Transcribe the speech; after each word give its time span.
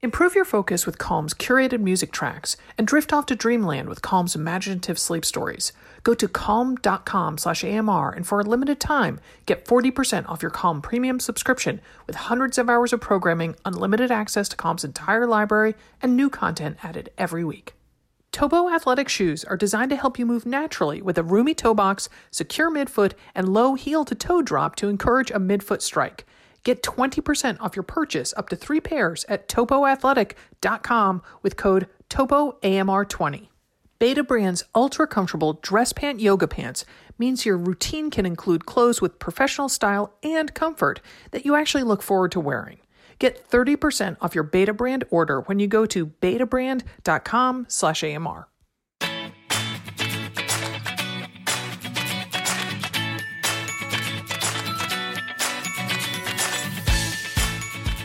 Improve 0.00 0.36
your 0.36 0.44
focus 0.44 0.86
with 0.86 0.96
Calm's 0.96 1.34
curated 1.34 1.80
music 1.80 2.12
tracks 2.12 2.56
and 2.76 2.86
drift 2.86 3.12
off 3.12 3.26
to 3.26 3.34
dreamland 3.34 3.88
with 3.88 4.00
Calm's 4.00 4.36
imaginative 4.36 4.96
sleep 4.96 5.24
stories. 5.24 5.72
Go 6.04 6.14
to 6.14 6.28
calm.com 6.28 7.36
slash 7.36 7.64
AMR 7.64 8.10
and 8.12 8.24
for 8.24 8.38
a 8.38 8.44
limited 8.44 8.78
time, 8.78 9.18
get 9.44 9.64
40% 9.64 10.28
off 10.28 10.40
your 10.40 10.52
Calm 10.52 10.80
premium 10.80 11.18
subscription 11.18 11.80
with 12.06 12.14
hundreds 12.14 12.58
of 12.58 12.70
hours 12.70 12.92
of 12.92 13.00
programming, 13.00 13.56
unlimited 13.64 14.12
access 14.12 14.48
to 14.50 14.56
Calm's 14.56 14.84
entire 14.84 15.26
library, 15.26 15.74
and 16.00 16.16
new 16.16 16.30
content 16.30 16.76
added 16.84 17.10
every 17.18 17.42
week. 17.42 17.74
Topo 18.30 18.68
athletic 18.68 19.08
shoes 19.08 19.42
are 19.42 19.56
designed 19.56 19.90
to 19.90 19.96
help 19.96 20.16
you 20.16 20.24
move 20.24 20.46
naturally 20.46 21.02
with 21.02 21.18
a 21.18 21.24
roomy 21.24 21.54
toe 21.54 21.74
box, 21.74 22.08
secure 22.30 22.70
midfoot, 22.70 23.14
and 23.34 23.48
low 23.48 23.74
heel 23.74 24.04
to 24.04 24.14
toe 24.14 24.42
drop 24.42 24.76
to 24.76 24.88
encourage 24.88 25.32
a 25.32 25.40
midfoot 25.40 25.82
strike. 25.82 26.24
Get 26.68 26.82
20% 26.82 27.62
off 27.62 27.76
your 27.76 27.82
purchase 27.82 28.34
up 28.36 28.50
to 28.50 28.56
three 28.56 28.78
pairs 28.78 29.24
at 29.26 29.48
topoathletic.com 29.48 31.22
with 31.40 31.56
code 31.56 31.88
TOPOAMR20. 32.10 33.48
Betabrand's 33.98 34.64
ultra 34.74 35.06
comfortable 35.06 35.54
dress 35.62 35.94
pant 35.94 36.20
yoga 36.20 36.46
pants 36.46 36.84
means 37.16 37.46
your 37.46 37.56
routine 37.56 38.10
can 38.10 38.26
include 38.26 38.66
clothes 38.66 39.00
with 39.00 39.18
professional 39.18 39.70
style 39.70 40.12
and 40.22 40.52
comfort 40.52 41.00
that 41.30 41.46
you 41.46 41.54
actually 41.54 41.84
look 41.84 42.02
forward 42.02 42.32
to 42.32 42.38
wearing. 42.38 42.80
Get 43.18 43.48
30% 43.48 44.18
off 44.20 44.34
your 44.34 44.44
Beta 44.44 44.74
Brand 44.74 45.04
order 45.08 45.40
when 45.40 45.58
you 45.58 45.68
go 45.68 45.86
to 45.86 46.08
betabrand.com 46.20 47.64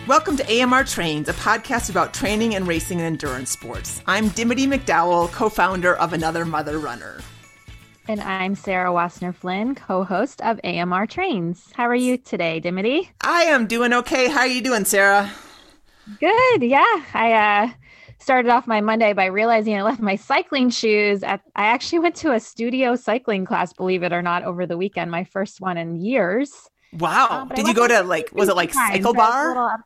Welcome 0.05 0.35
to 0.35 0.61
AMR 0.61 0.83
Trains, 0.83 1.29
a 1.29 1.33
podcast 1.33 1.89
about 1.89 2.13
training 2.13 2.55
and 2.55 2.67
racing 2.67 2.99
in 2.99 3.05
endurance 3.05 3.51
sports. 3.51 4.01
I'm 4.05 4.27
Dimity 4.29 4.67
McDowell, 4.67 5.31
co 5.31 5.47
founder 5.47 5.95
of 5.95 6.11
Another 6.11 6.43
Mother 6.43 6.77
Runner. 6.77 7.21
And 8.09 8.19
I'm 8.19 8.53
Sarah 8.53 8.89
Wassner 8.89 9.33
Flynn, 9.33 9.75
co 9.75 10.03
host 10.03 10.41
of 10.41 10.59
AMR 10.65 11.07
Trains. 11.07 11.71
How 11.73 11.87
are 11.87 11.95
you 11.95 12.17
today, 12.17 12.59
Dimity? 12.59 13.11
I 13.21 13.43
am 13.43 13.65
doing 13.65 13.93
okay. 13.93 14.27
How 14.27 14.41
are 14.41 14.47
you 14.47 14.61
doing, 14.61 14.83
Sarah? 14.83 15.31
Good. 16.19 16.63
Yeah. 16.63 16.83
I 17.13 17.31
uh, 17.31 17.69
started 18.19 18.49
off 18.51 18.67
my 18.67 18.81
Monday 18.81 19.13
by 19.13 19.27
realizing 19.27 19.73
I 19.77 19.83
left 19.83 20.01
my 20.01 20.17
cycling 20.17 20.69
shoes 20.69 21.23
at, 21.23 21.39
I 21.55 21.67
actually 21.67 21.99
went 21.99 22.15
to 22.17 22.33
a 22.33 22.41
studio 22.41 22.97
cycling 22.97 23.45
class, 23.45 23.71
believe 23.71 24.03
it 24.03 24.11
or 24.11 24.21
not, 24.21 24.43
over 24.43 24.65
the 24.65 24.77
weekend, 24.77 25.11
my 25.11 25.23
first 25.23 25.61
one 25.61 25.77
in 25.77 25.95
years. 25.95 26.51
Wow. 26.91 27.47
Uh, 27.49 27.55
Did 27.55 27.67
you 27.67 27.73
go 27.73 27.87
to 27.87 28.03
like, 28.03 28.31
was 28.33 28.49
it 28.49 28.57
like 28.57 28.73
CycleBar? 28.73 29.79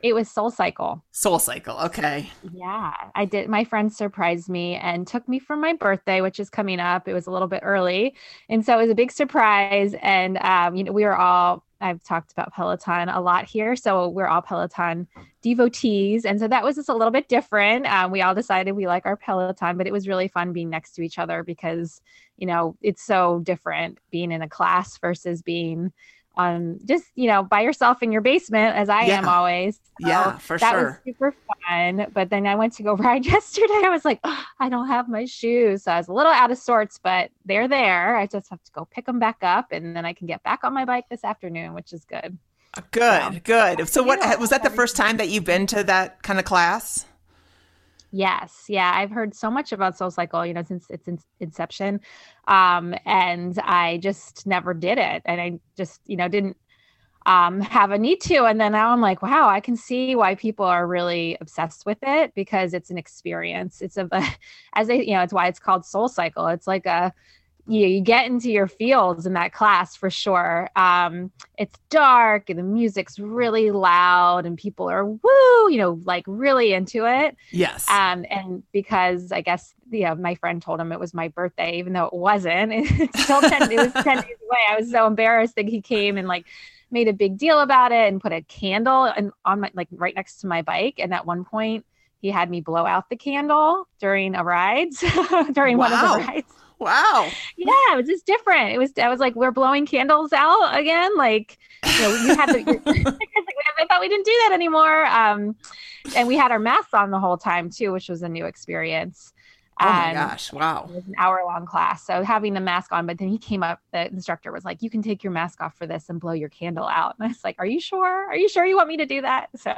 It 0.00 0.14
was 0.14 0.30
Soul 0.30 0.50
Cycle. 0.50 1.04
Soul 1.10 1.40
Cycle. 1.40 1.76
Okay. 1.78 2.30
Yeah, 2.52 2.94
I 3.16 3.24
did. 3.24 3.48
My 3.48 3.64
friend 3.64 3.92
surprised 3.92 4.48
me 4.48 4.76
and 4.76 5.06
took 5.06 5.26
me 5.28 5.40
for 5.40 5.56
my 5.56 5.72
birthday, 5.72 6.20
which 6.20 6.38
is 6.38 6.50
coming 6.50 6.78
up. 6.78 7.08
It 7.08 7.14
was 7.14 7.26
a 7.26 7.32
little 7.32 7.48
bit 7.48 7.62
early, 7.64 8.14
and 8.48 8.64
so 8.64 8.78
it 8.78 8.82
was 8.82 8.90
a 8.90 8.94
big 8.94 9.10
surprise. 9.10 9.94
And 10.00 10.38
um, 10.38 10.76
you 10.76 10.84
know, 10.84 10.92
we 10.92 11.04
were 11.04 11.16
all. 11.16 11.64
I've 11.80 12.02
talked 12.02 12.32
about 12.32 12.52
Peloton 12.52 13.08
a 13.08 13.20
lot 13.20 13.48
here, 13.48 13.76
so 13.76 14.08
we're 14.08 14.26
all 14.26 14.42
Peloton 14.42 15.06
devotees, 15.42 16.24
and 16.24 16.38
so 16.38 16.48
that 16.48 16.64
was 16.64 16.76
just 16.76 16.88
a 16.88 16.94
little 16.94 17.12
bit 17.12 17.28
different. 17.28 17.86
Um, 17.86 18.10
we 18.10 18.20
all 18.20 18.34
decided 18.34 18.72
we 18.72 18.86
like 18.88 19.06
our 19.06 19.16
Peloton, 19.16 19.76
but 19.76 19.86
it 19.86 19.92
was 19.92 20.08
really 20.08 20.26
fun 20.28 20.52
being 20.52 20.70
next 20.70 20.92
to 20.92 21.02
each 21.02 21.18
other 21.18 21.42
because 21.42 22.00
you 22.36 22.46
know 22.46 22.76
it's 22.82 23.02
so 23.02 23.40
different 23.44 23.98
being 24.10 24.32
in 24.32 24.42
a 24.42 24.48
class 24.48 24.98
versus 24.98 25.42
being 25.42 25.92
um, 26.38 26.78
just 26.84 27.04
you 27.16 27.26
know 27.26 27.42
by 27.42 27.60
yourself 27.60 28.02
in 28.02 28.12
your 28.12 28.20
basement 28.20 28.76
as 28.76 28.88
I 28.88 29.04
yeah. 29.06 29.18
am 29.18 29.28
always. 29.28 29.80
So 30.00 30.08
yeah, 30.08 30.38
for 30.38 30.56
that 30.56 30.70
sure. 30.70 30.80
That 30.80 30.86
was 30.86 31.16
super 31.16 31.34
fun. 31.68 32.06
But 32.14 32.30
then 32.30 32.46
I 32.46 32.54
went 32.54 32.72
to 32.74 32.82
go 32.82 32.96
ride 32.96 33.26
yesterday. 33.26 33.82
I 33.84 33.90
was 33.90 34.04
like, 34.04 34.20
oh, 34.24 34.44
I 34.60 34.68
don't 34.68 34.86
have 34.86 35.08
my 35.08 35.24
shoes, 35.24 35.82
so 35.82 35.92
I 35.92 35.98
was 35.98 36.08
a 36.08 36.12
little 36.12 36.32
out 36.32 36.50
of 36.50 36.58
sorts, 36.58 36.98
but 37.02 37.30
they're 37.44 37.68
there. 37.68 38.16
I 38.16 38.26
just 38.26 38.48
have 38.50 38.62
to 38.62 38.72
go 38.72 38.86
pick 38.90 39.06
them 39.06 39.18
back 39.18 39.38
up, 39.42 39.72
and 39.72 39.94
then 39.94 40.06
I 40.06 40.12
can 40.12 40.26
get 40.26 40.42
back 40.44 40.60
on 40.62 40.72
my 40.72 40.84
bike 40.84 41.04
this 41.10 41.24
afternoon, 41.24 41.74
which 41.74 41.92
is 41.92 42.04
good. 42.04 42.38
Good, 42.92 43.34
so, 43.34 43.40
good. 43.42 43.88
So, 43.88 44.02
what 44.04 44.38
was 44.38 44.50
that 44.50 44.62
the 44.62 44.70
first 44.70 44.96
time 44.96 45.16
that 45.16 45.28
you've 45.28 45.44
been 45.44 45.66
to 45.68 45.82
that 45.84 46.22
kind 46.22 46.38
of 46.38 46.44
class? 46.44 47.06
Yes, 48.10 48.64
yeah, 48.68 48.90
I've 48.94 49.10
heard 49.10 49.34
so 49.34 49.50
much 49.50 49.70
about 49.72 49.98
Soul 49.98 50.10
Cycle, 50.10 50.46
you 50.46 50.54
know, 50.54 50.62
since 50.62 50.86
its 50.88 51.06
in- 51.08 51.18
inception, 51.40 52.00
um, 52.46 52.94
and 53.04 53.58
I 53.58 53.98
just 53.98 54.46
never 54.46 54.72
did 54.72 54.96
it, 54.96 55.20
and 55.26 55.38
I 55.40 55.60
just, 55.76 56.00
you 56.06 56.16
know, 56.16 56.26
didn't 56.26 56.56
um, 57.26 57.60
have 57.60 57.92
a 57.92 57.98
need 57.98 58.20
to. 58.22 58.44
And 58.46 58.60
then 58.60 58.72
now 58.72 58.90
I'm 58.92 59.00
like, 59.02 59.22
wow, 59.22 59.48
I 59.48 59.60
can 59.60 59.76
see 59.76 60.14
why 60.16 60.34
people 60.36 60.66
are 60.66 60.86
really 60.86 61.36
obsessed 61.40 61.86
with 61.86 61.98
it 62.02 62.34
because 62.34 62.74
it's 62.74 62.90
an 62.90 62.98
experience. 62.98 63.82
It's 63.82 63.98
a, 63.98 64.08
as 64.74 64.88
they, 64.88 65.04
you 65.04 65.14
know, 65.14 65.22
it's 65.22 65.32
why 65.32 65.48
it's 65.48 65.60
called 65.60 65.86
Soul 65.86 66.08
Cycle. 66.08 66.46
It's 66.48 66.66
like 66.66 66.86
a 66.86 67.12
you, 67.68 67.86
you 67.86 68.00
get 68.00 68.26
into 68.26 68.50
your 68.50 68.66
fields 68.66 69.26
in 69.26 69.34
that 69.34 69.52
class 69.52 69.94
for 69.94 70.10
sure. 70.10 70.70
Um, 70.74 71.30
it's 71.58 71.78
dark 71.90 72.48
and 72.48 72.58
the 72.58 72.62
music's 72.62 73.18
really 73.18 73.70
loud 73.70 74.46
and 74.46 74.56
people 74.56 74.88
are 74.88 75.04
woo, 75.04 75.70
you 75.70 75.76
know, 75.76 76.00
like 76.04 76.24
really 76.26 76.72
into 76.72 77.06
it. 77.06 77.36
Yes. 77.50 77.88
Um, 77.90 78.24
and 78.30 78.62
because 78.72 79.30
I 79.32 79.42
guess 79.42 79.74
know, 79.90 80.14
my 80.14 80.34
friend 80.34 80.60
told 80.62 80.80
him 80.80 80.92
it 80.92 81.00
was 81.00 81.14
my 81.14 81.28
birthday, 81.28 81.78
even 81.78 81.92
though 81.92 82.06
it 82.06 82.14
wasn't. 82.14 82.72
It's 82.98 83.22
still 83.22 83.40
ten. 83.40 83.70
it 83.70 83.76
was 83.76 84.04
ten 84.04 84.16
days 84.16 84.36
away. 84.44 84.58
I 84.70 84.76
was 84.78 84.90
so 84.90 85.06
embarrassed 85.06 85.56
that 85.56 85.68
he 85.68 85.80
came 85.80 86.16
and 86.16 86.26
like 86.26 86.46
made 86.90 87.08
a 87.08 87.12
big 87.12 87.36
deal 87.36 87.60
about 87.60 87.92
it 87.92 88.08
and 88.08 88.20
put 88.20 88.32
a 88.32 88.42
candle 88.42 89.04
and 89.04 89.30
on 89.44 89.60
my 89.60 89.70
like 89.74 89.88
right 89.92 90.14
next 90.14 90.38
to 90.38 90.46
my 90.46 90.62
bike. 90.62 90.94
And 90.98 91.12
at 91.12 91.26
one 91.26 91.44
point, 91.44 91.84
he 92.20 92.30
had 92.30 92.50
me 92.50 92.60
blow 92.60 92.86
out 92.86 93.08
the 93.08 93.16
candle 93.16 93.86
during 94.00 94.34
a 94.34 94.42
ride, 94.42 94.88
during 95.52 95.78
wow. 95.78 95.84
one 95.84 95.92
of 95.92 96.00
the 96.00 96.32
rides. 96.32 96.54
Wow. 96.78 97.30
Yeah, 97.56 97.92
it 97.92 97.96
was 97.96 98.06
just 98.06 98.26
different. 98.26 98.72
It 98.72 98.78
was 98.78 98.92
I 98.98 99.08
was 99.08 99.20
like, 99.20 99.34
we're 99.34 99.50
blowing 99.50 99.86
candles 99.86 100.32
out 100.32 100.76
again. 100.78 101.16
Like, 101.16 101.58
you 101.84 102.00
know, 102.02 102.14
you 102.14 102.34
had 102.36 102.46
to 102.46 103.16
I 103.78 103.86
thought 103.86 104.00
we 104.00 104.08
didn't 104.08 104.26
do 104.26 104.36
that 104.44 104.52
anymore. 104.52 105.06
Um, 105.06 105.56
and 106.16 106.26
we 106.28 106.36
had 106.36 106.50
our 106.50 106.58
masks 106.58 106.94
on 106.94 107.10
the 107.10 107.20
whole 107.20 107.36
time 107.36 107.70
too, 107.70 107.92
which 107.92 108.08
was 108.08 108.22
a 108.22 108.28
new 108.28 108.46
experience. 108.46 109.32
Oh 109.80 109.84
my 109.84 110.12
gosh! 110.12 110.52
Wow, 110.52 110.86
it 110.88 110.94
was 110.94 111.06
an 111.06 111.14
hour-long 111.18 111.64
class, 111.64 112.04
so 112.04 112.22
having 112.22 112.54
the 112.54 112.60
mask 112.60 112.90
on. 112.92 113.06
But 113.06 113.18
then 113.18 113.28
he 113.28 113.38
came 113.38 113.62
up. 113.62 113.80
The 113.92 114.08
instructor 114.08 114.50
was 114.50 114.64
like, 114.64 114.82
"You 114.82 114.90
can 114.90 115.02
take 115.02 115.22
your 115.22 115.32
mask 115.32 115.60
off 115.60 115.76
for 115.76 115.86
this 115.86 116.08
and 116.08 116.20
blow 116.20 116.32
your 116.32 116.48
candle 116.48 116.86
out." 116.86 117.14
And 117.18 117.26
I 117.26 117.28
was 117.28 117.44
like, 117.44 117.56
"Are 117.58 117.66
you 117.66 117.80
sure? 117.80 118.26
Are 118.26 118.36
you 118.36 118.48
sure 118.48 118.64
you 118.64 118.76
want 118.76 118.88
me 118.88 118.96
to 118.96 119.06
do 119.06 119.22
that?" 119.22 119.50
So 119.58 119.74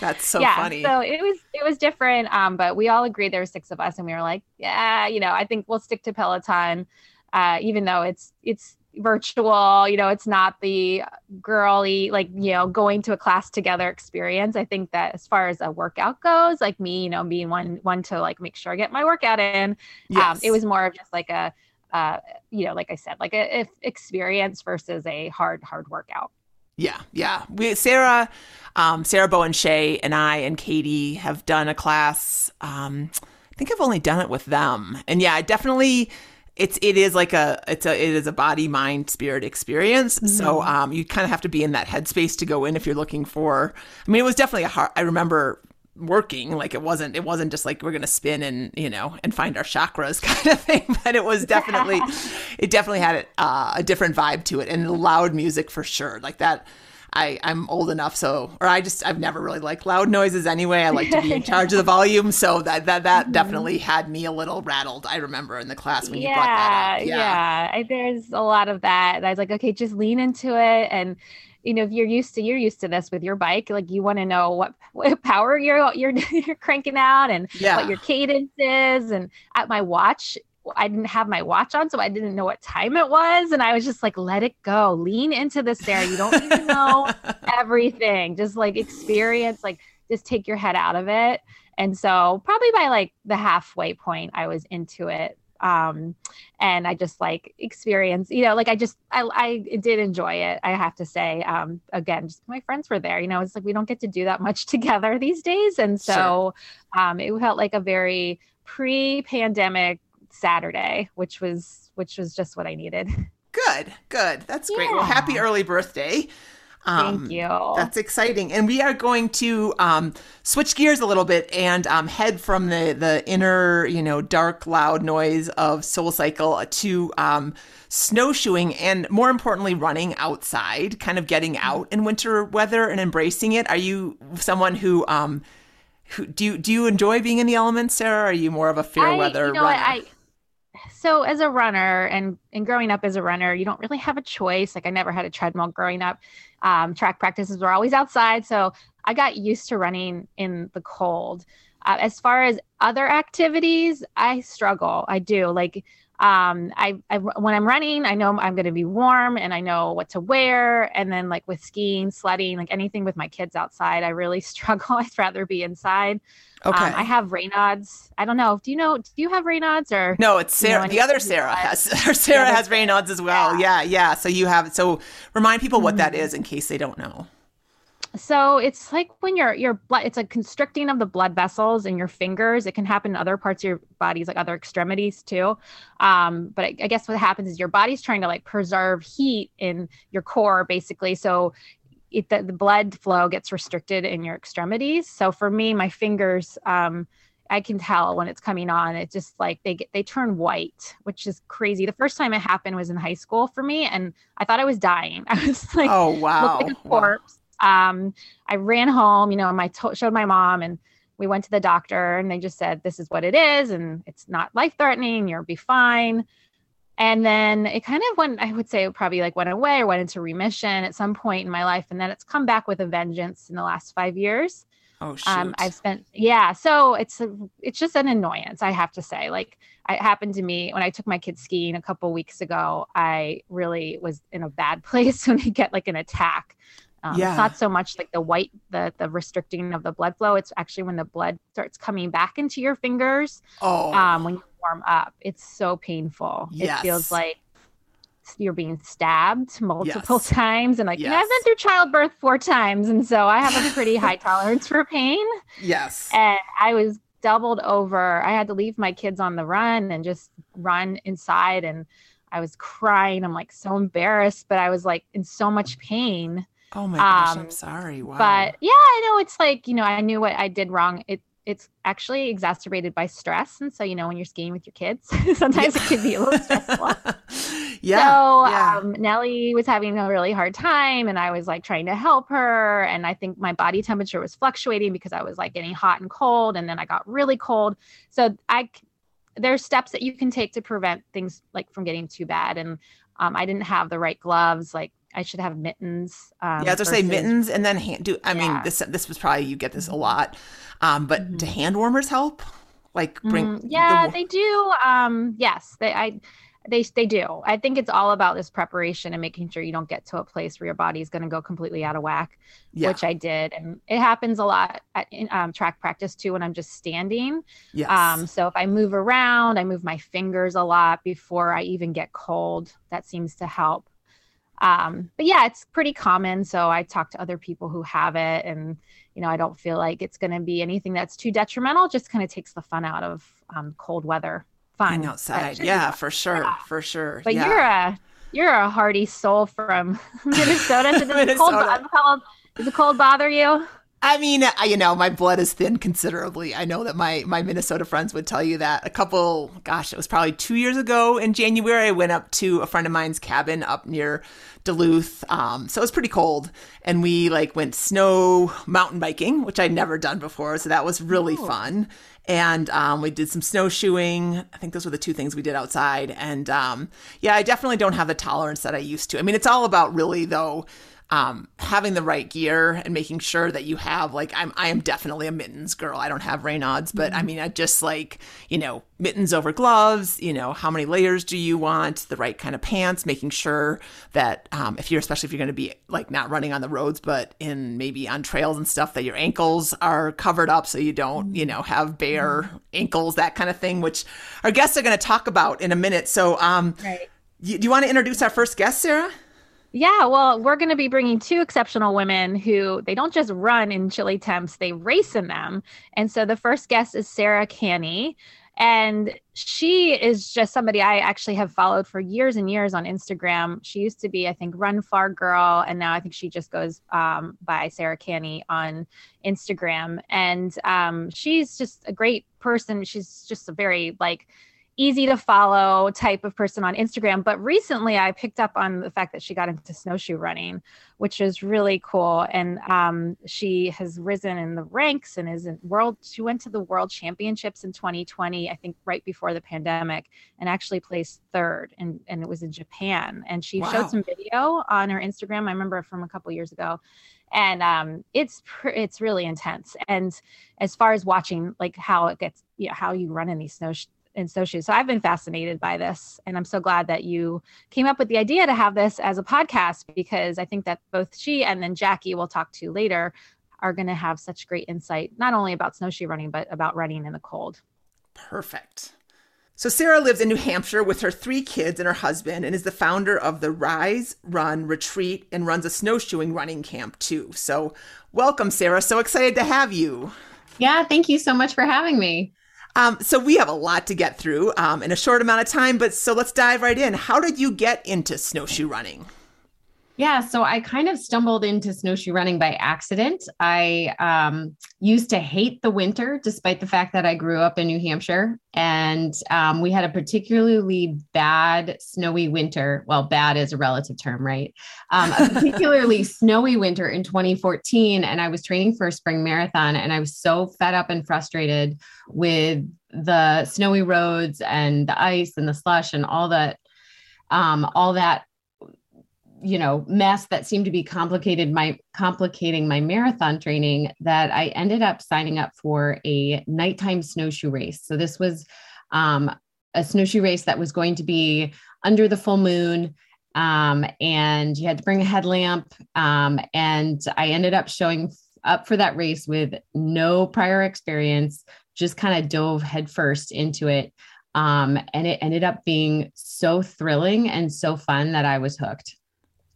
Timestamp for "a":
13.12-13.16, 15.60-15.70, 21.30-21.52, 23.34-23.60, 23.60-23.66, 25.06-25.28, 31.68-31.74, 37.32-37.62, 37.86-37.94, 38.26-38.32, 44.64-44.68, 53.76-53.82, 64.24-64.32, 68.32-68.42, 107.74-107.80, 121.00-121.06, 138.78-138.84, 141.40-141.48, 143.14-143.22, 144.16-144.22, 145.24-145.30, 180.18-180.24, 206.72-206.74, 222.80-222.86, 227.20-227.32, 231.76-231.82, 234.42-234.48, 253.64-253.72, 276.14-276.20, 279.98-280.08, 299.88-299.96, 310.18-310.24, 314.38-314.44, 320.54-320.62, 337.58-337.98, 338.52-338.68, 348.86-348.90, 352.60-352.66, 375.26-375.32, 395.72-395.76, 421.86-421.92, 423.48-423.52, 446.04-446.08, 459.18-459.22, 475.64-475.70, 483.48-483.52, 484.92-484.96, 499.82-499.88, 503.52-503.56, 505.18-505.30, 508.86-508.92, 526.04-526.44, 529.74-529.84, 535.00-535.04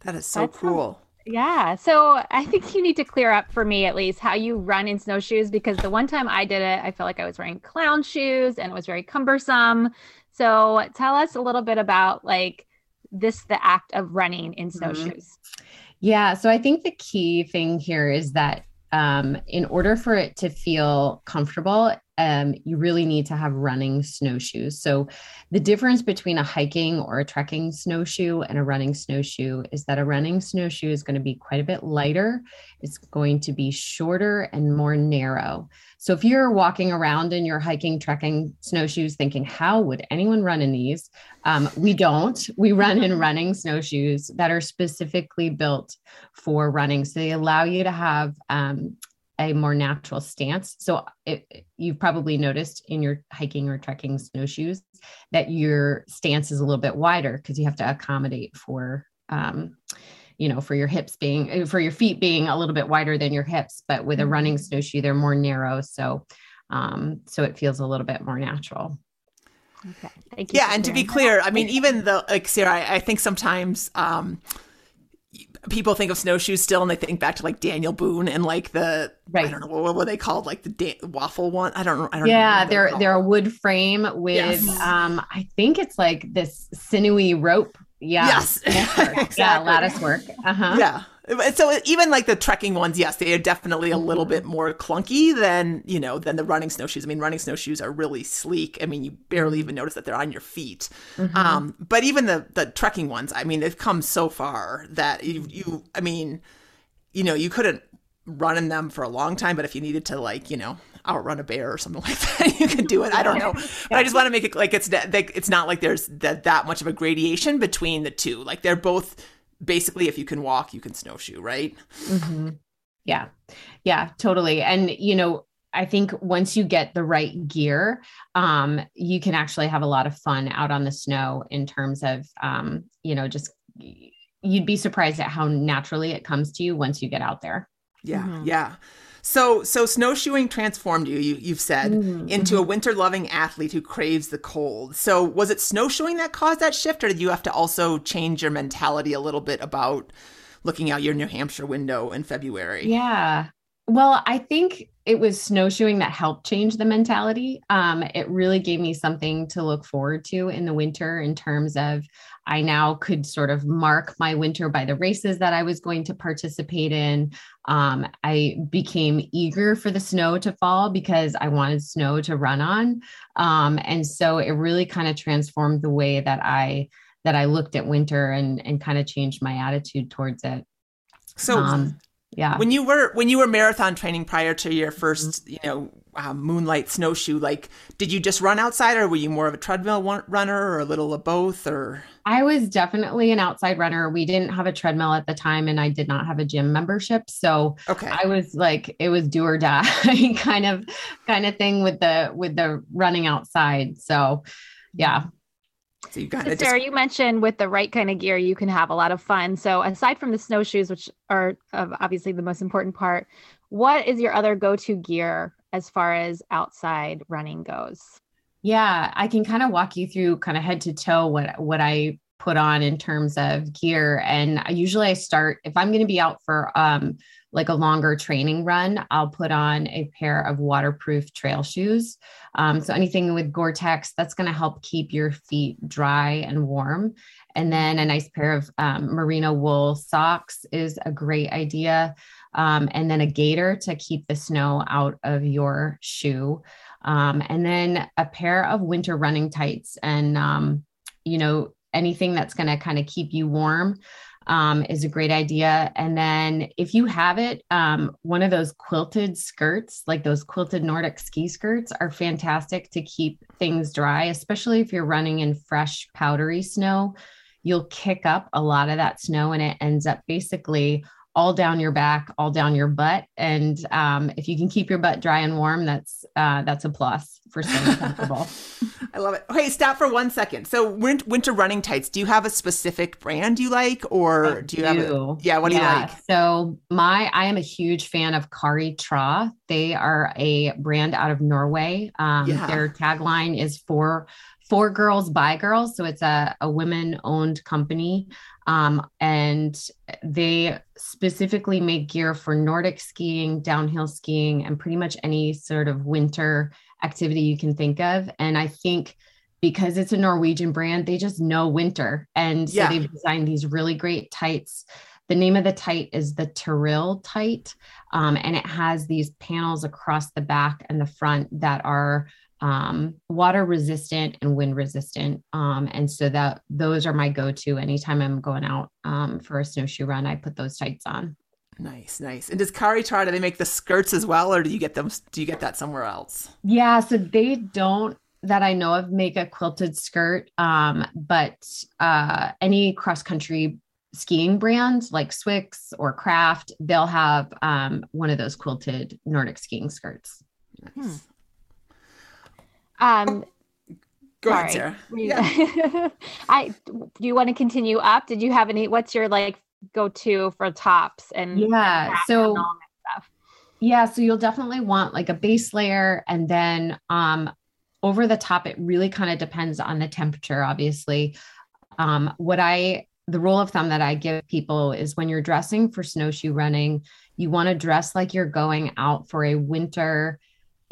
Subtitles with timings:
[0.05, 0.99] That is so That sounds- cool.
[1.25, 1.77] Yeah.
[1.77, 4.89] So I think you need to clear up for me at least how you run
[4.89, 7.61] in snowshoes because the one time I did it, I felt like I was wearing
[7.61, 9.91] clown shoes and it was very cumbersome.
[10.33, 12.67] So tell us a little bit about like
[13.13, 14.79] this the act of running in mm-hmm.
[14.79, 15.39] snowshoes.
[16.01, 16.35] Yeah.
[16.35, 20.51] So I think the key thing here is that um, in order for it to
[20.51, 24.81] feel comfortable, um, you really need to have running snowshoes.
[24.81, 25.09] So
[25.51, 29.99] the difference between a hiking or a trekking snowshoe and a running snowshoe is that
[29.99, 32.43] a running snowshoe is going to be quite a bit lighter.
[32.81, 35.69] It's going to be shorter and more narrow.
[36.03, 40.61] So if you're walking around in your hiking, trekking snowshoes thinking, how would anyone run
[40.61, 41.09] in these?
[41.45, 42.51] Um, we don't.
[42.57, 45.97] We run in running snowshoes that are specifically built
[46.33, 47.05] for running.
[47.05, 48.97] So they allow you to have um,
[49.39, 50.75] a more natural stance.
[50.81, 54.83] So it, you've probably noticed in your hiking or trekking snowshoes
[55.31, 59.07] that your stance is a little bit wider because you have to accommodate for.
[59.29, 59.77] Um,
[60.43, 63.33] you know, for your hips being, for your feet being a little bit wider than
[63.33, 65.81] your hips, but with a running snowshoe, they're more narrow.
[65.81, 66.27] So,
[66.69, 68.99] um, so it feels a little bit more natural.
[69.89, 70.09] Okay.
[70.35, 70.57] Thank you.
[70.59, 73.21] Yeah, for and to be clear, I mean, even though, like Sarah, I, I think
[73.21, 74.43] sometimes um,
[75.71, 78.73] people think of snowshoes still, and they think back to like Daniel Boone and like
[78.73, 81.73] the I don't know what were they called, like the da- waffle one.
[81.77, 82.09] I don't know.
[82.13, 82.27] I don't.
[82.27, 84.81] yeah know what they're they're a wood frame with Yes.
[84.81, 89.67] um i think it's like this sinewy rope yeah Yes, yeah exactly.
[89.67, 91.03] lattice work uh-huh Yeah.
[91.55, 95.33] So even like the trekking ones, yes, they are definitely a little bit more clunky
[95.33, 97.05] than you know than the running snowshoes.
[97.05, 98.77] I mean, running snowshoes are really sleek.
[98.83, 100.89] I mean, you barely even notice that they're on your feet.
[101.37, 105.47] Um, but even the the trekking ones, I mean, they've come so far that you
[105.49, 106.43] you I mean,
[107.13, 107.83] you know, you couldn't
[108.27, 110.77] run in them for a long time, but if you needed to like you know
[111.09, 113.15] outrun a bear or something like that, you could do it.
[113.15, 113.53] I don't know,
[113.89, 116.07] but I just want to make it like it's that like, it's not like there's
[116.09, 118.43] that that much of a gradation between the two.
[118.43, 119.17] Like they're both
[119.65, 121.75] basically if you can walk, you can snowshoe, right?
[122.07, 122.51] Mm-hmm.
[123.05, 123.29] Yeah.
[123.85, 124.63] Yeah, totally.
[124.63, 128.03] And, you know, I think once you get the right gear,
[128.35, 132.03] um, you can actually have a lot of fun out on the snow in terms
[132.03, 136.77] of, um, you know, just you'd be surprised at how naturally it comes to you
[136.77, 137.69] once you get out there.
[138.05, 138.23] Yeah.
[138.23, 138.45] Mm-hmm.
[138.45, 138.75] Yeah.
[139.25, 142.29] So, so snowshoeing transformed you, you you've said, mm-hmm.
[142.29, 142.69] into a mm-hmm.
[142.69, 144.97] winter loving athlete who craves the cold.
[144.97, 148.43] So, was it snowshoeing that caused that shift, or did you have to also change
[148.43, 150.13] your mentality a little bit about
[150.65, 152.87] looking out your New Hampshire window in February?
[152.87, 153.51] Yeah.
[153.87, 157.61] Well, I think it was snowshoeing that helped change the mentality.
[157.71, 161.77] Um, it really gave me something to look forward to in the winter in terms
[161.77, 162.05] of
[162.47, 166.05] I now could sort of mark my winter by the races that I was going
[166.05, 167.33] to participate in.
[167.67, 172.61] Um, I became eager for the snow to fall because I wanted snow to run
[172.61, 173.03] on.
[173.37, 176.89] Um, and so it really kind of transformed the way that I
[177.25, 180.65] that I looked at winter and and kind of changed my attitude towards it.
[181.37, 181.99] So um,
[182.35, 182.57] yeah.
[182.57, 186.43] When you were when you were marathon training prior to your 1st you know um,
[186.43, 190.03] moonlight snowshoe like did you just run outside or were you more of a treadmill
[190.29, 192.05] runner or a little of both or?
[192.25, 194.09] I was definitely an outside runner.
[194.09, 196.73] We didn't have a treadmill at the time and i did not have a gym
[196.73, 198.09] membership so okay.
[198.09, 199.85] I was like it was do or die
[200.37, 200.87] kind of
[201.27, 204.45] kind of thing with the with the running outside so
[204.95, 205.25] yeah
[206.11, 206.85] so you got Sarah, just...
[206.85, 209.57] you mentioned with the right kind of gear, you can have a lot of fun.
[209.57, 213.27] So aside from the snowshoes, which are obviously the most important part,
[213.69, 218.01] what is your other go-to gear as far as outside running goes?
[218.63, 221.81] Yeah, I can kind of walk you through kind of head to toe what what
[221.81, 224.23] I put on in terms of gear.
[224.25, 227.19] And I, usually I start if I'm going to be out for um,
[227.53, 232.17] like a longer training run, I'll put on a pair of waterproof trail shoes.
[232.55, 237.15] Um, so anything with Gore-Tex that's going to help keep your feet dry and warm.
[237.55, 242.15] And then a nice pair of um, merino wool socks is a great idea.
[242.55, 246.63] Um, and then a gaiter to keep the snow out of your shoe.
[247.03, 250.85] Um, and then a pair of winter running tights and um,
[251.25, 253.99] you know anything that's going to kind of keep you warm
[254.47, 255.93] um, is a great idea.
[255.97, 260.83] And then if you have it, um, one of those quilted skirts, like those quilted
[260.83, 266.09] Nordic ski skirts, are fantastic to keep things dry, especially if you're running in fresh,
[266.15, 267.15] powdery snow.
[267.63, 271.81] You'll kick up a lot of that snow and it ends up basically all down
[271.81, 273.25] your back, all down your butt.
[273.37, 276.91] And um, if you can keep your butt dry and warm, that's uh, that's a
[276.91, 278.47] plus for staying comfortable.
[279.15, 279.45] I love it.
[279.51, 280.67] Okay, stop for one second.
[280.67, 282.09] So winter running tights.
[282.09, 284.89] Do you have a specific brand you like, or I do you do.
[284.89, 284.99] have?
[284.99, 285.95] A, yeah, what do yeah.
[285.95, 286.11] you like?
[286.31, 289.53] So my, I am a huge fan of Kari Traa.
[289.69, 292.11] They are a brand out of Norway.
[292.19, 292.67] Um, yeah.
[292.67, 294.27] Their tagline is for
[294.69, 298.27] for girls by girls so it's a, a women owned company
[298.67, 299.89] um, and
[300.23, 306.07] they specifically make gear for nordic skiing downhill skiing and pretty much any sort of
[306.07, 306.73] winter
[307.03, 308.31] activity you can think of.
[308.39, 309.17] And i think
[309.61, 312.29] because it's a norwegian brand they just know winter.
[312.35, 312.89] And so yeah.
[312.89, 314.85] they've designed these really great tights.
[315.29, 317.75] The name of the tight is the Tiril tight,
[318.13, 322.27] um, and it has these panels across the back and the front that are
[322.63, 325.43] um, water resistant and wind resistant.
[325.53, 329.65] Um, and so that those are my go-to anytime I'm going out um, for a
[329.65, 331.37] snowshoe run, I put those tights on.
[331.79, 332.49] Nice, nice.
[332.49, 333.25] And does Kari Traa?
[333.25, 335.11] do they make the skirts as well, or do you get them?
[335.33, 336.51] Do you get that somewhere else?
[336.63, 340.51] Yeah, so they don't that I know of make a quilted skirt.
[340.59, 341.57] Um, but
[342.01, 343.79] uh, any cross country
[344.15, 349.91] skiing brands like Swix or Craft, they'll have um, one of those quilted Nordic skiing
[349.91, 350.43] skirts.
[350.97, 351.07] Nice.
[351.07, 351.32] Hmm.
[353.03, 353.45] Um,
[354.43, 354.63] Go sorry.
[354.63, 354.97] ahead, Sarah.
[355.11, 356.09] Yeah.
[356.49, 358.27] I do you want to continue up?
[358.27, 358.89] Did you have any?
[358.89, 359.61] What's your like
[359.93, 362.15] go to for tops and yeah?
[362.27, 362.57] So
[363.81, 367.51] yeah, so you'll definitely want like a base layer, and then um
[368.03, 368.67] over the top.
[368.67, 371.37] It really kind of depends on the temperature, obviously.
[371.99, 375.91] Um, what I the rule of thumb that I give people is when you're dressing
[375.91, 377.05] for snowshoe running,
[377.37, 380.41] you want to dress like you're going out for a winter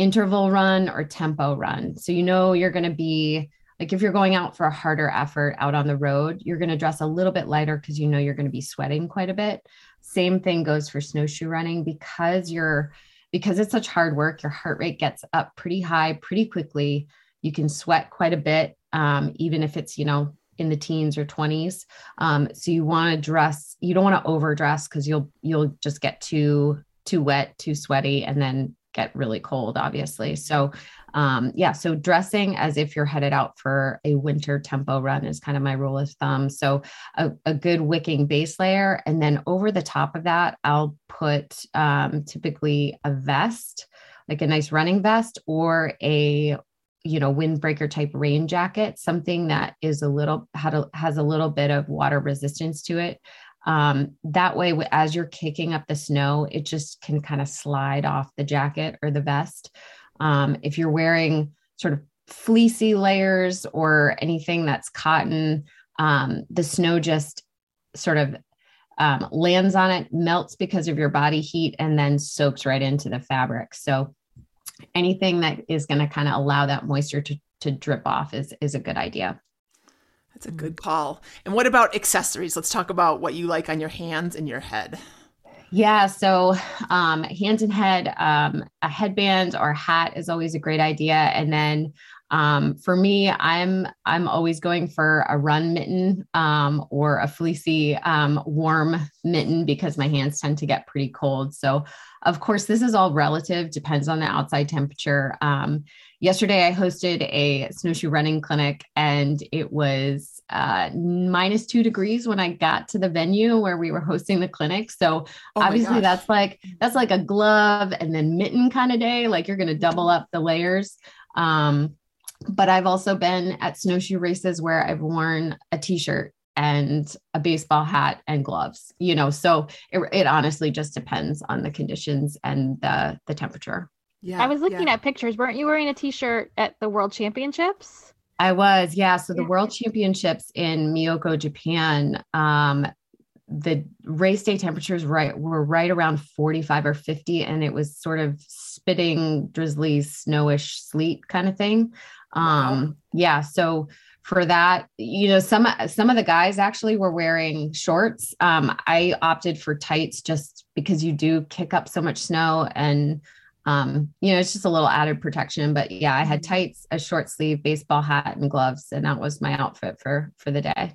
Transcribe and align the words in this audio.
interval 0.01 0.51
run 0.51 0.89
or 0.89 1.05
tempo 1.05 1.55
run. 1.55 1.95
So 1.99 2.11
you 2.11 2.23
know 2.23 2.55
you're 2.55 2.71
going 2.71 2.85
to 2.85 2.91
be 2.91 3.51
like 3.79 3.93
if 3.93 4.01
you're 4.01 4.13
going 4.13 4.35
out 4.35 4.57
for 4.57 4.65
a 4.65 4.73
harder 4.73 5.11
effort 5.11 5.57
out 5.59 5.75
on 5.75 5.87
the 5.87 5.97
road, 5.97 6.41
you're 6.43 6.57
going 6.57 6.71
to 6.71 6.77
dress 6.77 7.03
a 7.03 7.07
little 7.07 7.33
bit 7.33 7.49
lighter 7.49 7.77
because 7.77 7.99
you 7.99 8.09
know 8.09 8.19
you're 8.19 8.35
going 8.35 8.47
to 8.47 8.51
be 8.51 8.63
sweating 8.63 9.09
quite 9.09 9.29
a 9.29 9.35
bit. 9.35 9.61
Same 10.01 10.41
thing 10.41 10.63
goes 10.63 10.89
for 10.89 11.03
snowshoe 11.03 11.49
running 11.49 11.85
because 11.85 12.51
you're 12.51 12.93
because 13.31 13.59
it's 13.59 13.71
such 13.71 13.89
hard 13.89 14.17
work, 14.17 14.43
your 14.43 14.51
heart 14.51 14.79
rate 14.79 14.99
gets 14.99 15.23
up 15.35 15.55
pretty 15.55 15.83
high 15.83 16.19
pretty 16.23 16.47
quickly. 16.47 17.07
You 17.43 17.53
can 17.53 17.69
sweat 17.69 18.09
quite 18.09 18.33
a 18.33 18.39
bit, 18.39 18.77
um, 18.95 19.33
even 19.37 19.63
if 19.63 19.77
it's, 19.77 19.99
you 19.99 20.07
know, 20.07 20.35
in 20.57 20.71
the 20.71 20.77
teens 20.77 21.19
or 21.19 21.27
20s. 21.27 21.85
Um, 22.19 22.49
so 22.55 22.71
you 22.71 22.87
want 22.87 23.15
to 23.15 23.21
dress, 23.21 23.77
you 23.81 23.93
don't 23.93 24.05
want 24.05 24.23
to 24.23 24.29
overdress 24.29 24.89
because 24.89 25.07
you'll 25.07 25.31
you'll 25.43 25.77
just 25.83 26.01
get 26.01 26.23
too 26.23 26.79
too 27.05 27.23
wet, 27.23 27.59
too 27.59 27.75
sweaty, 27.75 28.25
and 28.25 28.41
then 28.41 28.77
get 28.93 29.15
really 29.15 29.41
cold, 29.41 29.77
obviously. 29.77 30.37
So, 30.37 30.73
um, 31.15 31.53
yeah, 31.55 31.73
so 31.73 31.95
dressing 31.95 32.57
as 32.57 32.77
if 32.77 32.95
you're 32.95 33.05
headed 33.05 33.33
out 33.33 33.59
for 33.59 34.01
a 34.05 34.15
winter 34.15 34.59
tempo 34.59 35.01
run 35.01 35.25
is 35.25 35.41
kind 35.41 35.57
of 35.57 35.63
my 35.63 35.73
rule 35.73 35.99
of 35.99 36.11
thumb. 36.13 36.49
So, 36.51 36.83
a, 37.17 37.33
a 37.47 37.55
good 37.55 37.81
wicking 37.81 38.27
base 38.27 38.59
layer. 38.59 39.03
And 39.07 39.23
then 39.23 39.43
over 39.47 39.73
the 39.73 39.83
top 39.83 40.17
of 40.17 40.25
that, 40.25 40.59
I'll 40.65 40.97
put 41.09 41.65
um, 41.75 42.25
typically 42.25 42.99
a 43.05 43.13
vest, 43.13 43.87
like 44.29 44.43
a 44.43 44.47
nice 44.47 44.73
running 44.73 45.03
vest 45.03 45.39
or 45.47 45.95
a 46.03 46.57
you 47.03 47.19
know 47.19 47.35
windbreaker 47.35 47.91
type 47.91 48.11
rain 48.13 48.47
jacket 48.47 48.99
something 48.99 49.49
that 49.49 49.75
is 49.81 50.03
a 50.03 50.09
little 50.09 50.47
had 50.55 50.75
a, 50.75 50.87
has 50.93 51.17
a 51.17 51.23
little 51.23 51.49
bit 51.49 51.71
of 51.71 51.89
water 51.89 52.21
resistance 52.21 52.83
to 52.83 52.99
it 52.99 53.19
um, 53.67 54.13
that 54.25 54.57
way 54.57 54.73
as 54.91 55.15
you're 55.15 55.27
kicking 55.27 55.75
up 55.75 55.87
the 55.87 55.97
snow 55.97 56.47
it 56.51 56.65
just 56.65 57.01
can 57.03 57.21
kind 57.21 57.41
of 57.41 57.49
slide 57.49 58.05
off 58.05 58.31
the 58.37 58.45
jacket 58.45 58.99
or 59.03 59.11
the 59.11 59.21
vest. 59.21 59.75
Um, 60.19 60.57
if 60.63 60.79
you're 60.79 60.91
wearing 60.91 61.53
sort 61.77 61.95
of 61.95 62.01
fleecy 62.27 62.95
layers 62.95 63.67
or 63.67 64.17
anything 64.21 64.65
that's 64.67 64.89
cotton 64.89 65.65
um, 65.99 66.45
the 66.49 66.63
snow 66.63 66.99
just 66.99 67.43
sort 67.95 68.17
of 68.17 68.37
um, 68.99 69.27
lands 69.31 69.75
on 69.75 69.91
it 69.91 70.09
melts 70.13 70.57
because 70.57 70.89
of 70.89 70.99
your 70.99 71.09
body 71.09 71.41
heat 71.41 71.75
and 71.79 71.99
then 71.99 72.19
soaks 72.19 72.67
right 72.67 72.83
into 72.83 73.09
the 73.09 73.21
fabric. 73.21 73.75
So 73.75 74.15
anything 74.95 75.41
that 75.41 75.61
is 75.69 75.87
going 75.87 76.01
to 76.01 76.07
kind 76.07 76.29
of 76.29 76.35
allow 76.35 76.67
that 76.67 76.87
moisture 76.87 77.23
to, 77.23 77.37
to 77.63 77.71
drip 77.71 78.03
off 78.07 78.35
is 78.35 78.55
is 78.61 78.75
a 78.75 78.81
good 78.81 78.97
idea 78.97 79.41
that's 80.35 80.47
a 80.47 80.51
good 80.51 80.77
call. 80.77 81.23
And 81.45 81.55
what 81.55 81.67
about 81.67 81.95
accessories? 81.95 82.57
Let's 82.57 82.71
talk 82.71 82.91
about 82.91 83.21
what 83.21 83.35
you 83.35 83.47
like 83.47 83.69
on 83.69 83.81
your 83.81 83.89
hands 83.89 84.37
and 84.37 84.49
your 84.49 84.61
head. 84.61 84.99
Yeah, 85.73 86.07
so 86.07 86.57
um, 86.89 87.23
hands 87.23 87.63
and 87.63 87.73
head, 87.73 88.13
um, 88.19 88.65
a 88.83 88.89
headband 88.89 89.55
or 89.55 89.73
hat 89.73 90.17
is 90.17 90.29
always 90.29 90.55
a 90.55 90.59
great 90.59 90.81
idea. 90.81 91.15
And 91.15 91.53
then 91.53 91.93
um, 92.31 92.77
for 92.77 92.97
me, 92.97 93.29
I'm 93.29 93.89
I'm 94.07 94.29
always 94.29 94.61
going 94.61 94.89
for 94.89 95.25
a 95.29 95.37
run 95.37 95.75
mitten 95.75 96.27
um, 96.35 96.85
or 96.91 97.19
a 97.19 97.29
fleecy 97.29 97.97
um, 97.97 98.43
warm 98.47 98.97
mitten 99.25 99.65
because 99.65 99.99
my 99.99 100.09
hands 100.09 100.41
tend 100.41 100.59
to 100.59 100.67
get 100.67 100.87
pretty 100.87 101.09
cold. 101.09 101.55
So, 101.55 101.85
of 102.23 102.41
course, 102.41 102.67
this 102.67 102.83
is 102.83 102.95
all 102.95 103.13
relative, 103.13 103.71
depends 103.71 104.09
on 104.09 104.21
the 104.21 104.27
outside 104.27 104.69
temperature. 104.69 105.37
Um, 105.41 105.85
yesterday 106.21 106.67
I 106.67 106.73
hosted 106.73 107.23
a 107.23 107.69
snowshoe 107.73 108.11
running 108.11 108.41
clinic 108.41 108.85
and 108.95 109.43
it 109.51 109.73
was 109.73 110.41
uh, 110.51 110.91
minus 110.95 111.67
two 111.67 111.83
degrees 111.83 112.29
when 112.29 112.39
I 112.39 112.53
got 112.53 112.89
to 112.89 112.99
the 112.99 113.09
venue 113.09 113.59
where 113.59 113.79
we 113.79 113.91
were 113.91 114.01
hosting 114.01 114.39
the 114.39 114.49
clinic. 114.49 114.91
So 114.91 115.27
oh 115.57 115.63
obviously 115.63 116.01
that's 116.01 116.29
like 116.29 116.61
that's 116.79 116.95
like 116.95 117.11
a 117.11 117.19
glove 117.19 117.93
and 117.99 118.15
then 118.15 118.37
mitten 118.37 118.71
kind 118.71 118.93
of 118.93 119.01
day. 119.01 119.27
Like 119.27 119.49
you're 119.49 119.57
going 119.57 119.69
to 119.69 119.75
double 119.75 120.09
up 120.09 120.29
the 120.31 120.41
layers. 120.41 120.97
Um, 121.37 121.97
but 122.49 122.69
I've 122.69 122.87
also 122.87 123.15
been 123.15 123.53
at 123.61 123.79
snowshoe 123.79 124.19
races 124.19 124.63
where 124.63 124.85
I've 124.85 125.01
worn 125.01 125.59
a 125.73 125.79
t-shirt 125.79 126.33
and 126.57 127.15
a 127.35 127.41
baseball 127.41 127.85
hat 127.85 128.23
and 128.27 128.45
gloves. 128.45 128.93
You 128.99 129.15
know, 129.15 129.31
so 129.31 129.69
it, 129.91 130.01
it 130.13 130.27
honestly 130.27 130.71
just 130.71 130.95
depends 130.95 131.43
on 131.49 131.63
the 131.63 131.71
conditions 131.71 132.37
and 132.45 132.81
the 132.81 133.19
the 133.27 133.35
temperature. 133.35 133.89
Yeah. 134.23 134.43
I 134.43 134.47
was 134.47 134.61
looking 134.61 134.89
yeah. 134.89 134.95
at 134.95 135.03
pictures. 135.03 135.37
Weren't 135.37 135.57
you 135.57 135.67
wearing 135.67 135.89
a 135.89 135.95
t-shirt 135.95 136.53
at 136.59 136.75
the 136.81 136.89
World 136.89 137.13
Championships? 137.13 138.13
I 138.39 138.53
was, 138.53 138.95
yeah. 138.95 139.17
So 139.17 139.33
the 139.33 139.43
yeah. 139.43 139.49
World 139.49 139.71
Championships 139.71 140.51
in 140.55 140.93
Myoko, 140.95 141.39
Japan, 141.39 142.23
um, 142.35 142.87
the 143.49 143.85
race 144.05 144.43
day 144.43 144.57
temperatures 144.57 145.05
right 145.05 145.37
were 145.39 145.65
right 145.65 145.91
around 145.91 146.21
45 146.21 146.87
or 146.87 146.95
50, 146.95 147.45
and 147.45 147.65
it 147.65 147.73
was 147.73 147.97
sort 147.97 148.21
of 148.21 148.41
spitting, 148.47 149.49
drizzly, 149.49 150.01
snowish 150.01 150.81
sleet 150.81 151.27
kind 151.29 151.49
of 151.49 151.57
thing. 151.57 151.93
Um, 152.33 152.45
wow. 152.45 152.95
yeah. 153.13 153.41
So 153.41 153.89
for 154.23 154.45
that, 154.45 154.87
you 154.99 155.29
know, 155.29 155.41
some 155.41 155.67
some 155.87 156.11
of 156.11 156.17
the 156.17 156.23
guys 156.23 156.59
actually 156.59 156.97
were 156.97 157.11
wearing 157.11 157.73
shorts. 157.73 158.35
Um, 158.41 158.77
I 158.87 159.15
opted 159.23 159.61
for 159.61 159.75
tights 159.75 160.21
just 160.21 160.65
because 160.75 161.03
you 161.03 161.13
do 161.13 161.43
kick 161.43 161.75
up 161.75 161.89
so 161.89 162.01
much 162.01 162.19
snow 162.19 162.69
and 162.75 163.21
um, 163.67 164.13
you 164.21 164.33
know, 164.33 164.39
it's 164.39 164.53
just 164.53 164.65
a 164.65 164.71
little 164.71 164.89
added 164.89 165.21
protection. 165.21 165.75
But 165.75 165.91
yeah, 165.91 166.15
I 166.15 166.25
had 166.25 166.43
mm-hmm. 166.43 166.53
tights, 166.53 166.87
a 166.91 166.99
short 166.99 167.29
sleeve 167.29 167.63
baseball 167.63 168.03
hat, 168.03 168.37
and 168.37 168.51
gloves, 168.51 168.89
and 168.93 169.05
that 169.05 169.21
was 169.21 169.41
my 169.41 169.57
outfit 169.57 170.01
for 170.01 170.33
for 170.39 170.51
the 170.51 170.63
day. 170.63 170.95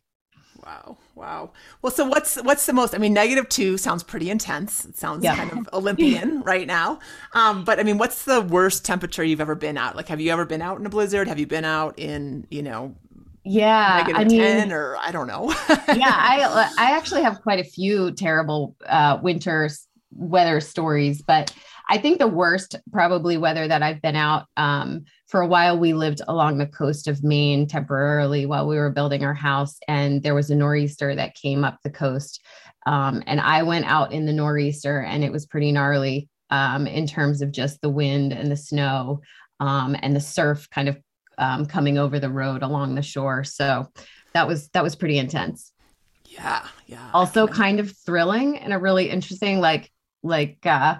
Wow. 0.66 0.98
Wow. 1.16 1.52
Well, 1.82 1.92
so 1.92 2.06
what's 2.06 2.36
what's 2.44 2.66
the 2.66 2.74
most? 2.74 2.94
I 2.94 2.98
mean, 2.98 3.14
negative 3.14 3.48
two 3.48 3.78
sounds 3.78 4.04
pretty 4.04 4.30
intense. 4.30 4.84
It 4.84 4.98
sounds 4.98 5.24
yeah. 5.24 5.36
kind 5.36 5.52
of 5.52 5.70
Olympian 5.74 6.42
right 6.42 6.68
now. 6.68 7.00
Um, 7.34 7.64
but 7.64 7.80
I 7.80 7.84
mean, 7.84 7.98
what's 7.98 8.26
the 8.26 8.42
worst 8.42 8.84
temperature 8.84 9.24
you've 9.24 9.40
ever 9.40 9.56
been 9.56 9.78
out? 9.78 9.96
Like, 9.96 10.10
have 10.10 10.20
you 10.20 10.32
ever 10.32 10.46
been 10.46 10.62
out 10.62 10.78
in 10.78 10.86
a 10.86 10.90
blizzard? 10.90 11.30
Have 11.30 11.40
you 11.40 11.48
been 11.48 11.64
out 11.64 11.98
in 11.98 12.46
you 12.52 12.62
know? 12.62 12.96
Yeah, 13.46 13.98
negative 14.00 14.22
I 14.22 14.24
mean, 14.26 14.40
ten 14.40 14.72
or 14.74 14.98
I 14.98 15.12
don't 15.12 15.28
know. 15.28 15.52
yeah, 15.70 16.14
I 16.14 16.72
I 16.78 16.98
actually 16.98 17.24
have 17.24 17.42
quite 17.42 17.60
a 17.60 17.64
few 17.64 18.12
terrible 18.12 18.76
uh, 18.86 19.20
winter 19.22 19.70
weather 20.12 20.60
stories, 20.60 21.22
but 21.22 21.54
I 21.90 21.98
think 21.98 22.20
the 22.20 22.28
worst 22.28 22.76
probably 22.92 23.38
weather 23.38 23.68
that 23.68 23.84
I've 23.84 24.02
been 24.02 24.16
out. 24.16 24.48
Um, 24.58 25.06
for 25.28 25.42
a 25.42 25.48
while, 25.48 25.78
we 25.78 25.94
lived 25.94 26.22
along 26.28 26.58
the 26.58 26.68
coast 26.68 27.08
of 27.08 27.24
Maine 27.24 27.68
temporarily 27.68 28.46
while 28.46 28.68
we 28.68 28.78
were 28.78 28.92
building 28.92 29.24
our 29.24 29.34
house, 29.34 29.78
and 29.88 30.22
there 30.22 30.36
was 30.36 30.52
a 30.52 30.56
nor'easter 30.56 31.16
that 31.16 31.36
came 31.36 31.64
up 31.64 31.80
the 31.84 31.90
coast. 31.90 32.44
Um, 32.86 33.24
and 33.26 33.42
I 33.42 33.64
went 33.64 33.86
out 33.86 34.12
in 34.12 34.26
the 34.26 34.34
nor'easter, 34.34 35.00
and 35.00 35.24
it 35.24 35.32
was 35.32 35.48
pretty 35.48 35.72
gnarly 35.72 36.30
um, 36.52 36.86
in 36.86 37.08
terms 37.08 37.42
of 37.42 37.52
just 37.52 37.82
the 37.82 37.90
wind 37.90 38.34
and 38.34 38.52
the 38.52 38.58
snow 38.58 39.22
um, 39.60 39.96
and 40.02 40.16
the 40.16 40.22
surf 40.22 40.70
kind 40.70 40.90
of 40.90 40.98
um, 41.38 41.66
coming 41.66 41.98
over 41.98 42.20
the 42.20 42.30
road 42.30 42.62
along 42.62 42.96
the 42.96 43.02
shore. 43.02 43.44
So 43.44 43.88
that 44.34 44.48
was 44.48 44.70
that 44.70 44.84
was 44.84 44.96
pretty 44.96 45.18
intense. 45.18 45.72
Yeah, 46.26 46.68
yeah. 46.86 47.10
Also, 47.14 47.48
kind 47.48 47.80
of 47.80 47.96
thrilling 48.06 48.58
and 48.60 48.74
a 48.74 48.78
really 48.78 49.10
interesting, 49.10 49.60
like 49.60 49.92
like 50.22 50.60
uh, 50.66 50.98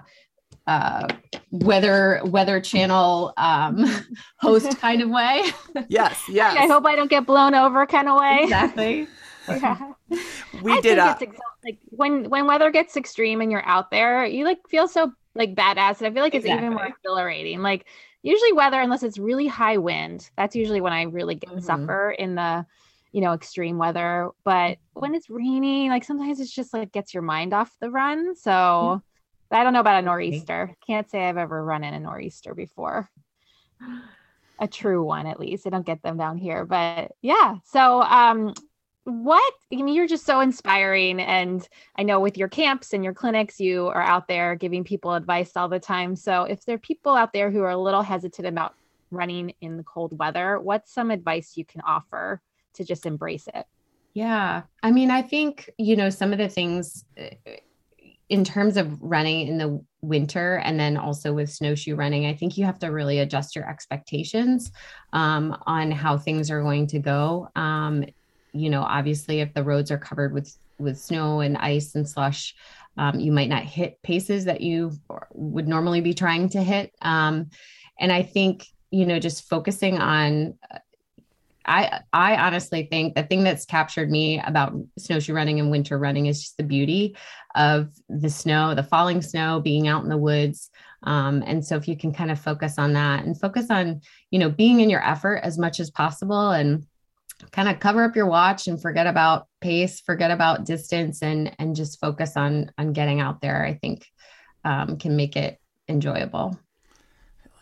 uh, 0.66 1.06
weather 1.50 2.20
weather 2.24 2.60
channel 2.60 3.32
um, 3.36 3.86
host 4.38 4.78
kind 4.80 5.02
of 5.02 5.10
way. 5.10 5.44
yes, 5.88 6.22
yes. 6.28 6.56
I 6.58 6.66
hope 6.66 6.86
I 6.86 6.96
don't 6.96 7.10
get 7.10 7.26
blown 7.26 7.54
over 7.54 7.86
kind 7.86 8.08
of 8.08 8.18
way. 8.18 8.40
Exactly. 8.42 9.08
yeah. 9.48 9.92
We 10.62 10.72
I 10.72 10.80
did. 10.80 10.98
Uh, 10.98 11.16
ex- 11.20 11.36
like 11.64 11.78
when 11.90 12.28
when 12.30 12.46
weather 12.46 12.70
gets 12.70 12.96
extreme 12.96 13.40
and 13.40 13.50
you're 13.50 13.66
out 13.66 13.90
there, 13.90 14.24
you 14.26 14.44
like 14.44 14.58
feel 14.68 14.88
so 14.88 15.12
like 15.34 15.54
badass. 15.54 15.98
And 15.98 16.08
I 16.08 16.10
feel 16.12 16.22
like 16.22 16.34
it's 16.34 16.44
exactly. 16.44 16.66
even 16.66 16.76
more 16.76 16.86
exhilarating. 16.86 17.62
Like 17.62 17.86
usually 18.22 18.52
weather, 18.52 18.80
unless 18.80 19.04
it's 19.04 19.18
really 19.18 19.46
high 19.46 19.76
wind, 19.76 20.30
that's 20.36 20.56
usually 20.56 20.80
when 20.80 20.92
I 20.92 21.02
really 21.02 21.36
get, 21.36 21.50
mm-hmm. 21.50 21.60
suffer 21.60 22.10
in 22.10 22.34
the 22.34 22.66
you 23.12 23.20
know 23.20 23.34
extreme 23.34 23.78
weather. 23.78 24.30
But 24.44 24.78
when 24.94 25.14
it's 25.14 25.30
rainy, 25.30 25.90
like 25.90 26.02
sometimes 26.02 26.40
it's 26.40 26.52
just 26.52 26.74
like 26.74 26.90
gets 26.90 27.14
your 27.14 27.22
mind 27.22 27.54
off 27.54 27.72
the 27.80 27.90
run. 27.90 28.34
So. 28.34 28.50
Mm-hmm 28.50 29.06
I 29.50 29.62
don't 29.62 29.72
know 29.72 29.80
about 29.80 30.02
a 30.02 30.02
nor'easter. 30.02 30.74
Can't 30.86 31.10
say 31.10 31.28
I've 31.28 31.36
ever 31.36 31.64
run 31.64 31.84
in 31.84 31.94
a 31.94 32.00
nor'easter 32.00 32.54
before. 32.54 33.08
A 34.58 34.66
true 34.66 35.04
one, 35.04 35.26
at 35.26 35.38
least. 35.38 35.66
I 35.66 35.70
don't 35.70 35.84
get 35.84 36.02
them 36.02 36.16
down 36.16 36.38
here, 36.38 36.64
but 36.64 37.12
yeah. 37.20 37.56
So, 37.66 38.00
um, 38.00 38.54
what 39.04 39.52
I 39.70 39.76
mean, 39.76 39.94
you're 39.94 40.06
just 40.06 40.24
so 40.24 40.40
inspiring, 40.40 41.20
and 41.20 41.68
I 41.94 42.04
know 42.04 42.20
with 42.20 42.38
your 42.38 42.48
camps 42.48 42.94
and 42.94 43.04
your 43.04 43.12
clinics, 43.12 43.60
you 43.60 43.88
are 43.88 44.00
out 44.00 44.28
there 44.28 44.54
giving 44.54 44.82
people 44.82 45.12
advice 45.12 45.58
all 45.58 45.68
the 45.68 45.78
time. 45.78 46.16
So, 46.16 46.44
if 46.44 46.64
there 46.64 46.76
are 46.76 46.78
people 46.78 47.14
out 47.14 47.34
there 47.34 47.50
who 47.50 47.64
are 47.64 47.70
a 47.70 47.76
little 47.76 48.00
hesitant 48.00 48.48
about 48.48 48.74
running 49.10 49.52
in 49.60 49.76
the 49.76 49.84
cold 49.84 50.18
weather, 50.18 50.58
what's 50.58 50.90
some 50.90 51.10
advice 51.10 51.52
you 51.56 51.66
can 51.66 51.82
offer 51.82 52.40
to 52.76 52.84
just 52.84 53.04
embrace 53.04 53.48
it? 53.54 53.66
Yeah. 54.14 54.62
I 54.82 54.90
mean, 54.90 55.10
I 55.10 55.20
think, 55.20 55.68
you 55.76 55.94
know, 55.94 56.08
some 56.08 56.32
of 56.32 56.38
the 56.38 56.48
things 56.48 57.04
in 58.28 58.44
terms 58.44 58.76
of 58.76 59.00
running 59.00 59.46
in 59.46 59.58
the 59.58 59.84
winter 60.02 60.56
and 60.56 60.78
then 60.78 60.96
also 60.96 61.32
with 61.32 61.50
snowshoe 61.50 61.94
running, 61.94 62.26
I 62.26 62.34
think 62.34 62.58
you 62.58 62.64
have 62.64 62.78
to 62.80 62.88
really 62.88 63.20
adjust 63.20 63.54
your 63.54 63.68
expectations 63.68 64.72
um, 65.12 65.56
on 65.66 65.90
how 65.90 66.18
things 66.18 66.50
are 66.50 66.62
going 66.62 66.88
to 66.88 66.98
go. 66.98 67.48
Um, 67.54 68.04
you 68.52 68.70
know, 68.70 68.82
obviously, 68.82 69.40
if 69.40 69.52
the 69.54 69.62
roads 69.62 69.90
are 69.90 69.98
covered 69.98 70.32
with 70.32 70.56
with 70.78 70.98
snow 70.98 71.40
and 71.40 71.56
ice 71.56 71.94
and 71.94 72.08
slush, 72.08 72.54
um, 72.98 73.20
you 73.20 73.32
might 73.32 73.48
not 73.48 73.62
hit 73.62 74.02
paces 74.02 74.44
that 74.46 74.60
you 74.60 74.92
would 75.32 75.68
normally 75.68 76.00
be 76.00 76.14
trying 76.14 76.48
to 76.50 76.62
hit. 76.62 76.92
Um, 77.02 77.50
and 77.98 78.12
I 78.12 78.22
think 78.22 78.66
you 78.90 79.04
know, 79.04 79.18
just 79.18 79.48
focusing 79.48 79.98
on 79.98 80.54
I 81.66 82.00
I 82.12 82.36
honestly 82.36 82.86
think 82.90 83.14
the 83.14 83.22
thing 83.22 83.44
that's 83.44 83.64
captured 83.64 84.10
me 84.10 84.40
about 84.40 84.74
snowshoe 84.98 85.34
running 85.34 85.60
and 85.60 85.70
winter 85.70 85.98
running 85.98 86.26
is 86.26 86.40
just 86.40 86.56
the 86.56 86.62
beauty 86.62 87.16
of 87.54 87.88
the 88.08 88.30
snow, 88.30 88.74
the 88.74 88.82
falling 88.82 89.22
snow, 89.22 89.60
being 89.60 89.88
out 89.88 90.02
in 90.02 90.08
the 90.08 90.16
woods. 90.16 90.70
Um, 91.02 91.42
and 91.46 91.64
so 91.64 91.76
if 91.76 91.88
you 91.88 91.96
can 91.96 92.12
kind 92.12 92.30
of 92.30 92.40
focus 92.40 92.78
on 92.78 92.92
that 92.94 93.24
and 93.24 93.38
focus 93.38 93.70
on, 93.70 94.00
you 94.30 94.38
know, 94.38 94.50
being 94.50 94.80
in 94.80 94.90
your 94.90 95.04
effort 95.04 95.36
as 95.36 95.58
much 95.58 95.80
as 95.80 95.90
possible 95.90 96.50
and 96.50 96.86
kind 97.52 97.68
of 97.68 97.80
cover 97.80 98.02
up 98.04 98.16
your 98.16 98.26
watch 98.26 98.66
and 98.66 98.80
forget 98.80 99.06
about 99.06 99.46
pace, 99.60 100.00
forget 100.00 100.30
about 100.30 100.64
distance 100.64 101.22
and 101.22 101.54
and 101.58 101.76
just 101.76 102.00
focus 102.00 102.36
on 102.36 102.70
on 102.78 102.92
getting 102.92 103.20
out 103.20 103.40
there, 103.40 103.64
I 103.64 103.74
think 103.74 104.06
um, 104.64 104.96
can 104.98 105.16
make 105.16 105.36
it 105.36 105.58
enjoyable. 105.88 106.58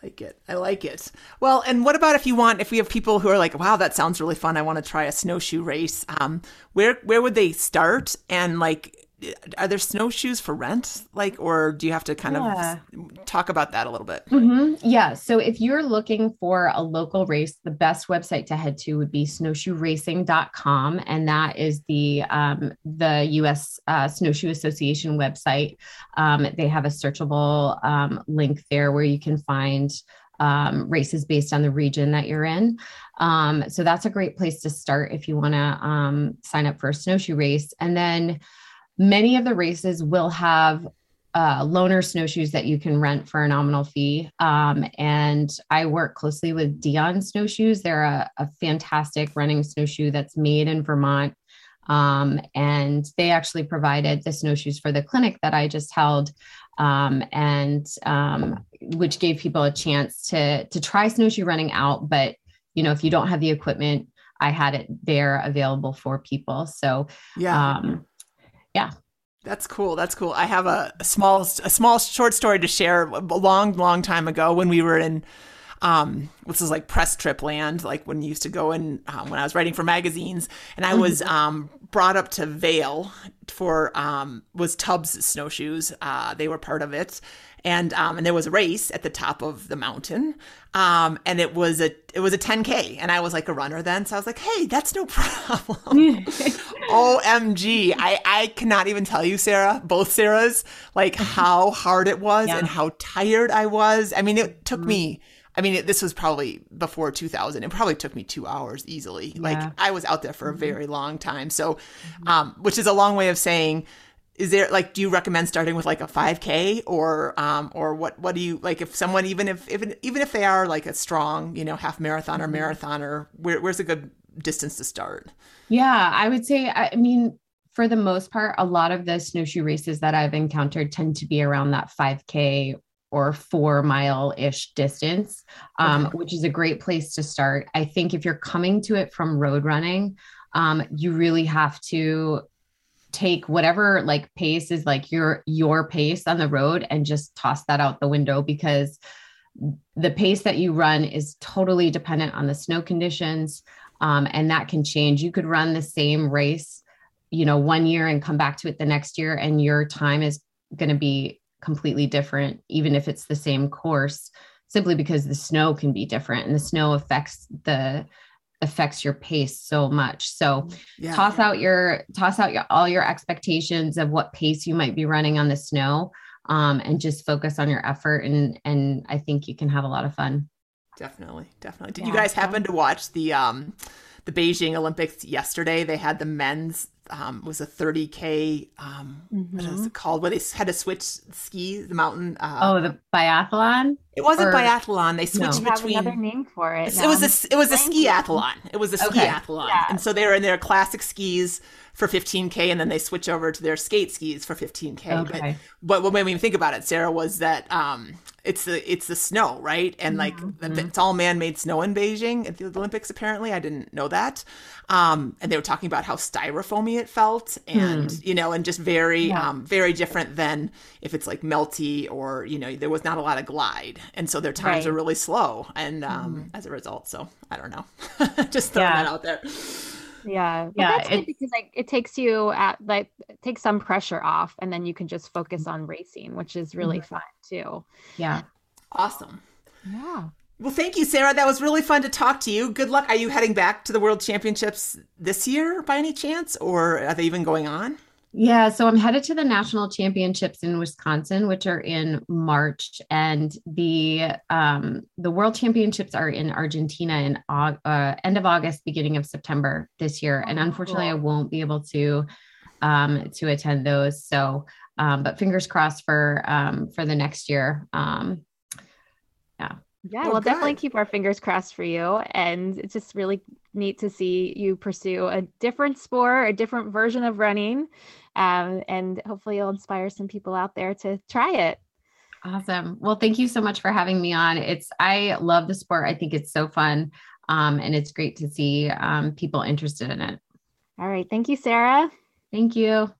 Like 0.03 0.21
it. 0.21 0.39
I 0.47 0.53
like 0.55 0.85
it. 0.85 1.11
Well, 1.39 1.63
and 1.65 1.83
what 1.83 1.95
about 1.95 2.15
if 2.15 2.25
you 2.27 2.35
want, 2.35 2.61
if 2.61 2.71
we 2.71 2.77
have 2.77 2.89
people 2.89 3.19
who 3.19 3.29
are 3.29 3.37
like, 3.37 3.57
wow, 3.57 3.75
that 3.77 3.95
sounds 3.95 4.21
really 4.21 4.35
fun. 4.35 4.57
I 4.57 4.61
want 4.61 4.77
to 4.77 4.89
try 4.89 5.05
a 5.05 5.11
snowshoe 5.11 5.63
race. 5.63 6.05
Um, 6.19 6.41
where, 6.73 6.99
where 7.03 7.21
would 7.21 7.35
they 7.35 7.51
start? 7.51 8.15
And 8.29 8.59
like, 8.59 9.04
are 9.57 9.67
there 9.67 9.77
snowshoes 9.77 10.39
for 10.39 10.53
rent? 10.53 11.03
Like, 11.13 11.35
or 11.39 11.71
do 11.71 11.87
you 11.87 11.93
have 11.93 12.03
to 12.05 12.15
kind 12.15 12.35
yeah. 12.35 12.79
of 12.93 13.25
talk 13.25 13.49
about 13.49 13.71
that 13.71 13.87
a 13.87 13.89
little 13.89 14.05
bit? 14.05 14.25
Mm-hmm. 14.29 14.87
Yeah. 14.87 15.13
So 15.13 15.39
if 15.39 15.61
you're 15.61 15.83
looking 15.83 16.35
for 16.39 16.71
a 16.73 16.81
local 16.81 17.25
race, 17.25 17.57
the 17.63 17.71
best 17.71 18.07
website 18.07 18.45
to 18.47 18.55
head 18.55 18.77
to 18.79 18.97
would 18.97 19.11
be 19.11 19.25
snowshoeracing.com. 19.25 21.01
And 21.05 21.27
that 21.27 21.57
is 21.57 21.81
the, 21.87 22.23
um, 22.23 22.73
the 22.83 23.25
US 23.31 23.79
uh, 23.87 24.07
Snowshoe 24.07 24.49
Association 24.49 25.17
website. 25.17 25.77
Um, 26.17 26.47
they 26.57 26.67
have 26.67 26.85
a 26.85 26.89
searchable 26.89 27.83
um, 27.85 28.23
link 28.27 28.63
there 28.69 28.91
where 28.91 29.03
you 29.03 29.19
can 29.19 29.37
find 29.37 29.91
um, 30.39 30.89
races 30.89 31.23
based 31.23 31.53
on 31.53 31.61
the 31.61 31.71
region 31.71 32.11
that 32.11 32.27
you're 32.27 32.43
in. 32.43 32.77
Um, 33.19 33.69
so 33.69 33.83
that's 33.83 34.05
a 34.05 34.09
great 34.09 34.37
place 34.37 34.59
to 34.61 34.69
start 34.69 35.13
if 35.13 35.27
you 35.29 35.37
want 35.37 35.53
to 35.53 35.59
um, 35.87 36.37
sign 36.43 36.65
up 36.65 36.79
for 36.79 36.89
a 36.89 36.93
snowshoe 36.93 37.35
race. 37.35 37.73
And 37.79 37.95
then 37.95 38.41
Many 38.97 39.37
of 39.37 39.45
the 39.45 39.55
races 39.55 40.03
will 40.03 40.29
have 40.29 40.87
uh, 41.33 41.63
loaner 41.63 42.03
snowshoes 42.03 42.51
that 42.51 42.65
you 42.65 42.79
can 42.79 42.99
rent 42.99 43.27
for 43.27 43.43
a 43.43 43.47
nominal 43.47 43.83
fee. 43.83 44.29
Um, 44.39 44.85
and 44.97 45.49
I 45.69 45.85
work 45.85 46.15
closely 46.15 46.53
with 46.53 46.79
Dion 46.79 47.21
Snowshoes. 47.21 47.81
They're 47.81 48.03
a, 48.03 48.31
a 48.37 48.47
fantastic 48.61 49.31
running 49.35 49.61
snowshoe 49.63 50.11
that's 50.11 50.37
made 50.37 50.69
in 50.69 50.81
Vermont. 50.81 51.33
Um, 51.87 52.39
and 52.55 53.05
they 53.17 53.31
actually 53.31 53.63
provided 53.63 54.23
the 54.23 54.31
snowshoes 54.31 54.79
for 54.79 54.93
the 54.93 55.03
clinic 55.03 55.37
that 55.41 55.53
I 55.53 55.67
just 55.67 55.93
held. 55.93 56.31
Um, 56.77 57.23
and 57.33 57.85
um, 58.05 58.65
which 58.81 59.19
gave 59.19 59.39
people 59.39 59.63
a 59.63 59.71
chance 59.71 60.27
to 60.27 60.65
to 60.67 60.81
try 60.81 61.07
snowshoe 61.07 61.45
running 61.45 61.71
out. 61.71 62.09
But 62.09 62.35
you 62.73 62.83
know, 62.83 62.91
if 62.91 63.03
you 63.03 63.09
don't 63.09 63.27
have 63.27 63.39
the 63.39 63.51
equipment, 63.51 64.07
I 64.39 64.49
had 64.49 64.75
it 64.75 64.87
there 65.05 65.41
available 65.43 65.93
for 65.93 66.19
people. 66.19 66.65
So 66.65 67.07
yeah, 67.37 67.77
um, 67.77 68.05
yeah. 68.75 68.91
That's 69.45 69.67
cool. 69.67 69.95
That's 69.95 70.15
cool. 70.15 70.33
I 70.33 70.45
have 70.45 70.65
a, 70.65 70.91
a, 70.99 71.03
small, 71.03 71.41
a 71.41 71.69
small 71.69 71.97
short 71.97 72.33
story 72.33 72.59
to 72.59 72.67
share. 72.67 73.03
A 73.03 73.19
long, 73.19 73.73
long 73.73 74.01
time 74.01 74.27
ago, 74.27 74.53
when 74.53 74.69
we 74.69 74.81
were 74.81 74.97
in, 74.97 75.23
um, 75.81 76.29
this 76.47 76.61
is 76.61 76.71
like 76.71 76.87
press 76.87 77.15
trip 77.15 77.41
land, 77.41 77.83
like 77.83 78.05
when 78.05 78.21
you 78.21 78.29
used 78.29 78.41
to 78.43 78.49
go 78.49 78.71
in 78.71 79.01
um, 79.07 79.29
when 79.29 79.39
I 79.39 79.43
was 79.43 79.55
writing 79.55 79.73
for 79.73 79.83
magazines, 79.83 80.49
and 80.75 80.85
I 80.85 80.95
was 80.95 81.21
mm-hmm. 81.21 81.33
um, 81.33 81.69
brought 81.91 82.17
up 82.17 82.31
to 82.31 82.45
Vail 82.45 83.11
for 83.55 83.97
um, 83.97 84.43
was 84.53 84.75
Tubbs 84.75 85.25
snowshoes. 85.25 85.93
Uh, 86.01 86.33
they 86.33 86.47
were 86.47 86.57
part 86.57 86.81
of 86.81 86.93
it, 86.93 87.21
and 87.63 87.93
um, 87.93 88.17
and 88.17 88.25
there 88.25 88.33
was 88.33 88.47
a 88.47 88.51
race 88.51 88.91
at 88.91 89.01
the 89.01 89.09
top 89.09 89.41
of 89.41 89.69
the 89.69 89.75
mountain, 89.75 90.35
um, 90.73 91.17
and 91.25 91.39
it 91.39 91.55
was 91.55 91.79
a 91.79 91.95
it 92.13 92.19
was 92.19 92.33
a 92.33 92.37
10k, 92.37 92.97
and 92.99 93.11
I 93.11 93.21
was 93.21 93.33
like 93.33 93.47
a 93.47 93.53
runner 93.53 93.81
then, 93.81 94.05
so 94.05 94.15
I 94.15 94.19
was 94.19 94.27
like, 94.27 94.39
hey, 94.39 94.65
that's 94.67 94.93
no 94.93 95.05
problem. 95.07 96.25
Omg, 96.89 97.93
I 97.97 98.19
I 98.25 98.47
cannot 98.55 98.87
even 98.87 99.05
tell 99.05 99.23
you, 99.25 99.37
Sarah, 99.37 99.81
both 99.83 100.09
Sarahs, 100.09 100.63
like 100.93 101.15
how 101.37 101.71
hard 101.71 102.07
it 102.07 102.19
was 102.19 102.49
yeah. 102.49 102.59
and 102.59 102.67
how 102.67 102.91
tired 102.99 103.51
I 103.51 103.65
was. 103.67 104.13
I 104.15 104.21
mean, 104.21 104.37
it 104.37 104.65
took 104.65 104.81
mm-hmm. 104.81 104.89
me. 104.89 105.21
I 105.57 105.61
mean, 105.61 105.75
it, 105.75 105.87
this 105.87 106.01
was 106.01 106.13
probably 106.13 106.61
before 106.77 107.11
2000. 107.11 107.63
It 107.63 107.69
probably 107.69 107.95
took 107.95 108.15
me 108.15 108.23
two 108.23 108.45
hours 108.45 108.85
easily. 108.87 109.33
Yeah. 109.35 109.41
Like 109.41 109.71
I 109.77 109.91
was 109.91 110.05
out 110.05 110.21
there 110.21 110.33
for 110.33 110.49
a 110.49 110.51
mm-hmm. 110.51 110.59
very 110.59 110.87
long 110.87 111.17
time. 111.17 111.49
So, 111.49 111.75
mm-hmm. 111.75 112.27
um, 112.27 112.55
which 112.59 112.77
is 112.77 112.87
a 112.87 112.93
long 112.93 113.15
way 113.15 113.29
of 113.29 113.37
saying 113.37 113.85
is 114.35 114.51
there 114.51 114.69
like 114.69 114.93
do 114.93 115.01
you 115.01 115.09
recommend 115.09 115.47
starting 115.47 115.75
with 115.75 115.85
like 115.85 116.01
a 116.01 116.07
5k 116.07 116.83
or 116.85 117.39
um 117.39 117.71
or 117.73 117.95
what 117.95 118.19
what 118.19 118.35
do 118.35 118.41
you 118.41 118.59
like 118.61 118.81
if 118.81 118.95
someone 118.95 119.25
even 119.25 119.47
if, 119.47 119.67
if 119.69 119.81
even 120.01 120.21
if 120.21 120.31
they 120.31 120.43
are 120.43 120.67
like 120.67 120.85
a 120.85 120.93
strong 120.93 121.55
you 121.55 121.63
know 121.63 121.75
half 121.75 121.99
marathon 121.99 122.41
or 122.41 122.47
mm-hmm. 122.47 122.57
marathoner 122.57 123.27
where, 123.37 123.61
where's 123.61 123.79
a 123.79 123.83
good 123.83 124.11
distance 124.37 124.75
to 124.75 124.83
start 124.83 125.31
yeah 125.69 126.11
i 126.13 126.27
would 126.27 126.45
say 126.45 126.69
i 126.69 126.93
mean 126.95 127.37
for 127.71 127.87
the 127.87 127.95
most 127.95 128.31
part 128.31 128.55
a 128.57 128.65
lot 128.65 128.91
of 128.91 129.05
the 129.05 129.19
snowshoe 129.19 129.63
races 129.63 130.01
that 130.01 130.13
i've 130.13 130.33
encountered 130.33 130.91
tend 130.91 131.15
to 131.15 131.25
be 131.25 131.41
around 131.41 131.71
that 131.71 131.89
5k 131.97 132.75
or 133.15 133.31
four 133.31 133.81
mile 133.81 134.33
ish 134.37 134.73
distance 134.73 135.45
um, 135.79 136.07
okay. 136.07 136.17
which 136.17 136.33
is 136.33 136.43
a 136.43 136.49
great 136.49 136.81
place 136.81 137.13
to 137.13 137.23
start 137.23 137.65
i 137.73 137.85
think 137.85 138.13
if 138.13 138.25
you're 138.25 138.35
coming 138.35 138.81
to 138.81 138.95
it 138.95 139.13
from 139.13 139.39
road 139.39 139.63
running 139.63 140.17
um, 140.53 140.83
you 140.95 141.13
really 141.13 141.45
have 141.45 141.79
to 141.81 142.41
take 143.13 143.47
whatever 143.47 144.01
like 144.01 144.33
pace 144.35 144.69
is 144.69 144.85
like 144.85 145.13
your 145.13 145.43
your 145.45 145.87
pace 145.87 146.27
on 146.27 146.37
the 146.37 146.49
road 146.49 146.85
and 146.89 147.05
just 147.05 147.33
toss 147.37 147.63
that 147.65 147.79
out 147.79 148.01
the 148.01 148.07
window 148.07 148.41
because 148.41 148.99
the 149.95 150.11
pace 150.11 150.41
that 150.41 150.57
you 150.57 150.73
run 150.73 151.05
is 151.05 151.37
totally 151.39 151.89
dependent 151.89 152.33
on 152.33 152.47
the 152.47 152.53
snow 152.53 152.81
conditions 152.81 153.63
um, 154.01 154.27
and 154.31 154.51
that 154.51 154.67
can 154.67 154.83
change 154.83 155.23
you 155.23 155.31
could 155.31 155.45
run 155.45 155.73
the 155.73 155.81
same 155.81 156.29
race 156.29 156.83
you 157.31 157.45
know 157.45 157.57
one 157.57 157.85
year 157.85 158.07
and 158.07 158.21
come 158.21 158.35
back 158.35 158.57
to 158.57 158.67
it 158.67 158.77
the 158.77 158.85
next 158.85 159.17
year 159.17 159.33
and 159.35 159.63
your 159.63 159.85
time 159.85 160.21
is 160.21 160.41
going 160.75 160.89
to 160.89 160.95
be 160.95 161.39
completely 161.61 162.05
different 162.05 162.61
even 162.69 162.95
if 162.95 163.07
it's 163.07 163.25
the 163.25 163.35
same 163.35 163.69
course 163.69 164.29
simply 164.67 164.95
because 164.95 165.25
the 165.25 165.35
snow 165.35 165.73
can 165.73 165.93
be 165.93 166.05
different 166.05 166.45
and 166.45 166.55
the 166.55 166.59
snow 166.59 166.93
affects 166.93 167.47
the 167.63 168.05
affects 168.61 169.03
your 169.03 169.13
pace 169.13 169.59
so 169.61 169.89
much. 169.89 170.29
So 170.29 170.67
yeah. 170.97 171.15
toss 171.15 171.39
out 171.39 171.59
your 171.59 172.03
toss 172.15 172.39
out 172.39 172.53
your 172.53 172.65
all 172.69 172.87
your 172.87 173.07
expectations 173.07 173.97
of 173.97 174.09
what 174.09 174.33
pace 174.33 174.65
you 174.67 174.75
might 174.75 174.95
be 174.95 175.05
running 175.05 175.37
on 175.37 175.47
the 175.47 175.55
snow 175.55 176.11
um, 176.47 176.81
and 176.83 176.99
just 176.99 177.25
focus 177.25 177.59
on 177.59 177.69
your 177.69 177.85
effort 177.85 178.19
and 178.19 178.59
and 178.65 179.05
I 179.07 179.17
think 179.17 179.47
you 179.47 179.55
can 179.55 179.69
have 179.69 179.83
a 179.83 179.89
lot 179.89 180.05
of 180.05 180.13
fun. 180.13 180.49
Definitely, 180.97 181.47
definitely. 181.59 181.93
Did 181.93 182.01
yeah, 182.01 182.07
you 182.07 182.13
guys 182.13 182.33
happen 182.33 182.63
to 182.63 182.71
watch 182.71 183.11
the 183.11 183.33
um 183.33 183.73
the 184.25 184.31
Beijing 184.31 184.75
Olympics 184.75 185.23
yesterday? 185.23 185.83
They 185.83 185.97
had 185.97 186.19
the 186.19 186.25
men's 186.25 186.87
um, 187.09 187.43
was 187.45 187.61
a 187.61 187.67
30k 187.67 188.69
um, 188.77 189.21
mm-hmm. 189.33 189.57
what 189.57 189.71
was 189.71 189.85
it 189.85 189.93
called 189.93 190.21
where 190.21 190.31
they 190.31 190.39
had 190.53 190.67
to 190.67 190.73
switch 190.73 191.01
ski 191.01 191.81
the 191.81 191.93
mountain 191.95 192.37
uh, 192.39 192.59
oh 192.61 192.81
the 192.81 192.97
biathlon 193.13 193.97
it 194.15 194.23
wasn't 194.23 194.47
or, 194.47 194.51
biathlon 194.51 195.17
they 195.17 195.25
switched 195.25 195.61
no. 195.61 195.71
between 195.71 195.97
another 195.97 196.15
name 196.15 196.45
for 196.45 196.73
it 196.73 196.87
it 196.97 197.07
was 197.07 197.21
a 197.21 197.53
it 197.53 197.57
was 197.57 197.71
a 197.71 197.77
skiathlon 197.77 198.55
it 198.73 198.77
was 198.77 198.93
a 198.93 199.07
okay. 199.07 199.27
skiathlon 199.27 199.67
yeah. 199.67 199.85
and 199.89 199.99
so 200.01 200.13
they 200.13 200.25
were 200.25 200.33
in 200.33 200.41
their 200.41 200.57
classic 200.57 201.01
skis 201.01 201.61
for 201.93 202.07
15k 202.07 202.57
and 202.69 202.79
then 202.79 202.89
they 202.89 202.99
switch 202.99 203.29
over 203.29 203.51
to 203.51 203.61
their 203.61 203.77
skate 203.77 204.11
skis 204.11 204.45
for 204.45 204.55
15k 204.55 205.29
okay. 205.29 205.57
but 205.81 206.01
but 206.03 206.11
when 206.11 206.25
we 206.25 206.37
think 206.37 206.55
about 206.55 206.73
it 206.73 206.83
sarah 206.83 207.11
was 207.11 207.39
that 207.39 207.71
um 207.71 208.15
it's 208.45 208.65
the 208.65 208.91
it's 208.91 209.07
the 209.07 209.15
snow 209.15 209.59
right 209.59 209.95
and 209.99 210.17
like 210.17 210.37
mm-hmm. 210.37 210.79
it's 210.79 210.97
all 210.97 211.13
man-made 211.13 211.57
snow 211.57 211.81
in 211.81 211.93
beijing 211.93 212.47
at 212.47 212.57
the 212.57 212.65
olympics 212.65 213.09
apparently 213.09 213.51
i 213.51 213.59
didn't 213.59 213.93
know 213.93 214.07
that 214.07 214.43
um 214.89 215.35
and 215.41 215.51
they 215.51 215.55
were 215.55 215.61
talking 215.61 215.87
about 215.87 216.05
how 216.05 216.15
styrofoamy 216.15 216.99
it 216.99 217.09
felt 217.09 217.57
and 217.67 218.09
mm. 218.09 218.25
you 218.25 218.35
know 218.35 218.51
and 218.51 218.63
just 218.63 218.79
very 218.79 219.25
yeah. 219.25 219.49
um 219.49 219.65
very 219.65 219.91
different 219.93 220.35
than 220.35 220.71
if 221.01 221.13
it's 221.13 221.27
like 221.27 221.41
melty 221.41 222.09
or 222.09 222.45
you 222.45 222.59
know 222.59 222.75
there 222.75 222.89
was 222.89 223.03
not 223.03 223.17
a 223.17 223.21
lot 223.21 223.37
of 223.37 223.45
glide 223.45 223.99
and 224.13 224.29
so 224.29 224.39
their 224.39 224.53
times 224.53 224.85
right. 224.85 224.91
are 224.91 224.93
really 224.93 225.15
slow 225.15 225.67
and 225.75 226.03
um 226.05 226.35
mm. 226.35 226.49
as 226.57 226.65
a 226.65 226.69
result 226.69 227.07
so 227.07 227.27
i 227.49 227.57
don't 227.57 227.71
know 227.71 227.85
just 228.51 228.73
throwing 228.73 228.89
yeah. 228.89 229.03
that 229.03 229.09
out 229.09 229.23
there 229.23 229.41
yeah 230.25 230.69
yeah 230.75 230.97
that's 230.97 231.25
because 231.25 231.51
like 231.51 231.71
it 231.73 231.87
takes 231.87 232.17
you 232.17 232.51
at 232.51 232.77
like 232.85 233.11
it 233.29 233.41
takes 233.41 233.61
some 233.61 233.79
pressure 233.79 234.21
off 234.23 234.55
and 234.59 234.71
then 234.71 234.85
you 234.85 234.93
can 234.93 235.07
just 235.07 235.31
focus 235.33 235.67
on 235.67 235.85
racing 235.85 236.35
which 236.35 236.55
is 236.55 236.75
really 236.75 236.99
mm-hmm. 236.99 237.15
fun 237.15 237.21
too. 237.47 237.83
Yeah. 238.17 238.41
Awesome. 238.91 239.41
Yeah. 239.89 240.29
Well 240.59 240.73
thank 240.73 240.95
you 240.97 241.05
sarah. 241.05 241.33
That 241.33 241.45
was 241.45 241.61
really 241.61 241.81
fun 241.81 242.01
to 242.01 242.09
talk 242.09 242.39
to 242.41 242.51
you. 242.51 242.71
Good 242.71 242.89
luck. 242.89 243.07
Are 243.09 243.15
you 243.15 243.29
heading 243.29 243.53
back 243.53 243.85
to 243.85 243.93
the 243.93 243.99
world 243.99 244.21
championships 244.21 244.97
this 245.19 245.47
year 245.47 245.81
by 245.81 245.97
any 245.97 246.13
chance 246.13 246.55
or 246.57 246.99
are 246.99 247.13
they 247.13 247.23
even 247.23 247.43
going 247.43 247.67
on 247.67 247.97
yeah, 248.37 248.67
so 248.67 248.85
I'm 248.85 248.97
headed 248.97 249.23
to 249.25 249.33
the 249.33 249.45
national 249.45 249.89
championships 249.89 250.61
in 250.61 250.77
Wisconsin, 250.77 251.47
which 251.47 251.67
are 251.67 251.79
in 251.79 252.21
March, 252.27 253.01
and 253.09 253.49
the 253.65 254.31
um, 254.49 255.03
the 255.17 255.31
world 255.31 255.55
championships 255.55 256.13
are 256.13 256.27
in 256.27 256.51
Argentina 256.51 257.13
in 257.21 257.39
uh, 257.47 258.15
end 258.25 258.37
of 258.37 258.45
August, 258.45 258.83
beginning 258.83 259.15
of 259.15 259.25
September 259.25 259.89
this 259.99 260.21
year. 260.21 260.43
And 260.45 260.59
oh, 260.59 260.63
unfortunately, 260.63 261.05
cool. 261.05 261.17
I 261.17 261.21
won't 261.21 261.49
be 261.49 261.61
able 261.61 261.79
to 261.93 262.25
um, 262.81 263.29
to 263.35 263.47
attend 263.47 263.87
those. 263.87 264.25
So, 264.25 264.65
um, 264.97 265.23
but 265.23 265.39
fingers 265.39 265.65
crossed 265.65 266.03
for 266.03 266.43
um, 266.45 266.89
for 266.89 267.05
the 267.05 267.15
next 267.15 267.49
year. 267.49 267.87
Um, 267.93 268.41
yeah. 269.61 269.75
Yeah, 270.07 270.23
well, 270.23 270.33
we'll 270.33 270.41
definitely 270.41 270.75
keep 270.75 270.93
our 270.93 271.05
fingers 271.05 271.39
crossed 271.39 271.73
for 271.73 271.83
you. 271.83 272.17
And 272.31 272.77
it's 272.77 272.93
just 272.93 273.15
really 273.15 273.41
neat 273.73 273.99
to 273.99 274.09
see 274.09 274.53
you 274.55 274.75
pursue 274.75 275.27
a 275.27 275.41
different 275.59 275.97
sport, 275.97 276.49
a 276.49 276.53
different 276.53 276.91
version 276.91 277.23
of 277.23 277.39
running. 277.39 277.87
Um, 278.35 278.83
and 278.87 279.21
hopefully 279.25 279.57
you'll 279.57 279.69
inspire 279.69 280.09
some 280.09 280.27
people 280.27 280.53
out 280.53 280.75
there 280.75 280.93
to 280.95 281.19
try 281.29 281.51
it. 281.51 281.79
Awesome. 282.43 282.97
Well, 282.99 283.15
thank 283.15 283.39
you 283.39 283.47
so 283.47 283.59
much 283.59 283.81
for 283.81 283.91
having 283.91 284.21
me 284.21 284.33
on. 284.33 284.57
It's 284.57 284.89
I 284.99 285.37
love 285.41 285.67
the 285.67 285.73
sport. 285.73 286.07
I 286.07 286.13
think 286.13 286.33
it's 286.33 286.51
so 286.51 286.67
fun. 286.67 287.11
Um, 287.49 287.79
and 287.79 287.95
it's 287.95 288.11
great 288.11 288.37
to 288.37 288.49
see 288.49 288.89
um, 288.89 289.33
people 289.33 289.61
interested 289.61 290.09
in 290.11 290.21
it. 290.21 290.39
All 290.99 291.07
right. 291.07 291.27
Thank 291.29 291.49
you, 291.49 291.57
Sarah. 291.57 292.09
Thank 292.51 292.75
you. 292.75 293.11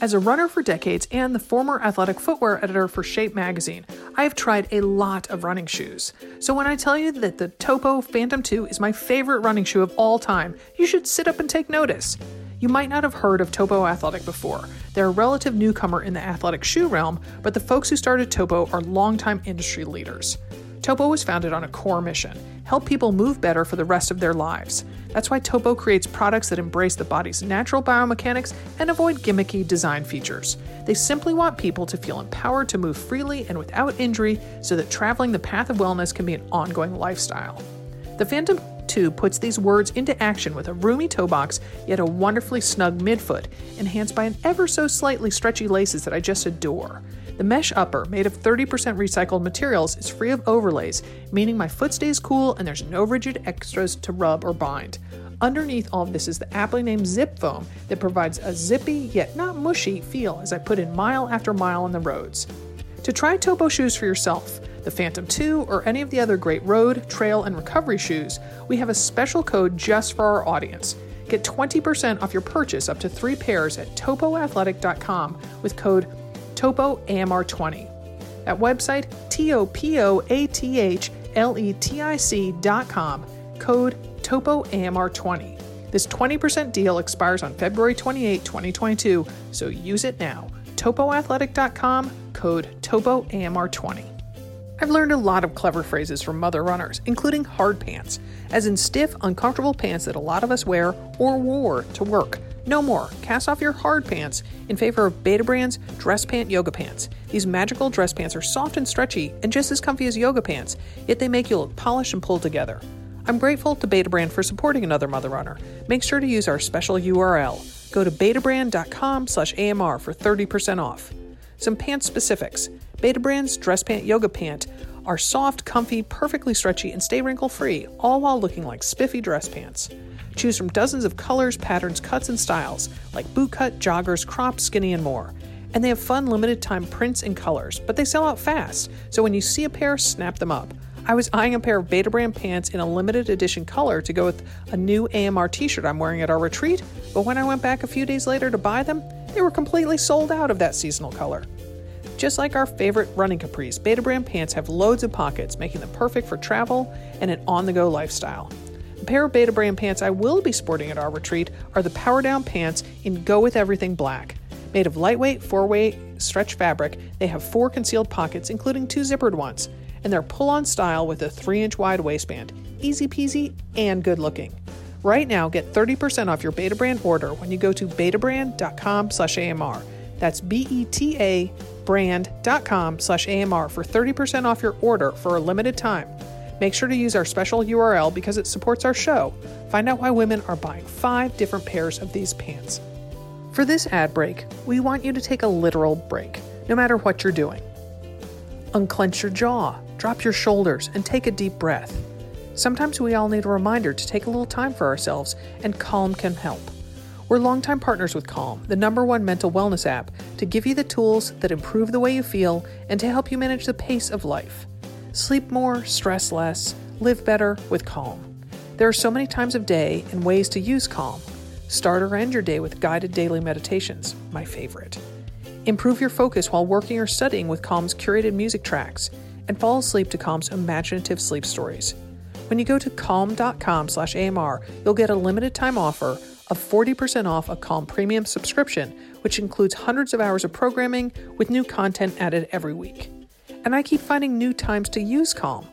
As 0.00 0.14
a 0.14 0.18
runner 0.20 0.46
for 0.46 0.62
decades 0.62 1.08
and 1.10 1.34
the 1.34 1.40
former 1.40 1.82
athletic 1.82 2.20
footwear 2.20 2.62
editor 2.62 2.86
for 2.86 3.02
Shape 3.02 3.34
magazine, 3.34 3.84
I 4.16 4.22
have 4.22 4.36
tried 4.36 4.68
a 4.70 4.80
lot 4.80 5.28
of 5.28 5.42
running 5.42 5.66
shoes. 5.66 6.12
So 6.38 6.54
when 6.54 6.68
I 6.68 6.76
tell 6.76 6.96
you 6.96 7.10
that 7.12 7.38
the 7.38 7.48
Topo 7.48 8.00
Phantom 8.00 8.40
2 8.40 8.66
is 8.66 8.78
my 8.78 8.92
favorite 8.92 9.40
running 9.40 9.64
shoe 9.64 9.82
of 9.82 9.92
all 9.96 10.20
time, 10.20 10.54
you 10.78 10.86
should 10.86 11.08
sit 11.08 11.26
up 11.26 11.40
and 11.40 11.50
take 11.50 11.68
notice. 11.68 12.16
You 12.60 12.68
might 12.68 12.88
not 12.88 13.04
have 13.04 13.14
heard 13.14 13.40
of 13.40 13.52
Topo 13.52 13.86
Athletic 13.86 14.24
before. 14.24 14.68
They're 14.92 15.06
a 15.06 15.10
relative 15.10 15.54
newcomer 15.54 16.02
in 16.02 16.12
the 16.12 16.20
athletic 16.20 16.64
shoe 16.64 16.88
realm, 16.88 17.20
but 17.42 17.54
the 17.54 17.60
folks 17.60 17.88
who 17.88 17.96
started 17.96 18.30
Topo 18.30 18.68
are 18.72 18.80
longtime 18.80 19.40
industry 19.44 19.84
leaders. 19.84 20.38
Topo 20.82 21.08
was 21.08 21.22
founded 21.22 21.52
on 21.52 21.64
a 21.64 21.68
core 21.68 22.00
mission 22.00 22.36
help 22.64 22.84
people 22.84 23.12
move 23.12 23.40
better 23.40 23.64
for 23.64 23.76
the 23.76 23.84
rest 23.84 24.10
of 24.10 24.20
their 24.20 24.34
lives. 24.34 24.84
That's 25.08 25.30
why 25.30 25.38
Topo 25.38 25.74
creates 25.74 26.06
products 26.06 26.50
that 26.50 26.58
embrace 26.58 26.96
the 26.96 27.04
body's 27.04 27.42
natural 27.42 27.82
biomechanics 27.82 28.52
and 28.78 28.90
avoid 28.90 29.20
gimmicky 29.20 29.66
design 29.66 30.04
features. 30.04 30.58
They 30.84 30.92
simply 30.92 31.32
want 31.32 31.56
people 31.56 31.86
to 31.86 31.96
feel 31.96 32.20
empowered 32.20 32.68
to 32.68 32.76
move 32.76 32.98
freely 32.98 33.46
and 33.48 33.56
without 33.56 33.98
injury 33.98 34.38
so 34.60 34.76
that 34.76 34.90
traveling 34.90 35.32
the 35.32 35.38
path 35.38 35.70
of 35.70 35.78
wellness 35.78 36.14
can 36.14 36.26
be 36.26 36.34
an 36.34 36.46
ongoing 36.52 36.94
lifestyle. 36.94 37.62
The 38.18 38.26
Phantom 38.26 38.60
2 38.88 39.10
puts 39.10 39.38
these 39.38 39.58
words 39.58 39.90
into 39.92 40.20
action 40.22 40.54
with 40.54 40.68
a 40.68 40.72
roomy 40.72 41.06
toe 41.08 41.26
box, 41.26 41.60
yet 41.86 42.00
a 42.00 42.04
wonderfully 42.04 42.60
snug 42.60 42.98
midfoot, 43.00 43.44
enhanced 43.78 44.14
by 44.14 44.24
an 44.24 44.36
ever 44.44 44.66
so 44.66 44.86
slightly 44.86 45.30
stretchy 45.30 45.68
laces 45.68 46.04
that 46.04 46.14
I 46.14 46.20
just 46.20 46.46
adore. 46.46 47.02
The 47.36 47.44
mesh 47.44 47.72
upper, 47.76 48.04
made 48.06 48.26
of 48.26 48.36
30% 48.36 48.66
recycled 48.96 49.42
materials, 49.42 49.96
is 49.96 50.08
free 50.08 50.30
of 50.30 50.42
overlays, 50.48 51.04
meaning 51.30 51.56
my 51.56 51.68
foot 51.68 51.94
stays 51.94 52.18
cool 52.18 52.56
and 52.56 52.66
there's 52.66 52.82
no 52.82 53.04
rigid 53.04 53.42
extras 53.46 53.94
to 53.96 54.10
rub 54.10 54.44
or 54.44 54.52
bind. 54.52 54.98
Underneath 55.40 55.88
all 55.92 56.02
of 56.02 56.12
this 56.12 56.26
is 56.26 56.40
the 56.40 56.52
aptly 56.52 56.82
named 56.82 57.06
Zip 57.06 57.38
Foam 57.38 57.64
that 57.86 58.00
provides 58.00 58.38
a 58.38 58.52
zippy 58.52 59.10
yet 59.12 59.36
not 59.36 59.54
mushy 59.56 60.00
feel 60.00 60.40
as 60.42 60.52
I 60.52 60.58
put 60.58 60.80
in 60.80 60.96
mile 60.96 61.28
after 61.28 61.54
mile 61.54 61.84
on 61.84 61.92
the 61.92 62.00
roads. 62.00 62.48
To 63.04 63.12
try 63.12 63.36
Topo 63.36 63.68
shoes 63.68 63.94
for 63.94 64.06
yourself, 64.06 64.60
the 64.88 64.96
Phantom 64.96 65.26
2, 65.26 65.66
or 65.68 65.86
any 65.86 66.00
of 66.00 66.08
the 66.08 66.18
other 66.18 66.38
great 66.38 66.62
road, 66.62 67.06
trail, 67.10 67.44
and 67.44 67.54
recovery 67.54 67.98
shoes, 67.98 68.40
we 68.68 68.76
have 68.78 68.88
a 68.88 68.94
special 68.94 69.42
code 69.42 69.76
just 69.76 70.14
for 70.14 70.24
our 70.24 70.48
audience. 70.48 70.96
Get 71.28 71.44
20% 71.44 72.22
off 72.22 72.32
your 72.32 72.40
purchase 72.40 72.88
up 72.88 72.98
to 73.00 73.08
three 73.08 73.36
pairs 73.36 73.76
at 73.76 73.88
topoathletic.com 73.88 75.38
with 75.60 75.76
code 75.76 76.06
TOPOAMR20. 76.54 77.90
At 78.46 78.58
website 78.58 79.04
T 79.28 79.52
O 79.52 79.66
P 79.66 80.00
O 80.00 80.22
A 80.30 80.46
T 80.46 80.80
H 80.80 81.10
L 81.34 81.58
E 81.58 81.74
T 81.74 82.00
I 82.00 82.16
C 82.16 82.54
dot 82.62 82.88
com, 82.88 83.26
code 83.58 83.94
TOPOAMR20. 84.22 85.90
This 85.90 86.06
20% 86.06 86.72
deal 86.72 86.98
expires 86.98 87.42
on 87.42 87.52
February 87.54 87.94
28, 87.94 88.42
2022, 88.42 89.26
so 89.52 89.68
use 89.68 90.04
it 90.04 90.18
now. 90.18 90.48
TopoAthletic.com, 90.76 92.10
code 92.32 92.68
TOPOAMR20. 92.80 94.17
I've 94.80 94.90
learned 94.90 95.10
a 95.10 95.16
lot 95.16 95.42
of 95.42 95.54
clever 95.56 95.82
phrases 95.82 96.22
from 96.22 96.38
mother 96.38 96.62
runners, 96.62 97.00
including 97.04 97.44
hard 97.44 97.80
pants, 97.80 98.20
as 98.50 98.66
in 98.66 98.76
stiff, 98.76 99.14
uncomfortable 99.22 99.74
pants 99.74 100.04
that 100.04 100.14
a 100.14 100.20
lot 100.20 100.44
of 100.44 100.52
us 100.52 100.64
wear 100.64 100.94
or 101.18 101.36
wore 101.38 101.82
to 101.94 102.04
work. 102.04 102.38
No 102.64 102.80
more. 102.80 103.08
Cast 103.22 103.48
off 103.48 103.60
your 103.60 103.72
hard 103.72 104.04
pants 104.04 104.42
in 104.68 104.76
favor 104.76 105.06
of 105.06 105.24
Betabrand's 105.24 105.78
dress 105.98 106.24
pant 106.24 106.50
yoga 106.50 106.70
pants. 106.70 107.08
These 107.28 107.46
magical 107.46 107.90
dress 107.90 108.12
pants 108.12 108.36
are 108.36 108.42
soft 108.42 108.76
and 108.76 108.86
stretchy 108.86 109.32
and 109.42 109.52
just 109.52 109.72
as 109.72 109.80
comfy 109.80 110.06
as 110.06 110.16
yoga 110.16 110.42
pants, 110.42 110.76
yet 111.06 111.18
they 111.18 111.28
make 111.28 111.50
you 111.50 111.58
look 111.58 111.74
polished 111.74 112.12
and 112.12 112.22
pulled 112.22 112.42
together. 112.42 112.80
I'm 113.26 113.38
grateful 113.38 113.74
to 113.76 113.86
Betabrand 113.86 114.30
for 114.30 114.42
supporting 114.42 114.84
another 114.84 115.08
mother 115.08 115.28
runner. 115.28 115.58
Make 115.88 116.02
sure 116.02 116.20
to 116.20 116.26
use 116.26 116.46
our 116.46 116.58
special 116.58 116.96
URL. 116.96 117.90
Go 117.90 118.04
to 118.04 118.10
betabrand.com 118.10 119.26
slash 119.26 119.54
AMR 119.58 119.98
for 119.98 120.14
30% 120.14 120.82
off. 120.82 121.12
Some 121.56 121.74
pants 121.74 122.06
specifics. 122.06 122.68
Betabrand's 122.98 123.56
dress 123.56 123.84
pant 123.84 124.04
yoga 124.04 124.28
pant 124.28 124.66
are 125.06 125.16
soft, 125.16 125.64
comfy, 125.64 126.02
perfectly 126.02 126.52
stretchy, 126.52 126.90
and 126.90 127.00
stay 127.00 127.22
wrinkle 127.22 127.48
free, 127.48 127.86
all 128.00 128.20
while 128.20 128.40
looking 128.40 128.66
like 128.66 128.82
spiffy 128.82 129.20
dress 129.20 129.48
pants. 129.48 129.88
Choose 130.34 130.58
from 130.58 130.68
dozens 130.68 131.04
of 131.04 131.16
colors, 131.16 131.56
patterns, 131.56 132.00
cuts, 132.00 132.28
and 132.28 132.38
styles, 132.38 132.88
like 133.14 133.26
bootcut, 133.28 133.78
joggers, 133.78 134.26
crop, 134.26 134.58
skinny, 134.58 134.94
and 134.94 135.02
more. 135.02 135.32
And 135.74 135.84
they 135.84 135.88
have 135.90 136.00
fun 136.00 136.26
limited 136.26 136.60
time 136.60 136.86
prints 136.86 137.22
and 137.22 137.36
colors, 137.36 137.78
but 137.78 137.94
they 137.94 138.04
sell 138.04 138.26
out 138.26 138.38
fast, 138.38 138.90
so 139.10 139.22
when 139.22 139.32
you 139.32 139.40
see 139.40 139.62
a 139.62 139.70
pair, 139.70 139.96
snap 139.96 140.38
them 140.38 140.50
up. 140.50 140.74
I 141.06 141.14
was 141.14 141.30
eyeing 141.32 141.54
a 141.54 141.60
pair 141.60 141.78
of 141.78 141.86
Betabrand 141.86 142.34
pants 142.34 142.70
in 142.70 142.80
a 142.80 142.86
limited 142.86 143.30
edition 143.30 143.64
color 143.64 144.02
to 144.02 144.12
go 144.12 144.24
with 144.24 144.42
a 144.72 144.76
new 144.76 145.08
AMR 145.14 145.48
t 145.48 145.68
shirt 145.68 145.84
I'm 145.84 146.00
wearing 146.00 146.20
at 146.20 146.30
our 146.30 146.38
retreat, 146.38 146.82
but 147.14 147.22
when 147.22 147.38
I 147.38 147.44
went 147.44 147.62
back 147.62 147.84
a 147.84 147.86
few 147.86 148.04
days 148.04 148.26
later 148.26 148.50
to 148.50 148.58
buy 148.58 148.82
them, 148.82 149.04
they 149.34 149.40
were 149.40 149.52
completely 149.52 149.98
sold 149.98 150.32
out 150.32 150.50
of 150.50 150.58
that 150.58 150.74
seasonal 150.74 151.12
color. 151.12 151.44
Just 152.18 152.36
like 152.36 152.56
our 152.56 152.66
favorite 152.66 153.08
running 153.14 153.38
capris, 153.38 153.78
Betabrand 153.78 154.26
pants 154.26 154.52
have 154.52 154.68
loads 154.68 155.04
of 155.04 155.12
pockets, 155.12 155.56
making 155.56 155.80
them 155.80 155.90
perfect 155.92 156.26
for 156.26 156.36
travel 156.36 156.92
and 157.20 157.30
an 157.30 157.40
on 157.46 157.64
the 157.64 157.72
go 157.72 157.88
lifestyle. 157.88 158.50
The 158.98 159.04
pair 159.04 159.24
of 159.24 159.30
Betabrand 159.30 159.76
pants 159.76 160.02
I 160.02 160.10
will 160.10 160.42
be 160.42 160.50
sporting 160.50 160.90
at 160.90 160.98
our 160.98 161.10
retreat 161.10 161.50
are 161.76 161.82
the 161.82 161.90
Power 161.90 162.20
Down 162.20 162.42
pants 162.42 162.82
in 163.04 163.22
Go 163.22 163.38
With 163.38 163.54
Everything 163.54 163.94
Black. 163.94 164.34
Made 164.74 164.88
of 164.88 164.96
lightweight 164.96 165.44
four 165.44 165.68
way 165.68 165.96
stretch 166.18 166.54
fabric, 166.54 166.98
they 167.20 167.28
have 167.28 167.44
four 167.44 167.70
concealed 167.70 168.10
pockets, 168.10 168.50
including 168.50 168.88
two 168.88 169.02
zippered 169.02 169.34
ones, 169.34 169.68
and 170.02 170.12
they're 170.12 170.20
pull 170.20 170.50
on 170.50 170.64
style 170.64 171.06
with 171.06 171.22
a 171.22 171.30
3 171.30 171.62
inch 171.62 171.78
wide 171.78 172.00
waistband. 172.00 172.52
Easy 172.80 173.06
peasy 173.06 173.54
and 173.76 174.02
good 174.02 174.18
looking. 174.18 174.52
Right 175.04 175.28
now, 175.28 175.48
get 175.48 175.72
30% 175.72 176.26
off 176.26 176.42
your 176.42 176.50
Betabrand 176.50 177.04
order 177.04 177.32
when 177.34 177.52
you 177.52 177.58
go 177.58 177.72
to 177.72 177.86
betabrand.com 177.86 179.12
slash 179.12 179.38
AMR. 179.38 179.80
That's 180.18 180.40
B-E-T-A 180.40 181.52
brand.com 181.88 182.98
slash 182.98 183.26
AMR 183.28 183.70
for 183.70 183.82
30% 183.82 184.44
off 184.44 184.62
your 184.62 184.76
order 184.82 185.10
for 185.12 185.36
a 185.36 185.40
limited 185.40 185.74
time. 185.74 186.06
Make 186.60 186.74
sure 186.74 186.86
to 186.86 186.94
use 186.94 187.16
our 187.16 187.24
special 187.24 187.64
URL 187.64 188.12
because 188.12 188.36
it 188.36 188.46
supports 188.46 188.84
our 188.84 188.92
show. 188.92 189.32
Find 189.70 189.88
out 189.88 189.98
why 189.98 190.10
women 190.10 190.42
are 190.48 190.56
buying 190.56 190.84
five 190.84 191.34
different 191.38 191.64
pairs 191.64 191.98
of 191.98 192.12
these 192.12 192.34
pants. 192.34 192.82
For 193.52 193.64
this 193.64 193.86
ad 193.86 194.12
break, 194.12 194.44
we 194.66 194.80
want 194.80 195.02
you 195.02 195.14
to 195.14 195.20
take 195.22 195.44
a 195.44 195.48
literal 195.48 195.96
break, 195.96 196.40
no 196.68 196.76
matter 196.76 196.98
what 196.98 197.24
you're 197.24 197.32
doing. 197.32 197.62
Unclench 198.74 199.22
your 199.22 199.32
jaw, 199.32 199.78
drop 199.96 200.22
your 200.24 200.34
shoulders, 200.34 200.90
and 200.92 201.06
take 201.06 201.26
a 201.26 201.30
deep 201.30 201.54
breath. 201.54 201.98
Sometimes 202.54 203.00
we 203.00 203.14
all 203.14 203.30
need 203.30 203.46
a 203.46 203.48
reminder 203.48 203.94
to 203.94 204.06
take 204.06 204.26
a 204.26 204.30
little 204.30 204.44
time 204.44 204.74
for 204.74 204.88
ourselves, 204.88 205.36
and 205.64 205.78
Calm 205.78 206.14
can 206.14 206.34
help. 206.34 206.60
We're 207.28 207.38
longtime 207.38 207.80
partners 207.80 208.14
with 208.14 208.26
Calm, 208.26 208.62
the 208.68 208.76
number 208.76 209.04
one 209.04 209.22
mental 209.22 209.52
wellness 209.52 209.84
app, 209.84 210.10
to 210.38 210.46
give 210.46 210.64
you 210.64 210.74
the 210.74 210.82
tools 210.82 211.32
that 211.40 211.50
improve 211.50 211.92
the 211.92 212.00
way 212.00 212.14
you 212.14 212.22
feel 212.22 212.64
and 212.88 212.98
to 213.00 213.10
help 213.10 213.30
you 213.30 213.36
manage 213.36 213.66
the 213.66 213.74
pace 213.74 214.08
of 214.08 214.24
life. 214.24 214.66
Sleep 215.12 215.50
more, 215.50 215.84
stress 215.84 216.32
less, 216.32 216.74
live 217.00 217.26
better 217.26 217.58
with 217.68 217.84
Calm. 217.84 218.40
There 218.78 218.88
are 218.88 218.94
so 218.94 219.10
many 219.10 219.26
times 219.26 219.54
of 219.54 219.66
day 219.66 220.06
and 220.10 220.24
ways 220.24 220.48
to 220.50 220.60
use 220.60 220.88
Calm. 220.88 221.20
Start 221.68 222.02
or 222.02 222.16
end 222.16 222.32
your 222.32 222.40
day 222.40 222.60
with 222.60 222.80
guided 222.80 223.12
daily 223.12 223.40
meditations, 223.40 224.16
my 224.32 224.46
favorite. 224.46 224.98
Improve 225.66 226.00
your 226.00 226.08
focus 226.08 226.50
while 226.50 226.64
working 226.64 226.98
or 226.98 227.06
studying 227.06 227.46
with 227.46 227.60
Calm's 227.60 227.92
curated 227.92 228.32
music 228.32 228.64
tracks, 228.64 229.10
and 229.48 229.60
fall 229.60 229.78
asleep 229.78 230.08
to 230.10 230.18
Calm's 230.18 230.48
imaginative 230.48 231.20
sleep 231.20 231.44
stories. 231.44 231.94
When 232.46 232.58
you 232.58 232.64
go 232.64 232.78
to 232.78 232.88
calm.com/amr, 232.88 234.60
you'll 234.82 234.94
get 234.94 235.10
a 235.10 235.14
limited 235.14 235.54
time 235.54 235.76
offer 235.76 236.18
of 236.50 236.58
40% 236.58 237.26
off 237.26 237.48
a 237.48 237.56
Calm 237.56 237.86
Premium 237.86 238.24
subscription, 238.24 238.90
which 239.22 239.38
includes 239.38 239.74
hundreds 239.74 240.14
of 240.14 240.20
hours 240.20 240.44
of 240.44 240.52
programming 240.52 241.12
with 241.36 241.50
new 241.50 241.64
content 241.64 242.14
added 242.20 242.48
every 242.52 242.74
week. 242.74 243.10
And 243.64 243.74
I 243.74 243.82
keep 243.82 244.00
finding 244.00 244.38
new 244.38 244.52
times 244.52 244.88
to 244.90 245.00
use 245.00 245.34
Calm. 245.34 245.66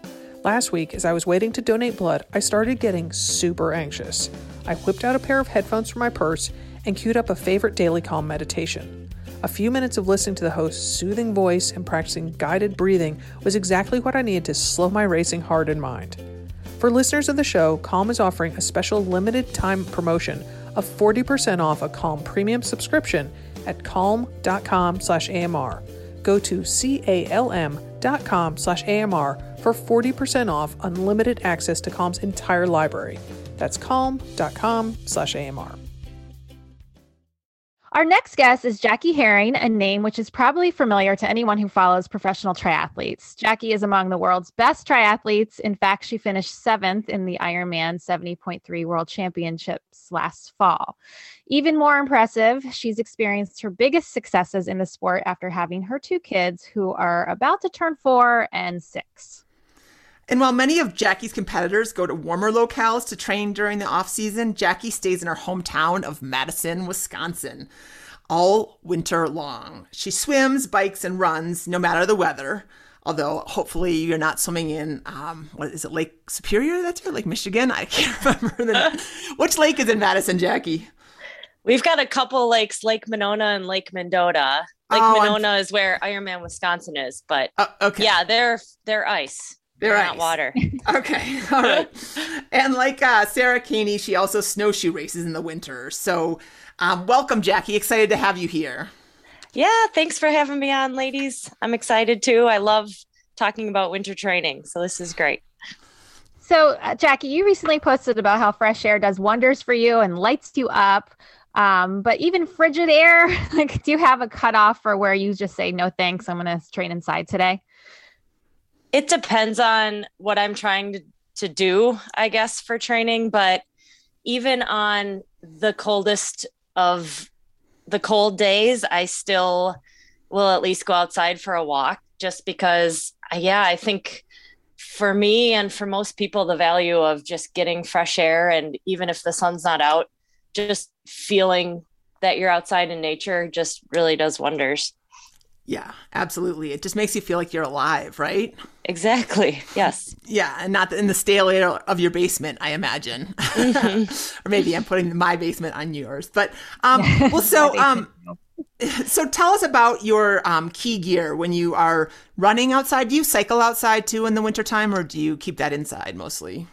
Last 0.44 0.72
week, 0.72 0.94
as 0.94 1.06
I 1.06 1.14
was 1.14 1.26
waiting 1.26 1.52
to 1.54 1.62
donate 1.62 1.98
blood, 1.98 2.24
I 2.34 2.40
started 2.40 2.80
getting 2.80 3.12
super 3.12 3.74
anxious. 3.74 4.30
I 4.68 4.76
whipped 4.76 5.04
out 5.04 5.16
a 5.16 5.20
pair 5.20 5.40
of 5.40 5.48
headphones 5.48 5.90
from 5.90 6.02
my 6.02 6.10
purse 6.10 6.52
and 6.86 6.96
queued 6.96 7.18
up 7.18 7.30
a 7.30 7.36
favorite 7.36 7.76
daily 7.76 8.02
Calm 8.02 8.28
meditation. 8.28 9.10
A 9.44 9.48
few 9.48 9.70
minutes 9.70 9.98
of 9.98 10.08
listening 10.08 10.36
to 10.36 10.44
the 10.44 10.52
host's 10.52 10.82
soothing 10.82 11.34
voice 11.34 11.72
and 11.72 11.86
practicing 11.86 12.32
guided 12.34 12.78
breathing 12.78 13.20
was 13.44 13.56
exactly 13.56 14.00
what 14.00 14.16
I 14.16 14.22
needed 14.22 14.46
to 14.46 14.54
slow 14.54 14.90
my 14.90 15.04
racing 15.04 15.42
heart 15.42 15.70
and 15.70 15.80
mind. 15.80 16.18
For 16.80 16.92
listeners 16.92 17.30
of 17.30 17.36
the 17.36 17.44
show, 17.44 17.78
Calm 17.78 18.10
is 18.10 18.20
offering 18.20 18.56
a 18.56 18.62
special 18.62 19.04
limited 19.04 19.54
time 19.54 19.86
promotion 19.86 20.44
of 20.76 20.86
40% 20.86 21.60
off 21.60 21.82
a 21.82 21.90
Calm 21.90 22.24
premium 22.24 22.62
subscription 22.62 23.32
at 23.66 23.84
calm.com 23.84 25.00
slash 25.00 25.30
AMR. 25.30 25.84
Go 26.24 26.40
to 26.40 26.64
calm.com 26.64 28.58
slash 28.58 28.84
AMR 28.84 29.38
for 29.62 29.74
40% 29.74 30.52
off 30.52 30.76
unlimited 30.82 31.42
access 31.44 31.82
to 31.82 31.90
Calm's 31.92 32.20
entire 32.20 32.68
library. 32.68 33.20
That's 33.58 33.78
calm.com 33.78 34.98
slash 35.06 35.36
AMR. 35.36 35.76
Our 37.96 38.04
next 38.04 38.36
guest 38.36 38.66
is 38.66 38.82
Jackie 38.82 39.14
Hering, 39.14 39.56
a 39.56 39.70
name 39.70 40.04
which 40.04 40.20
is 40.20 40.30
probably 40.30 40.70
familiar 40.70 41.16
to 41.16 41.30
anyone 41.30 41.58
who 41.58 41.70
follows 41.70 42.10
professional 42.10 42.54
triathletes. 42.54 43.38
Jackie 43.38 43.72
is 43.72 43.84
among 43.84 44.10
the 44.10 44.18
world's 44.18 44.52
best 44.52 44.86
triathletes. 44.86 45.62
In 45.62 45.76
fact, 45.76 46.04
she 46.04 46.18
finished 46.18 46.62
seventh 46.62 47.08
in 47.08 47.24
the 47.26 47.38
Ironman 47.40 48.04
70.3 48.04 48.86
World 48.86 49.08
Last 50.12 50.54
fall. 50.58 50.98
Even 51.48 51.78
more 51.78 51.98
impressive, 51.98 52.64
she's 52.72 53.00
experienced 53.00 53.62
her 53.62 53.70
biggest 53.70 54.14
successes 54.14 54.68
in 54.68 54.78
the 54.78 54.86
sport 54.86 55.24
after 55.26 55.50
having 55.50 55.82
her 55.84 56.00
two 56.00 56.20
kids 56.20 56.64
who 56.64 56.92
are 56.94 57.28
about 57.30 57.62
to 57.62 57.70
turn 57.70 57.96
four 57.96 58.48
and 58.52 58.82
six. 58.82 59.46
And 60.28 60.40
while 60.40 60.52
many 60.52 60.80
of 60.80 60.96
Jackie's 60.96 61.34
competitors 61.34 61.94
go 61.94 62.08
to 62.08 62.16
warmer 62.16 62.52
locales 62.52 63.08
to 63.10 63.16
train 63.16 63.54
during 63.54 63.78
the 63.78 63.86
off 63.86 64.10
season, 64.10 64.56
Jackie 64.56 64.90
stays 64.90 65.22
in 65.22 65.28
her 65.28 65.36
hometown 65.36 66.04
of 66.04 66.22
Madison, 66.22 66.88
Wisconsin, 66.88 67.70
all 68.28 68.80
winter 68.82 69.28
long. 69.28 69.88
She 69.92 70.10
swims, 70.10 70.66
bikes, 70.66 71.04
and 71.04 71.20
runs 71.20 71.68
no 71.68 71.78
matter 71.78 72.08
the 72.08 72.16
weather. 72.16 72.66
Although 73.06 73.44
hopefully 73.46 73.94
you're 73.94 74.18
not 74.18 74.40
swimming 74.40 74.72
in 74.72 75.02
um, 75.06 75.50
what 75.54 75.70
is 75.70 75.86
it, 75.86 75.92
Lake 75.92 76.14
Superior? 76.28 76.82
That's 76.82 77.02
here, 77.02 77.12
Lake 77.12 77.28
Michigan. 77.28 77.70
I 77.72 77.86
can't 77.86 78.26
remember 78.42 78.66
the 78.66 79.06
Which 79.38 79.58
lake 79.58 79.80
is 79.80 79.90
in 79.90 80.00
Madison, 80.00 80.40
Jackie? 80.40 80.88
We've 81.64 81.84
got 81.84 82.00
a 82.00 82.06
couple 82.06 82.48
lakes, 82.50 82.84
Lake 82.84 83.08
Monona 83.08 83.46
and 83.46 83.68
Lake 83.68 83.94
Mendota. 83.94 84.66
Lake 84.90 85.02
oh, 85.04 85.20
Monona 85.20 85.50
I'm... 85.50 85.62
is 85.62 85.72
where 85.72 86.00
Ironman 86.02 86.42
Wisconsin 86.42 86.98
is, 86.98 87.24
but 87.28 87.52
uh, 87.58 87.68
okay. 87.82 88.04
yeah, 88.04 88.24
they're 88.24 88.60
they're 88.86 89.08
ice. 89.08 89.56
They're 89.80 89.98
not 89.98 90.18
water. 90.18 90.54
okay. 90.96 91.42
All 91.52 91.62
right. 91.62 91.90
and 92.52 92.74
like 92.74 93.04
uh, 93.04 93.26
Sarah 93.26 93.60
Canney, 93.60 93.98
she 93.98 94.16
also 94.16 94.42
snowshoe 94.42 94.92
races 94.92 95.26
in 95.26 95.34
the 95.34 95.42
winter. 95.42 95.92
So 95.92 96.40
um, 96.80 97.06
welcome, 97.06 97.42
Jackie. 97.42 97.76
Excited 97.76 98.10
to 98.10 98.18
have 98.18 98.38
you 98.38 98.48
here. 98.48 98.90
Yeah. 99.56 99.88
Thanks 99.94 100.20
for 100.20 100.28
having 100.28 100.60
me 100.60 100.72
on, 100.72 100.94
ladies. 100.94 101.50
I'm 101.62 101.74
excited 101.74 102.22
too. 102.22 102.46
I 102.46 102.58
love 102.58 102.92
talking 103.36 103.70
about 103.70 103.90
winter 103.90 104.14
training. 104.14 104.66
So 104.66 104.82
this 104.82 105.02
is 105.02 105.14
great. 105.14 105.42
So, 106.42 106.78
uh, 106.82 106.94
Jackie, 106.94 107.30
you 107.30 107.44
recently 107.44 107.80
posted 107.80 108.20
about 108.20 108.38
how 108.38 108.52
fresh 108.52 108.86
air 108.86 109.00
does 109.00 109.20
wonders 109.20 109.64
for 109.64 109.74
you 109.74 110.00
and 110.00 110.20
lights 110.20 110.52
you 110.56 110.68
up. 110.68 111.16
Um, 111.56 112.04
but 112.04 112.20
even 112.20 112.46
frigid 112.46 112.90
air, 112.90 113.28
like, 113.54 113.82
do 113.82 113.90
you 113.90 113.98
have 113.98 114.22
a 114.22 114.28
cutoff 114.28 114.84
for 114.84 114.96
where 114.96 115.16
you 115.16 115.34
just 115.34 115.56
say, 115.56 115.72
no 115.72 115.90
thanks, 115.90 116.30
I'm 116.30 116.40
going 116.40 116.60
to 116.60 116.72
train 116.72 116.92
inside 116.92 117.28
today? 117.28 117.64
it 118.96 119.10
depends 119.10 119.60
on 119.60 120.06
what 120.20 120.40
I'm 120.40 120.54
trying 120.54 120.94
to, 120.94 121.04
to 121.36 121.50
do, 121.50 122.00
I 122.16 122.30
guess, 122.30 122.62
for 122.62 122.80
training. 122.80 123.30
But 123.30 123.64
even 124.24 124.62
on 124.62 125.22
the 125.42 125.74
coldest 125.74 126.46
of 126.78 127.30
the 127.88 128.00
cold 128.00 128.38
days, 128.38 128.84
I 128.84 129.06
still 129.06 129.76
will 130.30 130.50
at 130.50 130.62
least 130.62 130.86
go 130.86 130.94
outside 130.94 131.40
for 131.40 131.54
a 131.54 131.64
walk 131.64 132.02
just 132.20 132.46
because, 132.46 133.14
yeah, 133.36 133.62
I 133.62 133.76
think 133.76 134.24
for 134.78 135.14
me 135.14 135.54
and 135.54 135.72
for 135.72 135.86
most 135.86 136.18
people, 136.18 136.46
the 136.46 136.56
value 136.56 136.98
of 136.98 137.24
just 137.24 137.54
getting 137.54 137.84
fresh 137.84 138.18
air 138.18 138.50
and 138.50 138.78
even 138.86 139.10
if 139.10 139.24
the 139.24 139.34
sun's 139.34 139.64
not 139.64 139.82
out, 139.82 140.10
just 140.54 140.92
feeling 141.06 141.84
that 142.22 142.38
you're 142.38 142.50
outside 142.50 142.90
in 142.90 143.02
nature 143.02 143.48
just 143.48 143.82
really 143.92 144.16
does 144.16 144.40
wonders. 144.40 144.94
Yeah, 145.68 145.92
absolutely. 146.14 146.74
It 146.74 146.84
just 146.84 146.96
makes 146.96 147.16
you 147.16 147.22
feel 147.22 147.40
like 147.40 147.52
you're 147.52 147.64
alive, 147.64 148.20
right? 148.20 148.54
Exactly. 148.84 149.64
Yes. 149.76 150.16
yeah, 150.26 150.56
and 150.60 150.72
not 150.72 150.94
in 150.94 151.08
the 151.08 151.14
stale 151.16 151.50
air 151.50 151.70
of 151.70 152.00
your 152.00 152.12
basement, 152.12 152.60
I 152.62 152.72
imagine. 152.72 153.34
Mm-hmm. 153.38 154.46
or 154.46 154.50
maybe 154.50 154.76
I'm 154.76 154.84
putting 154.84 155.16
my 155.18 155.36
basement 155.36 155.76
on 155.76 155.94
yours. 155.96 156.30
But 156.30 156.54
um 156.84 157.02
well 157.32 157.42
so 157.42 157.78
um 157.80 158.08
so 159.06 159.28
tell 159.28 159.54
us 159.54 159.64
about 159.64 160.04
your 160.04 160.48
um, 160.48 160.70
key 160.70 161.00
gear 161.00 161.36
when 161.36 161.52
you 161.52 161.74
are 161.74 162.10
running 162.38 162.72
outside. 162.72 163.08
Do 163.08 163.16
you 163.16 163.24
cycle 163.24 163.60
outside 163.60 164.06
too 164.06 164.28
in 164.28 164.36
the 164.36 164.42
wintertime 164.42 164.94
or 164.94 165.02
do 165.02 165.20
you 165.20 165.36
keep 165.36 165.58
that 165.58 165.74
inside 165.74 166.16
mostly? 166.16 166.68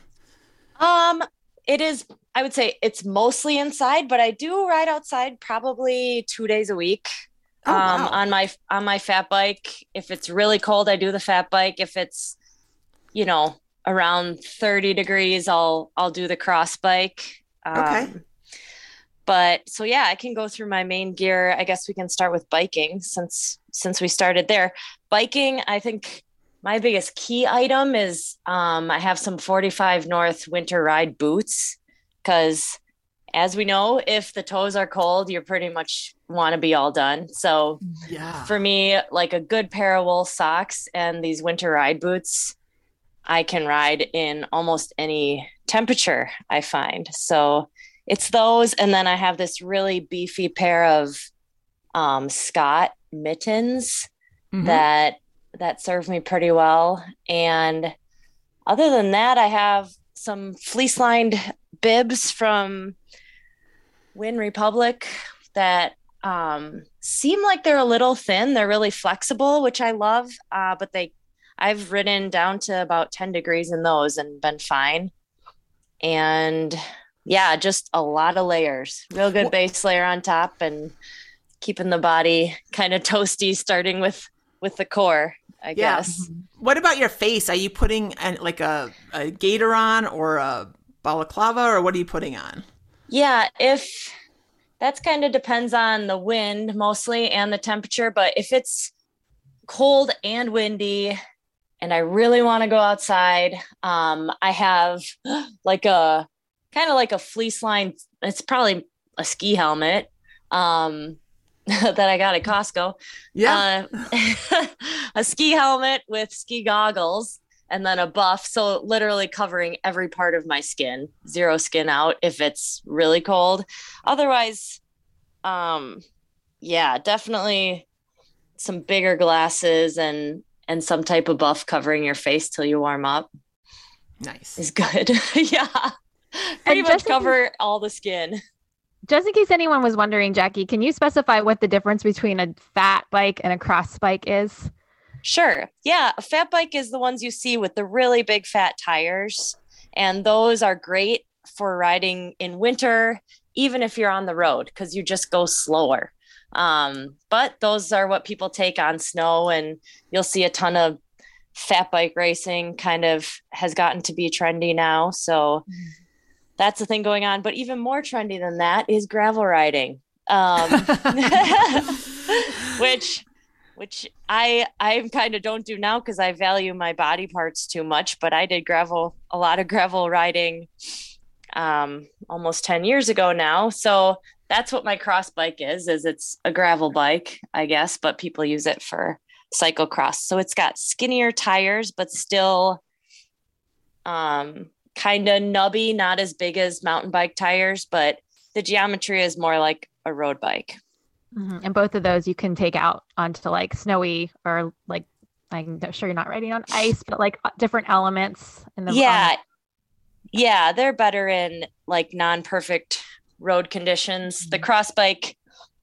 Um 0.80 1.22
it 1.66 1.80
is 1.80 2.04
I 2.34 2.42
would 2.42 2.52
say 2.52 2.76
it's 2.82 3.04
mostly 3.04 3.58
inside, 3.58 4.08
but 4.08 4.20
I 4.20 4.32
do 4.32 4.66
ride 4.68 4.88
outside 4.88 5.40
probably 5.40 6.26
2 6.28 6.46
days 6.46 6.68
a 6.68 6.74
week. 6.74 7.08
Oh, 7.64 7.72
um, 7.72 8.02
wow. 8.02 8.08
on 8.08 8.30
my 8.30 8.50
on 8.70 8.84
my 8.84 8.98
fat 8.98 9.28
bike. 9.28 9.86
If 9.94 10.10
it's 10.10 10.28
really 10.28 10.58
cold, 10.58 10.88
I 10.88 10.96
do 10.96 11.12
the 11.12 11.20
fat 11.20 11.50
bike. 11.50 11.76
If 11.78 11.96
it's 11.96 12.36
you 13.12 13.24
know 13.24 13.56
around 13.86 14.42
30 14.44 14.94
degrees, 14.94 15.48
I'll 15.48 15.90
I'll 15.96 16.10
do 16.10 16.28
the 16.28 16.36
cross 16.36 16.76
bike. 16.76 17.42
Um, 17.64 17.78
okay. 17.78 18.12
But 19.24 19.68
so 19.68 19.84
yeah, 19.84 20.06
I 20.08 20.16
can 20.16 20.34
go 20.34 20.48
through 20.48 20.68
my 20.68 20.82
main 20.82 21.14
gear. 21.14 21.54
I 21.56 21.64
guess 21.64 21.86
we 21.86 21.94
can 21.94 22.08
start 22.08 22.32
with 22.32 22.50
biking 22.50 23.00
since 23.00 23.58
since 23.70 24.00
we 24.00 24.08
started 24.08 24.48
there. 24.48 24.72
Biking, 25.10 25.62
I 25.68 25.78
think 25.78 26.24
my 26.62 26.78
biggest 26.78 27.14
key 27.14 27.46
item 27.46 27.94
is 27.94 28.36
um, 28.46 28.90
I 28.90 28.98
have 28.98 29.18
some 29.18 29.38
45 29.38 30.06
North 30.06 30.48
winter 30.48 30.82
ride 30.82 31.18
boots 31.18 31.76
because 32.22 32.78
as 33.34 33.56
we 33.56 33.64
know, 33.64 34.00
if 34.06 34.32
the 34.32 34.42
toes 34.42 34.76
are 34.76 34.86
cold, 34.86 35.30
you're 35.30 35.42
pretty 35.42 35.68
much 35.68 36.14
want 36.28 36.54
to 36.54 36.58
be 36.58 36.74
all 36.74 36.92
done. 36.92 37.28
So 37.32 37.78
yeah. 38.08 38.44
for 38.44 38.58
me, 38.58 38.98
like 39.10 39.32
a 39.32 39.40
good 39.40 39.70
pair 39.70 39.96
of 39.96 40.04
wool 40.04 40.24
socks 40.24 40.88
and 40.92 41.24
these 41.24 41.42
winter 41.42 41.70
ride 41.70 42.00
boots, 42.00 42.56
I 43.24 43.42
can 43.42 43.66
ride 43.66 44.06
in 44.12 44.46
almost 44.52 44.92
any 44.98 45.48
temperature 45.66 46.30
I 46.50 46.60
find. 46.60 47.08
So 47.12 47.70
it's 48.06 48.30
those. 48.30 48.74
And 48.74 48.92
then 48.92 49.06
I 49.06 49.14
have 49.14 49.38
this 49.38 49.62
really 49.62 50.00
beefy 50.00 50.48
pair 50.48 50.84
of 50.84 51.16
um, 51.94 52.28
Scott 52.28 52.92
mittens 53.12 54.08
mm-hmm. 54.52 54.66
that 54.66 55.16
that 55.58 55.82
serve 55.82 56.08
me 56.08 56.20
pretty 56.20 56.50
well. 56.50 57.04
And 57.28 57.94
other 58.66 58.90
than 58.90 59.10
that, 59.10 59.36
I 59.36 59.46
have 59.48 59.90
some 60.14 60.54
fleece 60.54 60.98
lined 60.98 61.38
bibs 61.80 62.30
from 62.30 62.94
Win 64.14 64.36
Republic 64.36 65.08
that 65.54 65.94
um, 66.24 66.82
seem 67.00 67.42
like 67.42 67.64
they're 67.64 67.78
a 67.78 67.84
little 67.84 68.14
thin. 68.14 68.54
They're 68.54 68.68
really 68.68 68.90
flexible, 68.90 69.62
which 69.62 69.80
I 69.80 69.92
love. 69.92 70.30
Uh, 70.50 70.76
but 70.78 70.92
they, 70.92 71.12
I've 71.58 71.92
ridden 71.92 72.30
down 72.30 72.58
to 72.60 72.82
about 72.82 73.12
10 73.12 73.32
degrees 73.32 73.72
in 73.72 73.82
those 73.82 74.16
and 74.16 74.40
been 74.40 74.58
fine. 74.58 75.10
And 76.02 76.74
yeah, 77.24 77.56
just 77.56 77.88
a 77.92 78.02
lot 78.02 78.36
of 78.36 78.46
layers. 78.46 79.06
Real 79.12 79.30
good 79.30 79.50
base 79.50 79.84
layer 79.84 80.04
on 80.04 80.22
top 80.22 80.60
and 80.60 80.92
keeping 81.60 81.90
the 81.90 81.98
body 81.98 82.56
kind 82.72 82.92
of 82.92 83.02
toasty, 83.02 83.56
starting 83.56 84.00
with 84.00 84.28
with 84.60 84.76
the 84.76 84.84
core. 84.84 85.34
I 85.62 85.70
yeah. 85.70 85.96
guess. 85.96 86.28
What 86.58 86.76
about 86.76 86.98
your 86.98 87.08
face? 87.08 87.48
Are 87.48 87.56
you 87.56 87.70
putting 87.70 88.14
an, 88.14 88.38
like 88.40 88.60
a, 88.60 88.92
a 89.12 89.30
gaiter 89.30 89.74
on 89.74 90.06
or 90.06 90.38
a 90.38 90.72
balaclava, 91.02 91.60
or 91.60 91.82
what 91.82 91.94
are 91.94 91.98
you 91.98 92.04
putting 92.04 92.36
on? 92.36 92.64
Yeah, 93.12 93.48
if 93.60 94.10
that's 94.80 94.98
kind 94.98 95.22
of 95.22 95.32
depends 95.32 95.74
on 95.74 96.06
the 96.06 96.16
wind 96.16 96.74
mostly 96.74 97.28
and 97.28 97.52
the 97.52 97.58
temperature, 97.58 98.10
but 98.10 98.32
if 98.38 98.54
it's 98.54 98.90
cold 99.66 100.10
and 100.24 100.50
windy 100.50 101.20
and 101.78 101.92
I 101.92 101.98
really 101.98 102.40
want 102.40 102.62
to 102.62 102.70
go 102.70 102.78
outside, 102.78 103.52
um, 103.82 104.32
I 104.40 104.50
have 104.52 105.02
like 105.64 105.84
a 105.84 106.26
kind 106.72 106.88
of 106.88 106.94
like 106.94 107.12
a 107.12 107.18
fleece 107.18 107.62
line. 107.62 107.92
It's 108.22 108.40
probably 108.40 108.86
a 109.18 109.24
ski 109.24 109.56
helmet 109.56 110.10
um, 110.50 111.18
that 111.66 112.00
I 112.00 112.16
got 112.16 112.34
at 112.34 112.44
Costco. 112.44 112.94
Yeah. 113.34 113.88
Uh, 114.10 114.66
a 115.14 115.22
ski 115.22 115.50
helmet 115.50 116.00
with 116.08 116.32
ski 116.32 116.62
goggles 116.62 117.41
and 117.72 117.84
then 117.84 117.98
a 117.98 118.06
buff. 118.06 118.46
So 118.46 118.80
literally 118.82 119.26
covering 119.26 119.78
every 119.82 120.08
part 120.08 120.34
of 120.34 120.46
my 120.46 120.60
skin, 120.60 121.08
zero 121.26 121.56
skin 121.56 121.88
out 121.88 122.16
if 122.22 122.40
it's 122.40 122.82
really 122.86 123.20
cold. 123.20 123.64
Otherwise, 124.04 124.80
um, 125.42 126.00
yeah, 126.60 126.98
definitely 126.98 127.88
some 128.56 128.80
bigger 128.80 129.16
glasses 129.16 129.98
and 129.98 130.44
and 130.68 130.84
some 130.84 131.02
type 131.02 131.28
of 131.28 131.38
buff 131.38 131.66
covering 131.66 132.04
your 132.04 132.14
face 132.14 132.48
till 132.48 132.64
you 132.64 132.78
warm 132.78 133.04
up. 133.04 133.30
Nice 134.20 134.58
is 134.58 134.70
good. 134.70 135.10
yeah, 135.34 135.66
pretty 136.64 136.80
and 136.80 136.88
much 136.88 137.04
cover 137.04 137.50
all 137.58 137.80
the 137.80 137.90
skin. 137.90 138.40
Just 139.08 139.26
in 139.26 139.32
case 139.32 139.50
anyone 139.50 139.82
was 139.82 139.96
wondering, 139.96 140.32
Jackie, 140.32 140.64
can 140.64 140.80
you 140.80 140.92
specify 140.92 141.40
what 141.40 141.60
the 141.60 141.66
difference 141.66 142.04
between 142.04 142.38
a 142.38 142.54
fat 142.74 143.04
bike 143.10 143.40
and 143.42 143.52
a 143.52 143.58
cross 143.58 143.98
bike 143.98 144.24
is? 144.28 144.70
Sure. 145.22 145.70
Yeah. 145.84 146.12
A 146.18 146.22
fat 146.22 146.50
bike 146.50 146.74
is 146.74 146.90
the 146.90 146.98
ones 146.98 147.22
you 147.22 147.30
see 147.30 147.56
with 147.56 147.74
the 147.74 147.84
really 147.84 148.22
big 148.22 148.46
fat 148.46 148.74
tires. 148.84 149.56
And 149.94 150.24
those 150.24 150.62
are 150.62 150.74
great 150.74 151.22
for 151.56 151.76
riding 151.76 152.34
in 152.38 152.58
winter, 152.58 153.20
even 153.54 153.82
if 153.82 153.98
you're 153.98 154.10
on 154.10 154.26
the 154.26 154.34
road, 154.34 154.66
because 154.66 154.94
you 154.94 155.02
just 155.02 155.30
go 155.30 155.46
slower. 155.46 156.12
Um, 156.54 157.16
but 157.30 157.54
those 157.60 157.92
are 157.92 158.06
what 158.06 158.24
people 158.24 158.50
take 158.50 158.78
on 158.78 158.98
snow, 158.98 159.48
and 159.48 159.78
you'll 160.10 160.22
see 160.22 160.44
a 160.44 160.50
ton 160.50 160.76
of 160.76 160.98
fat 161.54 161.90
bike 161.90 162.12
racing 162.16 162.76
kind 162.76 163.04
of 163.04 163.30
has 163.52 163.74
gotten 163.74 164.02
to 164.02 164.14
be 164.14 164.30
trendy 164.30 164.74
now. 164.74 165.10
So 165.10 165.64
mm-hmm. 165.68 165.88
that's 166.56 166.78
the 166.78 166.86
thing 166.86 167.02
going 167.02 167.24
on. 167.24 167.42
But 167.42 167.54
even 167.54 167.78
more 167.78 168.02
trendy 168.02 168.38
than 168.38 168.58
that 168.58 168.88
is 168.88 169.06
gravel 169.06 169.46
riding. 169.46 170.00
um, 170.28 170.70
which 172.78 173.24
which 173.82 174.08
I 174.28 174.64
I 174.78 175.08
kind 175.12 175.34
of 175.34 175.42
don't 175.42 175.66
do 175.66 175.76
now 175.76 175.98
because 175.98 176.20
I 176.20 176.30
value 176.30 176.72
my 176.72 176.92
body 176.92 177.26
parts 177.26 177.66
too 177.66 177.82
much. 177.82 178.20
But 178.20 178.32
I 178.32 178.46
did 178.46 178.64
gravel 178.64 179.16
a 179.32 179.36
lot 179.36 179.58
of 179.58 179.66
gravel 179.66 180.08
riding 180.08 180.68
um, 181.54 182.06
almost 182.30 182.64
10 182.64 182.84
years 182.84 183.08
ago 183.08 183.32
now. 183.32 183.70
So 183.70 184.18
that's 184.48 184.70
what 184.70 184.84
my 184.84 184.94
cross 184.94 185.30
bike 185.30 185.56
is, 185.58 185.88
is 185.88 186.04
it's 186.04 186.38
a 186.44 186.52
gravel 186.52 186.92
bike, 186.92 187.40
I 187.52 187.66
guess, 187.66 187.96
but 187.96 188.18
people 188.18 188.44
use 188.44 188.66
it 188.66 188.82
for 188.82 189.18
cyclocross. 189.52 190.14
So 190.14 190.38
it's 190.38 190.54
got 190.54 190.78
skinnier 190.78 191.32
tires, 191.32 191.90
but 191.90 192.12
still 192.12 192.84
um, 194.06 194.66
kind 194.94 195.28
of 195.28 195.42
nubby, 195.42 195.92
not 195.92 196.20
as 196.20 196.34
big 196.34 196.56
as 196.56 196.84
mountain 196.84 197.10
bike 197.10 197.34
tires, 197.34 197.84
but 197.84 198.20
the 198.54 198.62
geometry 198.62 199.24
is 199.24 199.36
more 199.36 199.58
like 199.58 199.88
a 200.06 200.14
road 200.14 200.38
bike. 200.38 200.76
Mm-hmm. 201.36 201.58
And 201.62 201.74
both 201.74 201.94
of 201.94 202.02
those 202.02 202.28
you 202.28 202.34
can 202.34 202.54
take 202.54 202.76
out 202.76 203.04
onto 203.16 203.48
like 203.48 203.74
snowy 203.74 204.30
or 204.44 204.72
like 204.86 205.04
I'm 205.50 205.80
sure 205.92 206.08
you're 206.08 206.14
not 206.14 206.28
riding 206.28 206.52
on 206.52 206.64
ice, 206.72 207.02
but 207.06 207.18
like 207.18 207.38
uh, 207.44 207.50
different 207.58 207.88
elements 207.88 208.64
in 208.76 208.84
the 208.84 208.92
yeah, 208.92 209.36
yeah, 210.32 210.72
they're 210.72 210.92
better 210.92 211.28
in 211.28 211.66
like 211.86 212.14
non-perfect 212.14 213.02
road 213.38 213.70
conditions. 213.70 214.40
Mm-hmm. 214.40 214.50
The 214.50 214.58
cross 214.58 214.90
bike, 214.90 215.36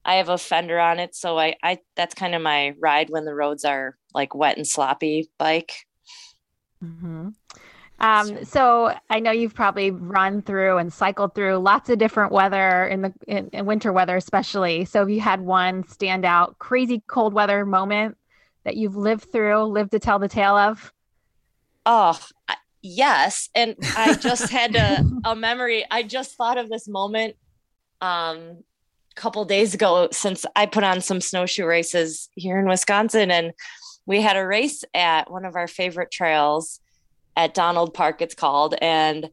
I 0.03 0.15
have 0.15 0.29
a 0.29 0.37
fender 0.37 0.79
on 0.79 0.99
it, 0.99 1.15
so 1.15 1.37
I, 1.37 1.55
I 1.61 1.79
that's 1.95 2.15
kind 2.15 2.33
of 2.33 2.41
my 2.41 2.73
ride 2.79 3.09
when 3.09 3.25
the 3.25 3.35
roads 3.35 3.63
are 3.63 3.95
like 4.13 4.33
wet 4.33 4.57
and 4.57 4.67
sloppy 4.67 5.29
bike. 5.37 5.85
Mm-hmm. 6.83 7.29
Um, 7.99 8.45
so 8.45 8.93
I 9.09 9.19
know 9.19 9.31
you've 9.31 9.53
probably 9.53 9.91
run 9.91 10.41
through 10.41 10.77
and 10.77 10.91
cycled 10.91 11.35
through 11.35 11.57
lots 11.57 11.89
of 11.89 11.97
different 11.97 12.31
weather 12.31 12.87
in 12.87 13.01
the 13.01 13.13
in, 13.27 13.49
in 13.49 13.65
winter 13.65 13.91
weather, 13.91 14.15
especially. 14.15 14.85
So 14.85 14.99
have 14.99 15.09
you 15.09 15.19
had 15.19 15.41
one 15.41 15.83
standout 15.83 16.57
crazy 16.59 17.03
cold 17.07 17.33
weather 17.33 17.65
moment 17.65 18.17
that 18.63 18.77
you've 18.77 18.95
lived 18.95 19.31
through, 19.31 19.63
lived 19.65 19.91
to 19.91 19.99
tell 19.99 20.19
the 20.19 20.29
tale 20.29 20.55
of? 20.55 20.93
Oh, 21.85 22.19
yes. 22.81 23.49
And 23.53 23.75
I 23.97 24.15
just 24.15 24.49
had 24.51 24.75
a, 24.75 25.03
a 25.25 25.35
memory. 25.35 25.85
I 25.91 26.03
just 26.03 26.35
thought 26.35 26.57
of 26.57 26.69
this 26.69 26.87
moment 26.87 27.35
um, 27.99 28.37
a 29.11 29.15
couple 29.15 29.43
days 29.43 29.73
ago 29.73 30.07
since 30.11 30.45
I 30.55 30.67
put 30.67 30.85
on 30.85 31.01
some 31.01 31.19
snowshoe 31.19 31.65
races 31.65 32.29
here 32.35 32.59
in 32.59 32.67
Wisconsin. 32.67 33.29
And 33.29 33.51
we 34.05 34.21
had 34.21 34.37
a 34.37 34.45
race 34.45 34.85
at 34.93 35.29
one 35.29 35.43
of 35.43 35.55
our 35.55 35.67
favorite 35.67 36.11
trails 36.11 36.79
at 37.39 37.53
Donald 37.53 37.93
Park, 37.93 38.21
it's 38.21 38.35
called. 38.35 38.75
And 38.81 39.29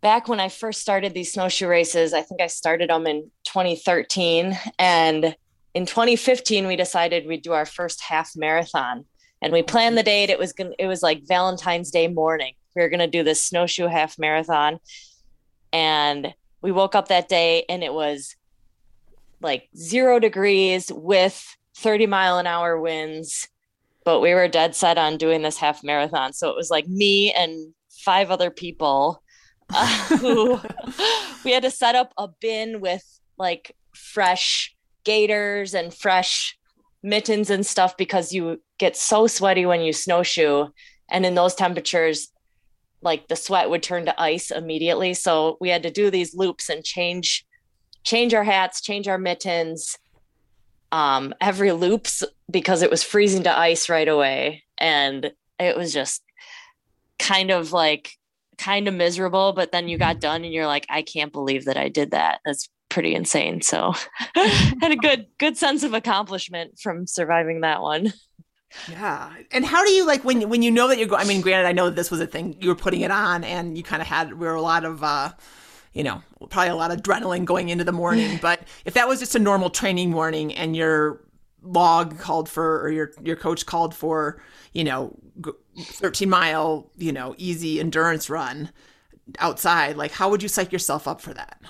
back 0.00 0.28
when 0.28 0.40
I 0.40 0.48
first 0.48 0.80
started 0.80 1.12
these 1.12 1.30
snowshoe 1.30 1.68
races, 1.68 2.14
I 2.14 2.22
think 2.22 2.40
I 2.40 2.46
started 2.46 2.88
them 2.88 3.06
in 3.06 3.30
2013. 3.44 4.58
And 4.78 5.36
in 5.74 5.84
2015, 5.84 6.66
we 6.66 6.74
decided 6.74 7.26
we'd 7.26 7.42
do 7.42 7.52
our 7.52 7.66
first 7.66 8.00
half 8.00 8.30
marathon. 8.34 9.04
And 9.42 9.52
we 9.52 9.62
planned 9.62 9.98
the 9.98 10.02
date. 10.02 10.30
It 10.30 10.38
was 10.38 10.54
gonna, 10.54 10.70
it 10.78 10.86
was 10.86 11.02
like 11.02 11.28
Valentine's 11.28 11.90
Day 11.90 12.08
morning. 12.08 12.54
We 12.74 12.80
were 12.80 12.88
gonna 12.88 13.06
do 13.06 13.22
this 13.22 13.42
snowshoe 13.42 13.88
half 13.88 14.18
marathon. 14.18 14.78
And 15.70 16.32
we 16.62 16.72
woke 16.72 16.94
up 16.94 17.08
that 17.08 17.28
day 17.28 17.66
and 17.68 17.84
it 17.84 17.92
was 17.92 18.36
like 19.42 19.68
zero 19.76 20.18
degrees 20.18 20.90
with 20.90 21.44
30 21.76 22.06
mile 22.06 22.38
an 22.38 22.46
hour 22.46 22.80
winds 22.80 23.48
but 24.04 24.20
we 24.20 24.34
were 24.34 24.48
dead 24.48 24.74
set 24.74 24.98
on 24.98 25.16
doing 25.16 25.42
this 25.42 25.58
half 25.58 25.82
marathon. 25.84 26.32
So 26.32 26.50
it 26.50 26.56
was 26.56 26.70
like 26.70 26.88
me 26.88 27.32
and 27.32 27.72
five 27.90 28.30
other 28.30 28.50
people 28.50 29.22
uh, 29.70 29.86
who 30.18 30.60
we 31.44 31.52
had 31.52 31.62
to 31.62 31.70
set 31.70 31.94
up 31.94 32.12
a 32.18 32.28
bin 32.28 32.80
with 32.80 33.04
like 33.38 33.76
fresh 33.94 34.74
gaiters 35.04 35.74
and 35.74 35.92
fresh 35.92 36.58
mittens 37.02 37.50
and 37.50 37.66
stuff 37.66 37.96
because 37.96 38.32
you 38.32 38.60
get 38.78 38.96
so 38.96 39.26
sweaty 39.26 39.66
when 39.66 39.80
you 39.80 39.92
snowshoe. 39.92 40.66
And 41.10 41.26
in 41.26 41.34
those 41.34 41.54
temperatures, 41.54 42.28
like 43.02 43.28
the 43.28 43.36
sweat 43.36 43.68
would 43.68 43.82
turn 43.82 44.06
to 44.06 44.20
ice 44.20 44.50
immediately. 44.50 45.14
So 45.14 45.56
we 45.60 45.68
had 45.68 45.82
to 45.82 45.90
do 45.90 46.10
these 46.10 46.34
loops 46.34 46.68
and 46.68 46.84
change 46.84 47.44
change 48.04 48.34
our 48.34 48.42
hats, 48.42 48.80
change 48.80 49.06
our 49.06 49.18
mittens, 49.18 49.96
um, 50.92 51.34
every 51.40 51.72
loops 51.72 52.22
because 52.50 52.82
it 52.82 52.90
was 52.90 53.02
freezing 53.02 53.44
to 53.44 53.58
ice 53.58 53.88
right 53.88 54.06
away. 54.06 54.62
And 54.78 55.32
it 55.58 55.76
was 55.76 55.92
just 55.92 56.22
kind 57.18 57.50
of 57.50 57.72
like 57.72 58.12
kind 58.58 58.86
of 58.86 58.94
miserable. 58.94 59.54
But 59.54 59.72
then 59.72 59.88
you 59.88 59.98
got 59.98 60.20
done 60.20 60.44
and 60.44 60.52
you're 60.52 60.66
like, 60.66 60.86
I 60.88 61.02
can't 61.02 61.32
believe 61.32 61.64
that 61.64 61.78
I 61.78 61.88
did 61.88 62.12
that. 62.12 62.40
That's 62.44 62.68
pretty 62.90 63.14
insane. 63.14 63.62
So 63.62 63.94
had 64.34 64.92
a 64.92 64.96
good, 65.00 65.26
good 65.38 65.56
sense 65.56 65.82
of 65.82 65.94
accomplishment 65.94 66.78
from 66.78 67.06
surviving 67.06 67.62
that 67.62 67.80
one. 67.80 68.12
Yeah. 68.90 69.32
And 69.50 69.64
how 69.64 69.84
do 69.84 69.92
you 69.92 70.06
like 70.06 70.24
when 70.24 70.48
when 70.48 70.62
you 70.62 70.70
know 70.70 70.88
that 70.88 70.98
you're 70.98 71.08
going 71.08 71.20
I 71.20 71.28
mean, 71.28 71.40
granted, 71.40 71.68
I 71.68 71.72
know 71.72 71.86
that 71.86 71.96
this 71.96 72.10
was 72.10 72.20
a 72.20 72.26
thing 72.26 72.56
you 72.60 72.68
were 72.68 72.74
putting 72.74 73.02
it 73.02 73.10
on 73.10 73.44
and 73.44 73.76
you 73.76 73.82
kind 73.82 74.00
of 74.00 74.08
had 74.08 74.32
we 74.32 74.46
were 74.46 74.54
a 74.54 74.62
lot 74.62 74.84
of 74.84 75.02
uh 75.02 75.32
you 75.92 76.02
know, 76.02 76.22
probably 76.50 76.70
a 76.70 76.74
lot 76.74 76.90
of 76.90 77.02
adrenaline 77.02 77.44
going 77.44 77.68
into 77.68 77.84
the 77.84 77.92
morning. 77.92 78.38
but 78.42 78.60
if 78.84 78.94
that 78.94 79.08
was 79.08 79.20
just 79.20 79.34
a 79.34 79.38
normal 79.38 79.70
training 79.70 80.10
morning 80.10 80.54
and 80.54 80.76
your 80.76 81.20
log 81.62 82.18
called 82.18 82.48
for, 82.48 82.80
or 82.82 82.90
your 82.90 83.12
your 83.22 83.36
coach 83.36 83.66
called 83.66 83.94
for, 83.94 84.42
you 84.72 84.84
know, 84.84 85.16
13 85.78 86.28
mile, 86.28 86.90
you 86.96 87.12
know, 87.12 87.34
easy 87.38 87.78
endurance 87.78 88.28
run 88.30 88.70
outside, 89.38 89.96
like 89.96 90.12
how 90.12 90.30
would 90.30 90.42
you 90.42 90.48
psych 90.48 90.72
yourself 90.72 91.06
up 91.06 91.20
for 91.20 91.34
that? 91.34 91.60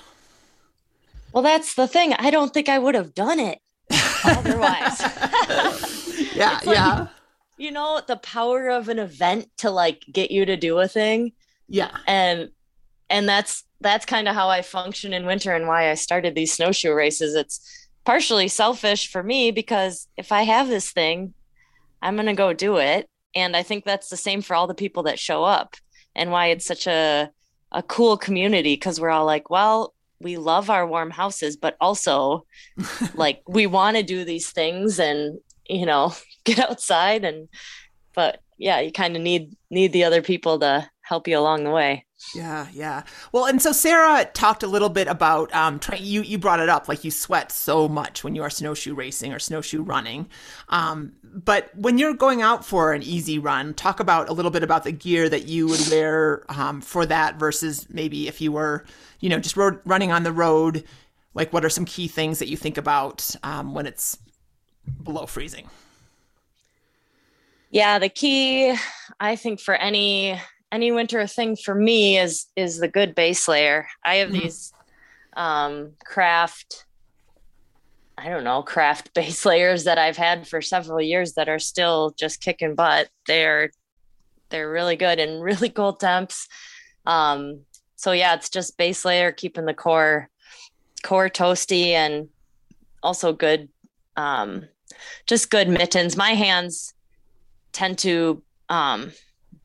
Well, 1.33 1.43
that's 1.43 1.73
the 1.73 1.87
thing. 1.87 2.13
I 2.13 2.29
don't 2.29 2.53
think 2.53 2.69
I 2.69 2.79
would 2.79 2.95
have 2.95 3.13
done 3.13 3.39
it 3.39 3.59
otherwise. 4.23 5.01
yeah, 6.35 6.59
like, 6.63 6.75
yeah. 6.75 7.07
You 7.57 7.71
know, 7.71 8.01
the 8.07 8.17
power 8.17 8.69
of 8.69 8.87
an 8.87 8.99
event 8.99 9.49
to 9.57 9.69
like 9.69 10.03
get 10.11 10.31
you 10.31 10.45
to 10.45 10.55
do 10.55 10.79
a 10.79 10.87
thing. 10.87 11.33
Yeah. 11.67 11.95
And 12.07 12.49
and 13.09 13.27
that's 13.27 13.63
that's 13.83 14.05
kind 14.05 14.27
of 14.27 14.35
how 14.35 14.49
I 14.49 14.61
function 14.61 15.13
in 15.13 15.25
winter 15.25 15.53
and 15.53 15.67
why 15.67 15.91
I 15.91 15.93
started 15.95 16.33
these 16.33 16.53
snowshoe 16.53 16.93
races. 16.93 17.35
It's 17.35 17.87
partially 18.05 18.47
selfish 18.47 19.11
for 19.11 19.21
me 19.21 19.51
because 19.51 20.07
if 20.17 20.31
I 20.31 20.43
have 20.43 20.67
this 20.67 20.91
thing, 20.91 21.33
I'm 22.01 22.15
going 22.15 22.25
to 22.27 22.33
go 22.33 22.53
do 22.53 22.77
it. 22.77 23.07
And 23.35 23.55
I 23.55 23.63
think 23.63 23.83
that's 23.83 24.09
the 24.09 24.17
same 24.17 24.41
for 24.41 24.55
all 24.55 24.67
the 24.67 24.73
people 24.73 25.03
that 25.03 25.19
show 25.19 25.43
up 25.43 25.75
and 26.15 26.31
why 26.31 26.47
it's 26.47 26.65
such 26.65 26.87
a, 26.87 27.29
a 27.71 27.83
cool 27.83 28.17
community 28.17 28.73
because 28.75 28.99
we're 28.99 29.09
all 29.09 29.25
like, 29.25 29.49
well, 29.49 29.93
we 30.19 30.37
love 30.37 30.69
our 30.69 30.87
warm 30.87 31.11
houses, 31.11 31.57
but 31.57 31.75
also 31.81 32.45
like 33.15 33.41
we 33.47 33.67
want 33.67 33.97
to 33.97 34.03
do 34.03 34.23
these 34.23 34.51
things 34.51 34.99
and, 34.99 35.39
you 35.67 35.85
know, 35.85 36.13
get 36.43 36.59
outside 36.59 37.25
and, 37.25 37.49
but 38.13 38.39
yeah, 38.57 38.79
you 38.79 38.91
kind 38.91 39.15
of 39.15 39.21
need, 39.21 39.55
need 39.69 39.91
the 39.91 40.03
other 40.03 40.21
people 40.21 40.59
to 40.59 40.87
help 41.03 41.27
you 41.27 41.37
along 41.37 41.63
the 41.63 41.69
way. 41.69 42.05
Yeah, 42.33 42.67
yeah. 42.71 43.03
Well, 43.33 43.45
and 43.45 43.61
so 43.61 43.73
Sarah 43.73 44.25
talked 44.33 44.63
a 44.63 44.67
little 44.67 44.89
bit 44.89 45.07
about 45.07 45.53
um, 45.53 45.79
you. 45.97 46.21
You 46.21 46.37
brought 46.37 46.61
it 46.61 46.69
up, 46.69 46.87
like 46.87 47.03
you 47.03 47.11
sweat 47.11 47.51
so 47.51 47.89
much 47.89 48.23
when 48.23 48.33
you 48.33 48.41
are 48.43 48.49
snowshoe 48.49 48.95
racing 48.95 49.33
or 49.33 49.39
snowshoe 49.39 49.83
running. 49.83 50.29
Um, 50.69 51.13
but 51.23 51.75
when 51.75 51.97
you're 51.97 52.13
going 52.13 52.41
out 52.41 52.65
for 52.65 52.93
an 52.93 53.03
easy 53.03 53.37
run, 53.39 53.73
talk 53.73 53.99
about 53.99 54.29
a 54.29 54.33
little 54.33 54.51
bit 54.51 54.63
about 54.63 54.85
the 54.85 54.93
gear 54.93 55.27
that 55.27 55.47
you 55.47 55.67
would 55.67 55.85
wear 55.91 56.45
um, 56.49 56.79
for 56.79 57.05
that 57.05 57.37
versus 57.37 57.87
maybe 57.89 58.27
if 58.27 58.39
you 58.39 58.53
were, 58.53 58.85
you 59.19 59.29
know, 59.29 59.39
just 59.39 59.57
road, 59.57 59.79
running 59.85 60.11
on 60.11 60.23
the 60.23 60.31
road. 60.31 60.85
Like, 61.33 61.51
what 61.51 61.65
are 61.65 61.69
some 61.69 61.85
key 61.85 62.07
things 62.07 62.39
that 62.39 62.47
you 62.47 62.55
think 62.55 62.77
about 62.77 63.29
um, 63.43 63.73
when 63.73 63.85
it's 63.85 64.17
below 65.03 65.25
freezing? 65.25 65.69
Yeah, 67.71 67.97
the 67.97 68.09
key, 68.09 68.75
I 69.19 69.35
think, 69.35 69.59
for 69.59 69.73
any 69.73 70.39
any 70.73 70.91
winter 70.91 71.25
thing 71.27 71.55
for 71.55 71.75
me 71.75 72.17
is 72.17 72.47
is 72.55 72.79
the 72.79 72.87
good 72.87 73.13
base 73.13 73.47
layer. 73.47 73.87
I 74.03 74.15
have 74.15 74.29
mm-hmm. 74.29 74.39
these 74.39 74.73
um, 75.37 75.91
craft 76.03 76.85
I 78.17 78.29
don't 78.29 78.43
know, 78.43 78.63
craft 78.63 79.13
base 79.15 79.45
layers 79.45 79.85
that 79.85 79.97
I've 79.97 80.17
had 80.17 80.47
for 80.47 80.61
several 80.61 80.99
years 81.01 81.33
that 81.33 81.47
are 81.47 81.59
still 81.59 82.13
just 82.17 82.41
kicking 82.41 82.75
butt. 82.75 83.09
They're 83.27 83.71
they're 84.49 84.69
really 84.69 84.95
good 84.95 85.19
and 85.19 85.41
really 85.49 85.69
cold 85.69 85.99
temps. 85.99 86.47
Um, 87.05 87.61
so 87.95 88.11
yeah, 88.11 88.33
it's 88.33 88.49
just 88.49 88.77
base 88.77 89.05
layer 89.05 89.31
keeping 89.31 89.65
the 89.65 89.73
core 89.73 90.29
core 91.03 91.29
toasty 91.29 91.89
and 91.89 92.29
also 93.03 93.31
good 93.31 93.69
um, 94.15 94.65
just 95.27 95.51
good 95.51 95.69
mittens. 95.69 96.17
My 96.17 96.31
hands 96.31 96.93
tend 97.73 97.97
to 97.99 98.41
um, 98.69 99.11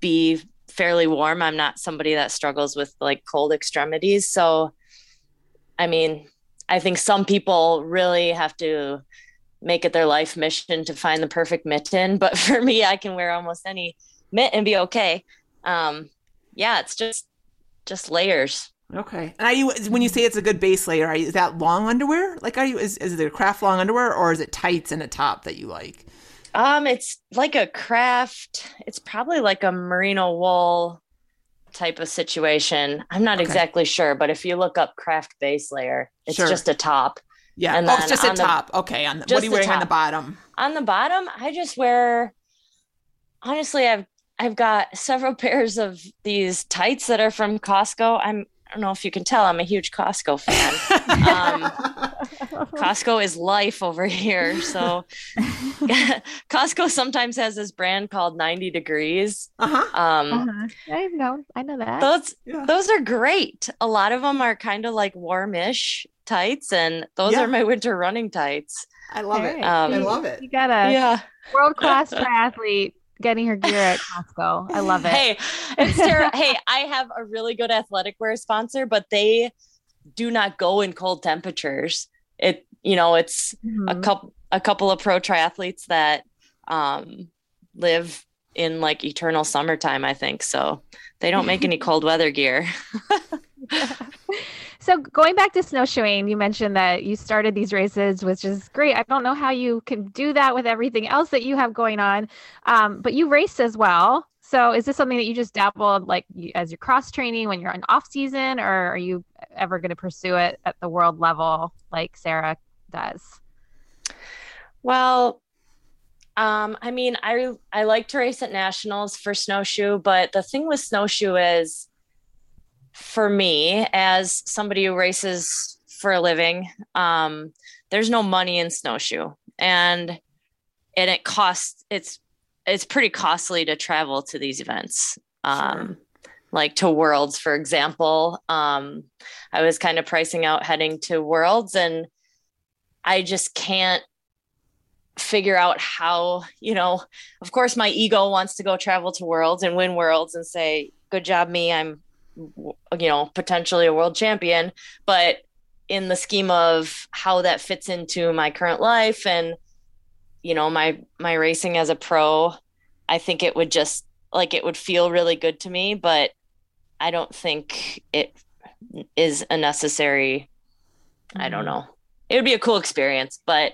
be 0.00 0.42
fairly 0.78 1.08
warm. 1.08 1.42
I'm 1.42 1.56
not 1.56 1.80
somebody 1.80 2.14
that 2.14 2.30
struggles 2.30 2.76
with 2.76 2.94
like 3.00 3.24
cold 3.30 3.52
extremities. 3.52 4.30
So, 4.30 4.72
I 5.76 5.88
mean, 5.88 6.28
I 6.68 6.78
think 6.78 6.98
some 6.98 7.24
people 7.24 7.84
really 7.84 8.30
have 8.30 8.56
to 8.58 9.02
make 9.60 9.84
it 9.84 9.92
their 9.92 10.06
life 10.06 10.36
mission 10.36 10.84
to 10.84 10.94
find 10.94 11.20
the 11.20 11.26
perfect 11.26 11.66
mitten. 11.66 12.16
But 12.16 12.38
for 12.46 12.62
me, 12.62 12.84
I 12.84 12.96
can 12.96 13.16
wear 13.16 13.32
almost 13.32 13.62
any 13.66 13.96
mitt 14.30 14.54
and 14.54 14.64
be 14.64 14.76
okay. 14.76 15.24
Um, 15.64 16.10
yeah, 16.54 16.78
it's 16.78 16.94
just 16.94 17.26
just 17.84 18.10
layers. 18.10 18.70
Okay. 18.94 19.34
And 19.38 19.48
are 19.48 19.52
you 19.52 19.72
when 19.90 20.00
you 20.00 20.08
say 20.08 20.22
it's 20.22 20.36
a 20.36 20.42
good 20.42 20.60
base 20.60 20.86
layer, 20.86 21.08
are 21.08 21.16
you, 21.16 21.26
is 21.26 21.34
that 21.34 21.58
long 21.58 21.88
underwear? 21.88 22.38
Like, 22.40 22.56
are 22.56 22.64
you 22.64 22.78
is 22.78 22.96
is 22.98 23.18
it 23.18 23.26
a 23.26 23.30
craft 23.30 23.62
long 23.62 23.80
underwear 23.80 24.14
or 24.14 24.30
is 24.30 24.40
it 24.40 24.52
tights 24.52 24.92
and 24.92 25.02
a 25.02 25.08
top 25.08 25.42
that 25.44 25.56
you 25.56 25.66
like? 25.66 26.06
Um, 26.59 26.88
it's 26.88 27.18
like 27.34 27.54
a 27.54 27.68
craft. 27.68 28.68
It's 28.84 28.98
probably 28.98 29.38
like 29.38 29.62
a 29.62 29.70
merino 29.70 30.32
wool 30.36 31.00
type 31.72 32.00
of 32.00 32.09
situation. 32.09 33.04
I'm 33.12 33.22
not 33.22 33.36
Okay. 33.38 33.44
exactly 33.44 33.84
sure, 33.84 34.16
but 34.16 34.28
if 34.28 34.44
you 34.44 34.56
look 34.56 34.76
up 34.76 34.96
craft 34.96 35.36
base 35.38 35.70
layer, 35.70 36.11
it's 36.26 36.34
Sure. 36.36 36.48
just 36.48 36.66
a 36.68 36.74
top. 36.74 37.20
Yeah. 37.56 37.76
And 37.76 37.88
oh, 37.88 37.94
it's 37.98 38.09
just 38.09 38.24
a 38.24 38.30
on 38.30 38.34
the- 38.34 38.42
top. 38.42 38.70
okay. 38.74 39.06
On 39.06 39.20
the, 39.20 39.26
what 39.32 39.40
are 39.40 39.46
you 39.46 39.52
wearing 39.52 39.70
on 39.70 39.78
the 39.78 39.86
bottom? 39.86 40.36
On 40.56 40.74
the 40.74 40.82
bottom, 40.82 41.30
I 41.38 41.52
just 41.54 41.76
wear 41.78 42.34
honestly, 43.42 43.86
I've 43.86 44.06
I've 44.40 44.56
got 44.56 44.96
several 44.96 45.34
pairs 45.44 45.78
of 45.78 46.00
these 46.24 46.64
tights 46.64 47.06
that 47.06 47.20
are 47.20 47.30
from 47.30 47.61
Costco. 47.61 48.20
I'm 48.20 48.46
I 48.68 48.74
don't 48.74 48.82
know 48.82 48.90
if 48.90 49.04
you 49.04 49.10
can 49.10 49.24
tell, 49.24 49.44
I'm 49.44 49.60
a 49.60 49.64
huge 49.64 49.90
Costco 49.90 50.38
fan. 50.40 50.74
um, 51.26 51.70
Costco 52.76 53.22
is 53.24 53.36
life 53.36 53.82
over 53.82 54.04
here. 54.06 54.60
So 54.60 55.04
Costco 56.50 56.88
sometimes 56.90 57.36
has 57.36 57.54
this 57.56 57.72
brand 57.72 58.10
called 58.10 58.36
90 58.36 58.70
degrees. 58.70 59.48
Uh 59.58 59.68
huh. 59.68 60.00
Um, 60.00 60.32
Uh-huh. 60.32 60.68
I 60.92 61.06
know, 61.08 61.44
I 61.56 61.62
know 61.62 61.78
that. 61.78 62.00
those 62.00 62.34
Yeah. 62.44 62.64
those 62.66 62.88
are 62.88 63.00
great. 63.00 63.68
A 63.80 63.86
lot 63.86 64.12
of 64.12 64.22
them 64.22 64.40
are 64.42 64.54
kind 64.56 64.84
of 64.86 64.94
like 64.94 65.14
warmish 65.14 66.06
tights, 66.26 66.72
and 66.72 67.06
those 67.16 67.32
Yeah. 67.32 67.44
are 67.44 67.48
my 67.48 67.64
winter 67.64 67.96
running 67.96 68.30
tights. 68.30 68.86
I 69.10 69.22
love 69.22 69.44
it. 69.44 69.62
Um, 69.64 69.94
I 69.94 69.98
love 69.98 70.24
it. 70.26 70.42
You 70.42 70.50
got 70.50 70.70
a 70.70 70.92
yeah. 70.92 71.20
world 71.54 71.76
class 71.76 72.12
triathlete 72.12 72.92
getting 73.20 73.46
her 73.46 73.56
gear 73.56 73.78
at 73.80 74.00
Costco. 74.00 74.70
I 74.72 74.80
love 74.80 75.04
it. 75.04 75.12
Hey, 75.12 75.38
it's 75.78 75.96
ter- 76.06 76.30
hey, 76.34 76.56
I 76.66 76.78
have 76.80 77.08
a 77.16 77.24
really 77.24 77.54
good 77.54 77.70
athletic 77.70 78.16
wear 78.20 78.36
sponsor, 78.36 78.86
but 78.86 79.06
they 79.10 79.50
do 80.14 80.30
not 80.30 80.58
go 80.58 80.80
in 80.80 80.92
cold 80.92 81.22
temperatures. 81.22 82.08
It 82.38 82.66
you 82.82 82.96
know, 82.96 83.14
it's 83.16 83.54
a 83.88 83.94
Mhm. 83.94 84.02
couple 84.02 84.34
a 84.52 84.60
couple 84.60 84.90
of 84.90 85.00
pro 85.00 85.20
triathletes 85.20 85.86
that 85.86 86.24
um 86.68 87.28
live 87.74 88.24
in 88.54 88.80
like 88.80 89.04
eternal 89.04 89.44
summertime, 89.44 90.04
I 90.04 90.14
think. 90.14 90.42
So 90.42 90.82
they 91.20 91.30
don't 91.30 91.46
make 91.46 91.64
any 91.64 91.78
cold 91.88 92.04
weather 92.04 92.30
gear. 92.30 92.66
So 94.88 94.96
going 94.96 95.34
back 95.34 95.52
to 95.52 95.62
snowshoeing, 95.62 96.28
you 96.28 96.36
mentioned 96.38 96.74
that 96.76 97.04
you 97.04 97.14
started 97.14 97.54
these 97.54 97.74
races, 97.74 98.24
which 98.24 98.42
is 98.42 98.70
great. 98.70 98.96
I 98.96 99.02
don't 99.02 99.22
know 99.22 99.34
how 99.34 99.50
you 99.50 99.82
can 99.84 100.04
do 100.04 100.32
that 100.32 100.54
with 100.54 100.66
everything 100.66 101.06
else 101.06 101.28
that 101.28 101.42
you 101.42 101.56
have 101.56 101.74
going 101.74 102.00
on, 102.00 102.26
um, 102.64 103.02
but 103.02 103.12
you 103.12 103.28
race 103.28 103.60
as 103.60 103.76
well. 103.76 104.26
So 104.40 104.72
is 104.72 104.86
this 104.86 104.96
something 104.96 105.18
that 105.18 105.26
you 105.26 105.34
just 105.34 105.52
dabbled 105.52 106.08
like 106.08 106.24
as 106.54 106.70
your 106.70 106.78
cross 106.78 107.10
training 107.10 107.48
when 107.48 107.60
you're 107.60 107.72
in 107.72 107.84
off 107.90 108.10
season, 108.10 108.58
or 108.58 108.92
are 108.92 108.96
you 108.96 109.22
ever 109.54 109.78
going 109.78 109.90
to 109.90 109.96
pursue 109.96 110.36
it 110.36 110.58
at 110.64 110.74
the 110.80 110.88
world 110.88 111.20
level 111.20 111.74
like 111.92 112.16
Sarah 112.16 112.56
does? 112.90 113.40
Well, 114.82 115.42
um, 116.38 116.78
I 116.80 116.92
mean, 116.92 117.16
I 117.22 117.52
I 117.72 117.82
like 117.82 118.08
to 118.08 118.18
race 118.18 118.42
at 118.42 118.52
nationals 118.52 119.18
for 119.18 119.34
snowshoe, 119.34 119.98
but 119.98 120.32
the 120.32 120.42
thing 120.42 120.66
with 120.66 120.80
snowshoe 120.80 121.34
is, 121.34 121.88
for 122.99 123.30
me, 123.30 123.86
as 123.92 124.42
somebody 124.44 124.84
who 124.84 124.94
races 124.94 125.78
for 126.01 126.12
a 126.12 126.20
living, 126.20 126.68
um, 126.94 127.53
there's 127.90 128.11
no 128.11 128.22
money 128.22 128.59
in 128.59 128.70
snowshoe, 128.70 129.30
and 129.59 130.20
and 130.96 131.11
it 131.11 131.24
costs 131.24 131.84
it's 131.90 132.18
it's 132.66 132.84
pretty 132.84 133.09
costly 133.09 133.64
to 133.64 133.76
travel 133.76 134.22
to 134.22 134.38
these 134.38 134.61
events. 134.61 135.18
Um, 135.44 135.96
like 136.51 136.76
to 136.76 136.90
worlds 136.90 137.38
for 137.38 137.55
example. 137.55 138.42
Um 138.49 139.05
i 139.53 139.62
was 139.62 139.78
kind 139.78 139.99
of 139.99 140.07
pricing 140.07 140.44
out 140.44 140.64
heading 140.64 140.99
to 141.01 141.22
worlds 141.22 141.74
and 141.74 142.07
i 143.05 143.22
just 143.22 143.55
can't 143.55 144.03
figure 145.18 145.57
out 145.57 145.80
how 145.80 146.42
you 146.61 146.74
know 146.74 147.03
of 147.42 147.51
course 147.51 147.76
my 147.76 147.88
ego 147.88 148.30
wants 148.30 148.57
to 148.57 148.62
go 148.62 148.76
travel 148.76 149.12
to 149.12 149.24
worlds 149.24 149.62
and 149.62 149.76
win 149.76 149.94
worlds 149.94 150.34
and 150.34 150.46
say 150.46 150.92
good 151.11 151.24
job 151.24 151.49
me. 151.49 151.72
I'm 151.72 152.01
you 152.39 153.09
know 153.09 153.26
potentially 153.34 153.86
a 153.86 153.93
world 153.93 154.14
champion 154.14 154.72
but 155.07 155.39
in 155.89 156.09
the 156.09 156.16
scheme 156.16 156.51
of 156.51 157.09
how 157.11 157.43
that 157.43 157.61
fits 157.61 157.89
into 157.89 158.32
my 158.32 158.51
current 158.51 158.80
life 158.80 159.26
and 159.26 159.55
you 160.43 160.55
know 160.55 160.70
my 160.70 161.01
my 161.18 161.32
racing 161.32 161.76
as 161.76 161.89
a 161.89 161.97
pro 161.97 162.53
i 163.09 163.18
think 163.18 163.43
it 163.43 163.57
would 163.57 163.70
just 163.70 164.05
like 164.32 164.55
it 164.55 164.64
would 164.64 164.76
feel 164.76 165.11
really 165.11 165.36
good 165.36 165.59
to 165.59 165.70
me 165.70 165.95
but 165.95 166.30
i 167.01 167.11
don't 167.11 167.34
think 167.34 168.03
it 168.12 168.36
is 169.16 169.45
a 169.51 169.57
necessary 169.57 170.49
i 171.34 171.49
don't 171.49 171.64
mm. 171.64 171.66
know. 171.66 171.84
It 172.28 172.36
would 172.36 172.45
be 172.45 172.55
a 172.55 172.59
cool 172.59 172.76
experience 172.76 173.41
but 173.47 173.72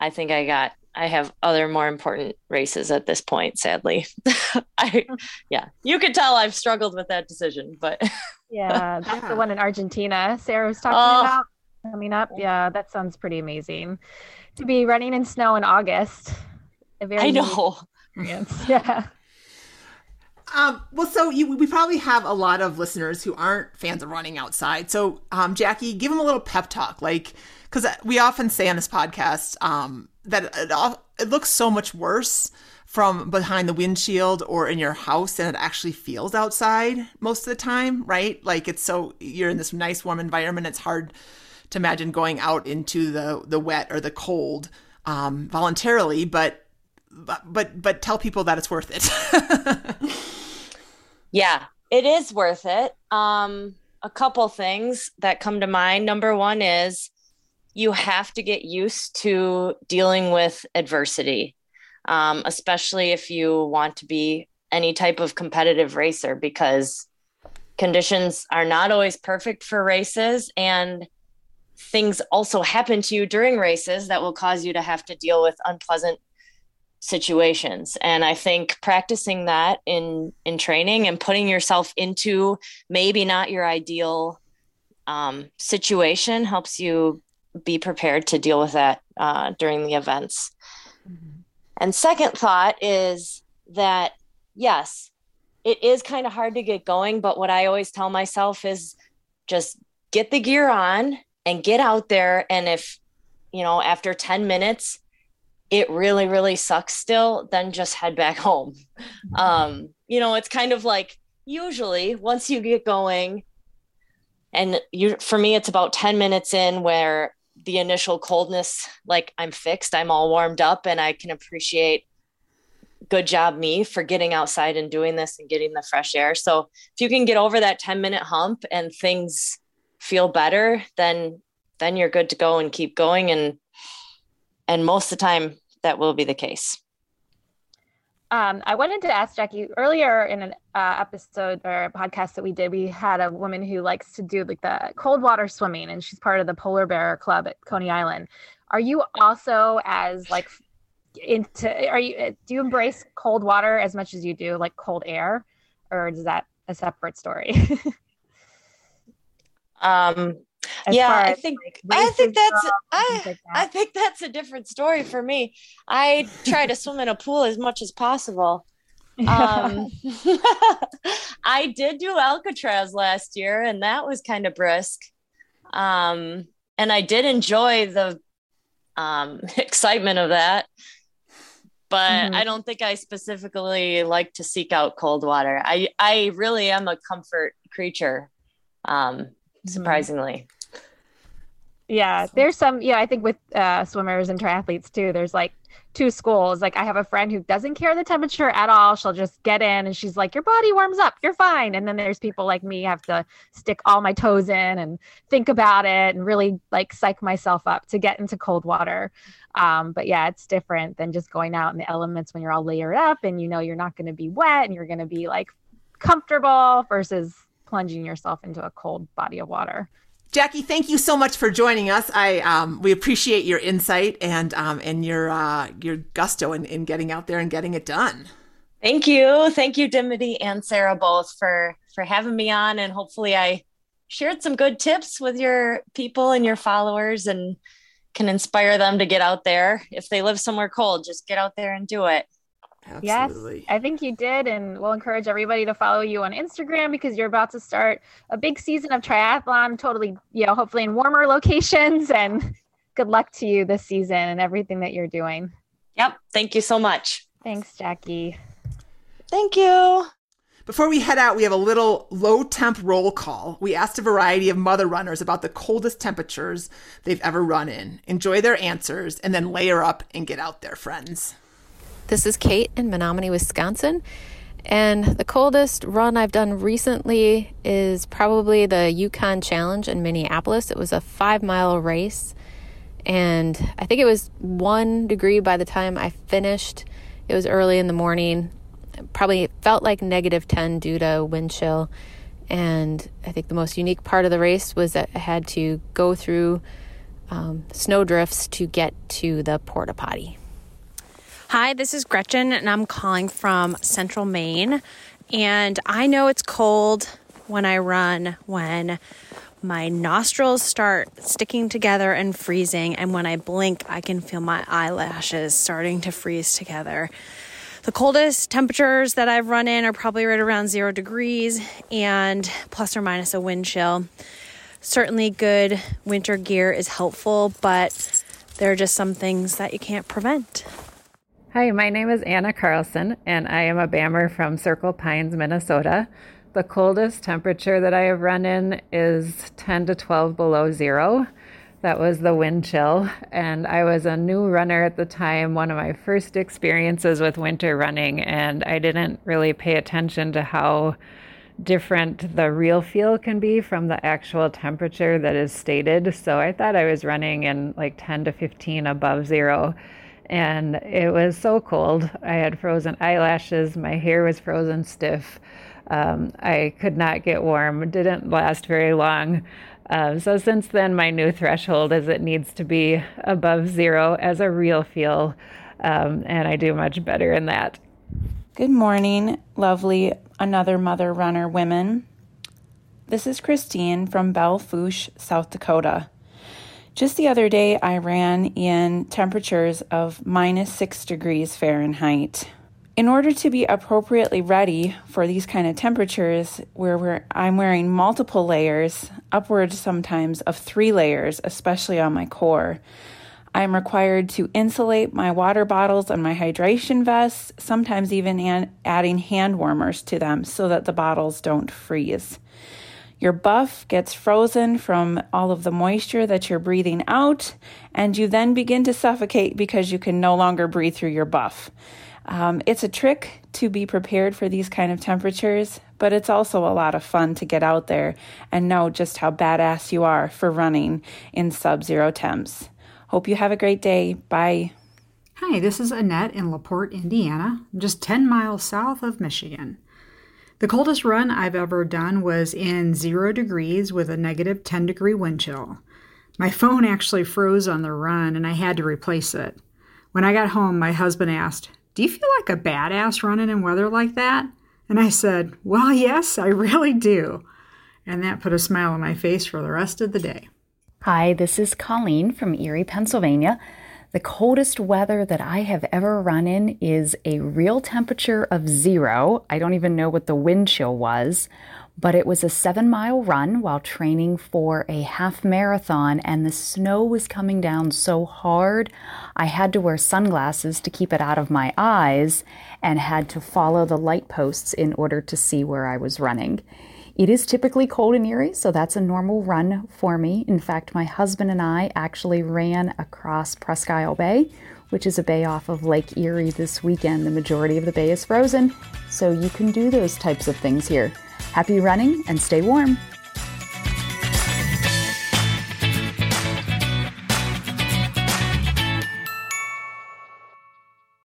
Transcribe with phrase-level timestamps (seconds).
[0.00, 4.06] i think i got i have other more important races at this point sadly
[4.78, 5.14] i hmm.
[5.50, 8.00] yeah you could tell i've struggled with that decision but
[8.52, 9.28] Yeah, that's Yeah.
[9.30, 11.20] the one in Argentina Sarah was talking Oh.
[11.22, 11.46] about
[11.90, 12.28] coming up.
[12.36, 13.98] Yeah, that sounds pretty amazing.
[14.56, 16.34] To be running in snow in August.
[17.00, 17.78] A very i know
[18.14, 18.68] experience.
[18.68, 19.06] Yeah.
[20.54, 24.10] Um, well, so you, we probably have a lot of listeners who aren't fans of
[24.10, 24.90] running outside.
[24.90, 27.32] So, um, Jackie, give them a little pep talk, like
[27.70, 32.50] because we often say on this podcast um, that it, it looks so much worse
[32.84, 37.50] from behind the windshield or in your house than it actually feels outside most of
[37.50, 38.44] the time, right?
[38.44, 40.66] Like it's so you're in this nice warm environment.
[40.66, 41.14] It's hard
[41.70, 44.68] to imagine going out into the the wet or the cold
[45.06, 46.66] um, voluntarily, but
[47.10, 50.28] but but but tell people that it's worth it.
[51.32, 52.94] Yeah, it is worth it.
[53.10, 56.04] Um, a couple things that come to mind.
[56.04, 57.10] Number one is
[57.74, 61.56] you have to get used to dealing with adversity,
[62.04, 67.06] um, especially if you want to be any type of competitive racer, because
[67.78, 71.06] conditions are not always perfect for races and
[71.78, 75.42] things also happen to you during races that will cause you to have to deal
[75.42, 76.18] with unpleasant
[77.02, 77.98] situations.
[78.00, 83.66] And i think practicing that in in training and putting yourself into maybe not your
[83.66, 84.40] ideal
[85.06, 87.20] um, situation helps you
[87.64, 90.52] be prepared to deal with that uh, during the events.
[91.76, 93.42] And second thought is
[93.72, 94.12] that
[94.54, 95.10] yes
[95.64, 98.96] it is kind of hard to get going but what i always tell myself is
[99.46, 99.78] just
[100.12, 102.46] get the gear on and get out there.
[102.50, 102.98] And if
[103.52, 104.98] you know after 10 minutes
[105.72, 108.74] it really really sucks still then just head back home.
[109.36, 113.42] Um you know it's kind of like usually once you get going
[114.52, 119.50] and you for me it's about 10 minutes in where the initial coldness like i'm
[119.50, 122.04] fixed i'm all warmed up and i can appreciate
[123.12, 126.34] good job me for getting outside and doing this and getting the fresh air.
[126.34, 129.58] So if you can get over that 10 minute hump and things
[130.00, 131.42] feel better then
[131.78, 133.30] then you're good to go and keep going.
[133.30, 133.58] And
[134.66, 136.80] and most of the time that will be the case
[138.32, 142.42] Um, I wanted to ask Jackie earlier in an uh, episode or a podcast that
[142.42, 142.70] we did.
[142.70, 146.18] We had a woman who likes to do like the cold water swimming, and she's
[146.18, 148.28] part of the Polar Bear Club at Coney Island.
[148.70, 150.48] Are you also as like
[151.22, 151.68] into?
[151.90, 155.44] Are you do you embrace cold water as much as you do like cold air,
[155.90, 157.52] or is that a separate story?
[159.82, 160.38] um,
[160.86, 163.38] as yeah, I think like I think that's I, like that.
[163.54, 165.54] I think that's a different story for me.
[165.88, 168.64] I try to swim in a pool as much as possible.
[169.26, 169.88] Um,
[171.44, 175.00] I did do Alcatraz last year, and that was kind of brisk.
[175.72, 176.46] Um,
[176.78, 178.20] and I did enjoy the
[178.96, 180.66] um, excitement of that.
[181.88, 182.34] But mm-hmm.
[182.34, 185.60] I don't think I specifically like to seek out cold water.
[185.62, 188.30] I I really am a comfort creature,
[188.84, 189.28] um.
[189.66, 190.46] Surprisingly.
[191.88, 192.80] Yeah, there's some.
[192.80, 195.12] Yeah, I think with uh, swimmers and triathletes too.
[195.12, 195.52] There's like
[195.94, 196.62] two schools.
[196.62, 198.96] Like I have a friend who doesn't care the temperature at all.
[198.96, 201.14] She'll just get in and she's like, "Your body warms up.
[201.22, 204.78] You're fine." And then there's people like me have to stick all my toes in
[204.78, 204.98] and
[205.28, 209.10] think about it and really like psych myself up to get into cold water.
[209.54, 212.64] Um, but yeah, it's different than just going out in the elements when you're all
[212.64, 215.06] layered up and you know you're not going to be wet and you're going to
[215.06, 215.50] be like
[215.98, 217.34] comfortable versus
[217.72, 219.88] plunging yourself into a cold body of water.
[220.30, 222.10] Jackie, thank you so much for joining us.
[222.14, 226.84] I um, we appreciate your insight and um, and your uh, your gusto in, in
[226.84, 228.26] getting out there and getting it done.
[228.82, 233.34] Thank you, thank you, Dimity and Sarah both for for having me on, and hopefully
[233.34, 233.64] I
[234.08, 237.56] shared some good tips with your people and your followers, and
[238.12, 239.82] can inspire them to get out there.
[239.90, 242.26] If they live somewhere cold, just get out there and do it.
[242.86, 243.58] Absolutely.
[243.58, 244.46] Yes, I think you did.
[244.46, 248.36] And we'll encourage everybody to follow you on Instagram because you're about to start a
[248.36, 252.10] big season of triathlon, totally, you know, hopefully in warmer locations.
[252.22, 252.54] And
[252.94, 255.50] good luck to you this season and everything that you're doing.
[255.96, 256.18] Yep.
[256.32, 257.26] Thank you so much.
[257.42, 258.36] Thanks, Jackie.
[259.28, 260.06] Thank you.
[260.64, 263.56] Before we head out, we have a little low temp roll call.
[263.60, 266.70] We asked a variety of mother runners about the coldest temperatures
[267.02, 268.00] they've ever run in.
[268.06, 271.34] Enjoy their answers and then layer up and get out there, friends.
[272.08, 274.02] This is Kate in Menominee, Wisconsin.
[274.64, 280.70] And the coldest run I've done recently is probably the Yukon Challenge in Minneapolis.
[280.70, 282.34] It was a five mile race.
[283.04, 286.84] And I think it was one degree by the time I finished.
[287.28, 288.50] It was early in the morning.
[289.12, 291.90] Probably felt like negative 10 due to wind chill.
[292.48, 295.80] And I think the most unique part of the race was that I had to
[295.94, 296.60] go through
[297.30, 300.38] um, to get to the porta potty.
[301.52, 304.80] Hi, this is Gretchen, and I'm calling from Central Maine.
[305.30, 307.04] And I know it's cold
[307.46, 308.98] when I run, when
[309.62, 314.64] my nostrils start sticking together and freezing, and when I blink, I can feel my
[314.66, 317.10] eyelashes starting to freeze together.
[317.82, 322.96] The coldest temperatures that I've run in are probably right around zero degrees and plus
[322.96, 324.06] or minus a wind chill.
[324.80, 328.24] Certainly, good winter gear is helpful, but
[328.56, 330.64] there are just some things that you can't prevent.
[331.54, 336.08] Hi, my name is Anna Carlson, and I am a BAMR from Circle Pines, Minnesota.
[336.54, 341.26] The coldest temperature that I have run in is 10 to 12 below zero.
[341.82, 343.06] That was the wind chill.
[343.30, 347.36] And I was a new runner at the time, one of my first experiences with
[347.36, 350.96] winter running, and I didn't really pay attention to how
[351.62, 356.14] different the real feel can be from the actual temperature that is stated.
[356.14, 359.74] So I thought I was running in like 10 to 15 above zero
[360.32, 362.08] and it was so cold.
[362.22, 365.38] I had frozen eyelashes, my hair was frozen stiff.
[365.88, 369.42] Um, I could not get warm, it didn't last very long.
[369.90, 374.40] Uh, so, since then, my new threshold is it needs to be above zero as
[374.40, 375.34] a real feel,
[375.80, 377.78] um, and I do much better in that.
[378.56, 382.06] Good morning, lovely Another Mother Runner women.
[383.06, 386.08] This is Christine from Belle Fourche, South Dakota.
[386.94, 392.50] Just the other day, I ran in temperatures of minus six degrees Fahrenheit.
[392.96, 398.44] In order to be appropriately ready for these kind of temperatures, where I'm wearing multiple
[398.44, 402.80] layers, upwards sometimes of three layers, especially on my core.
[403.54, 409.16] I'm required to insulate my water bottles and my hydration vests, sometimes even an- adding
[409.16, 412.38] hand warmers to them so that the bottles don't freeze.
[413.22, 417.54] Your buff gets frozen from all of the moisture that you're breathing out,
[417.94, 421.70] and you then begin to suffocate because you can no longer breathe through your buff.
[422.26, 426.66] Um, it's a trick to be prepared for these kind of temperatures, but it's also
[426.66, 428.16] a lot of fun to get out there
[428.50, 431.00] and know just how badass you are for running
[431.32, 432.70] in sub zero temps.
[433.06, 434.14] Hope you have a great day.
[434.14, 434.72] Bye.
[435.34, 439.78] Hi, this is Annette in LaPorte, Indiana, just 10 miles south of Michigan.
[440.62, 445.12] The coldest run I've ever done was in zero degrees with a negative 10 degree
[445.12, 445.78] wind chill.
[446.38, 449.58] My phone actually froze on the run and I had to replace it.
[450.12, 453.62] When I got home, my husband asked, Do you feel like a badass running in
[453.62, 454.46] weather like that?
[454.88, 457.42] And I said, Well, yes, I really do.
[458.06, 460.48] And that put a smile on my face for the rest of the day.
[461.00, 463.58] Hi, this is Colleen from Erie, Pennsylvania.
[464.12, 469.46] The coldest weather that I have ever run in is a real temperature of zero.
[469.48, 471.48] I don't even know what the wind chill was,
[471.98, 476.52] but it was a seven mile run while training for a half marathon, and the
[476.52, 478.92] snow was coming down so hard
[479.34, 482.44] I had to wear sunglasses to keep it out of my eyes
[482.82, 486.60] and had to follow the light posts in order to see where I was running.
[487.14, 490.46] It is typically cold in Erie, so that's a normal run for me.
[490.48, 494.50] In fact, my husband and I actually ran across Presque Isle Bay,
[494.88, 497.26] which is a bay off of Lake Erie this weekend.
[497.26, 498.74] The majority of the bay is frozen,
[499.10, 501.12] so you can do those types of things here.
[501.52, 502.96] Happy running and stay warm.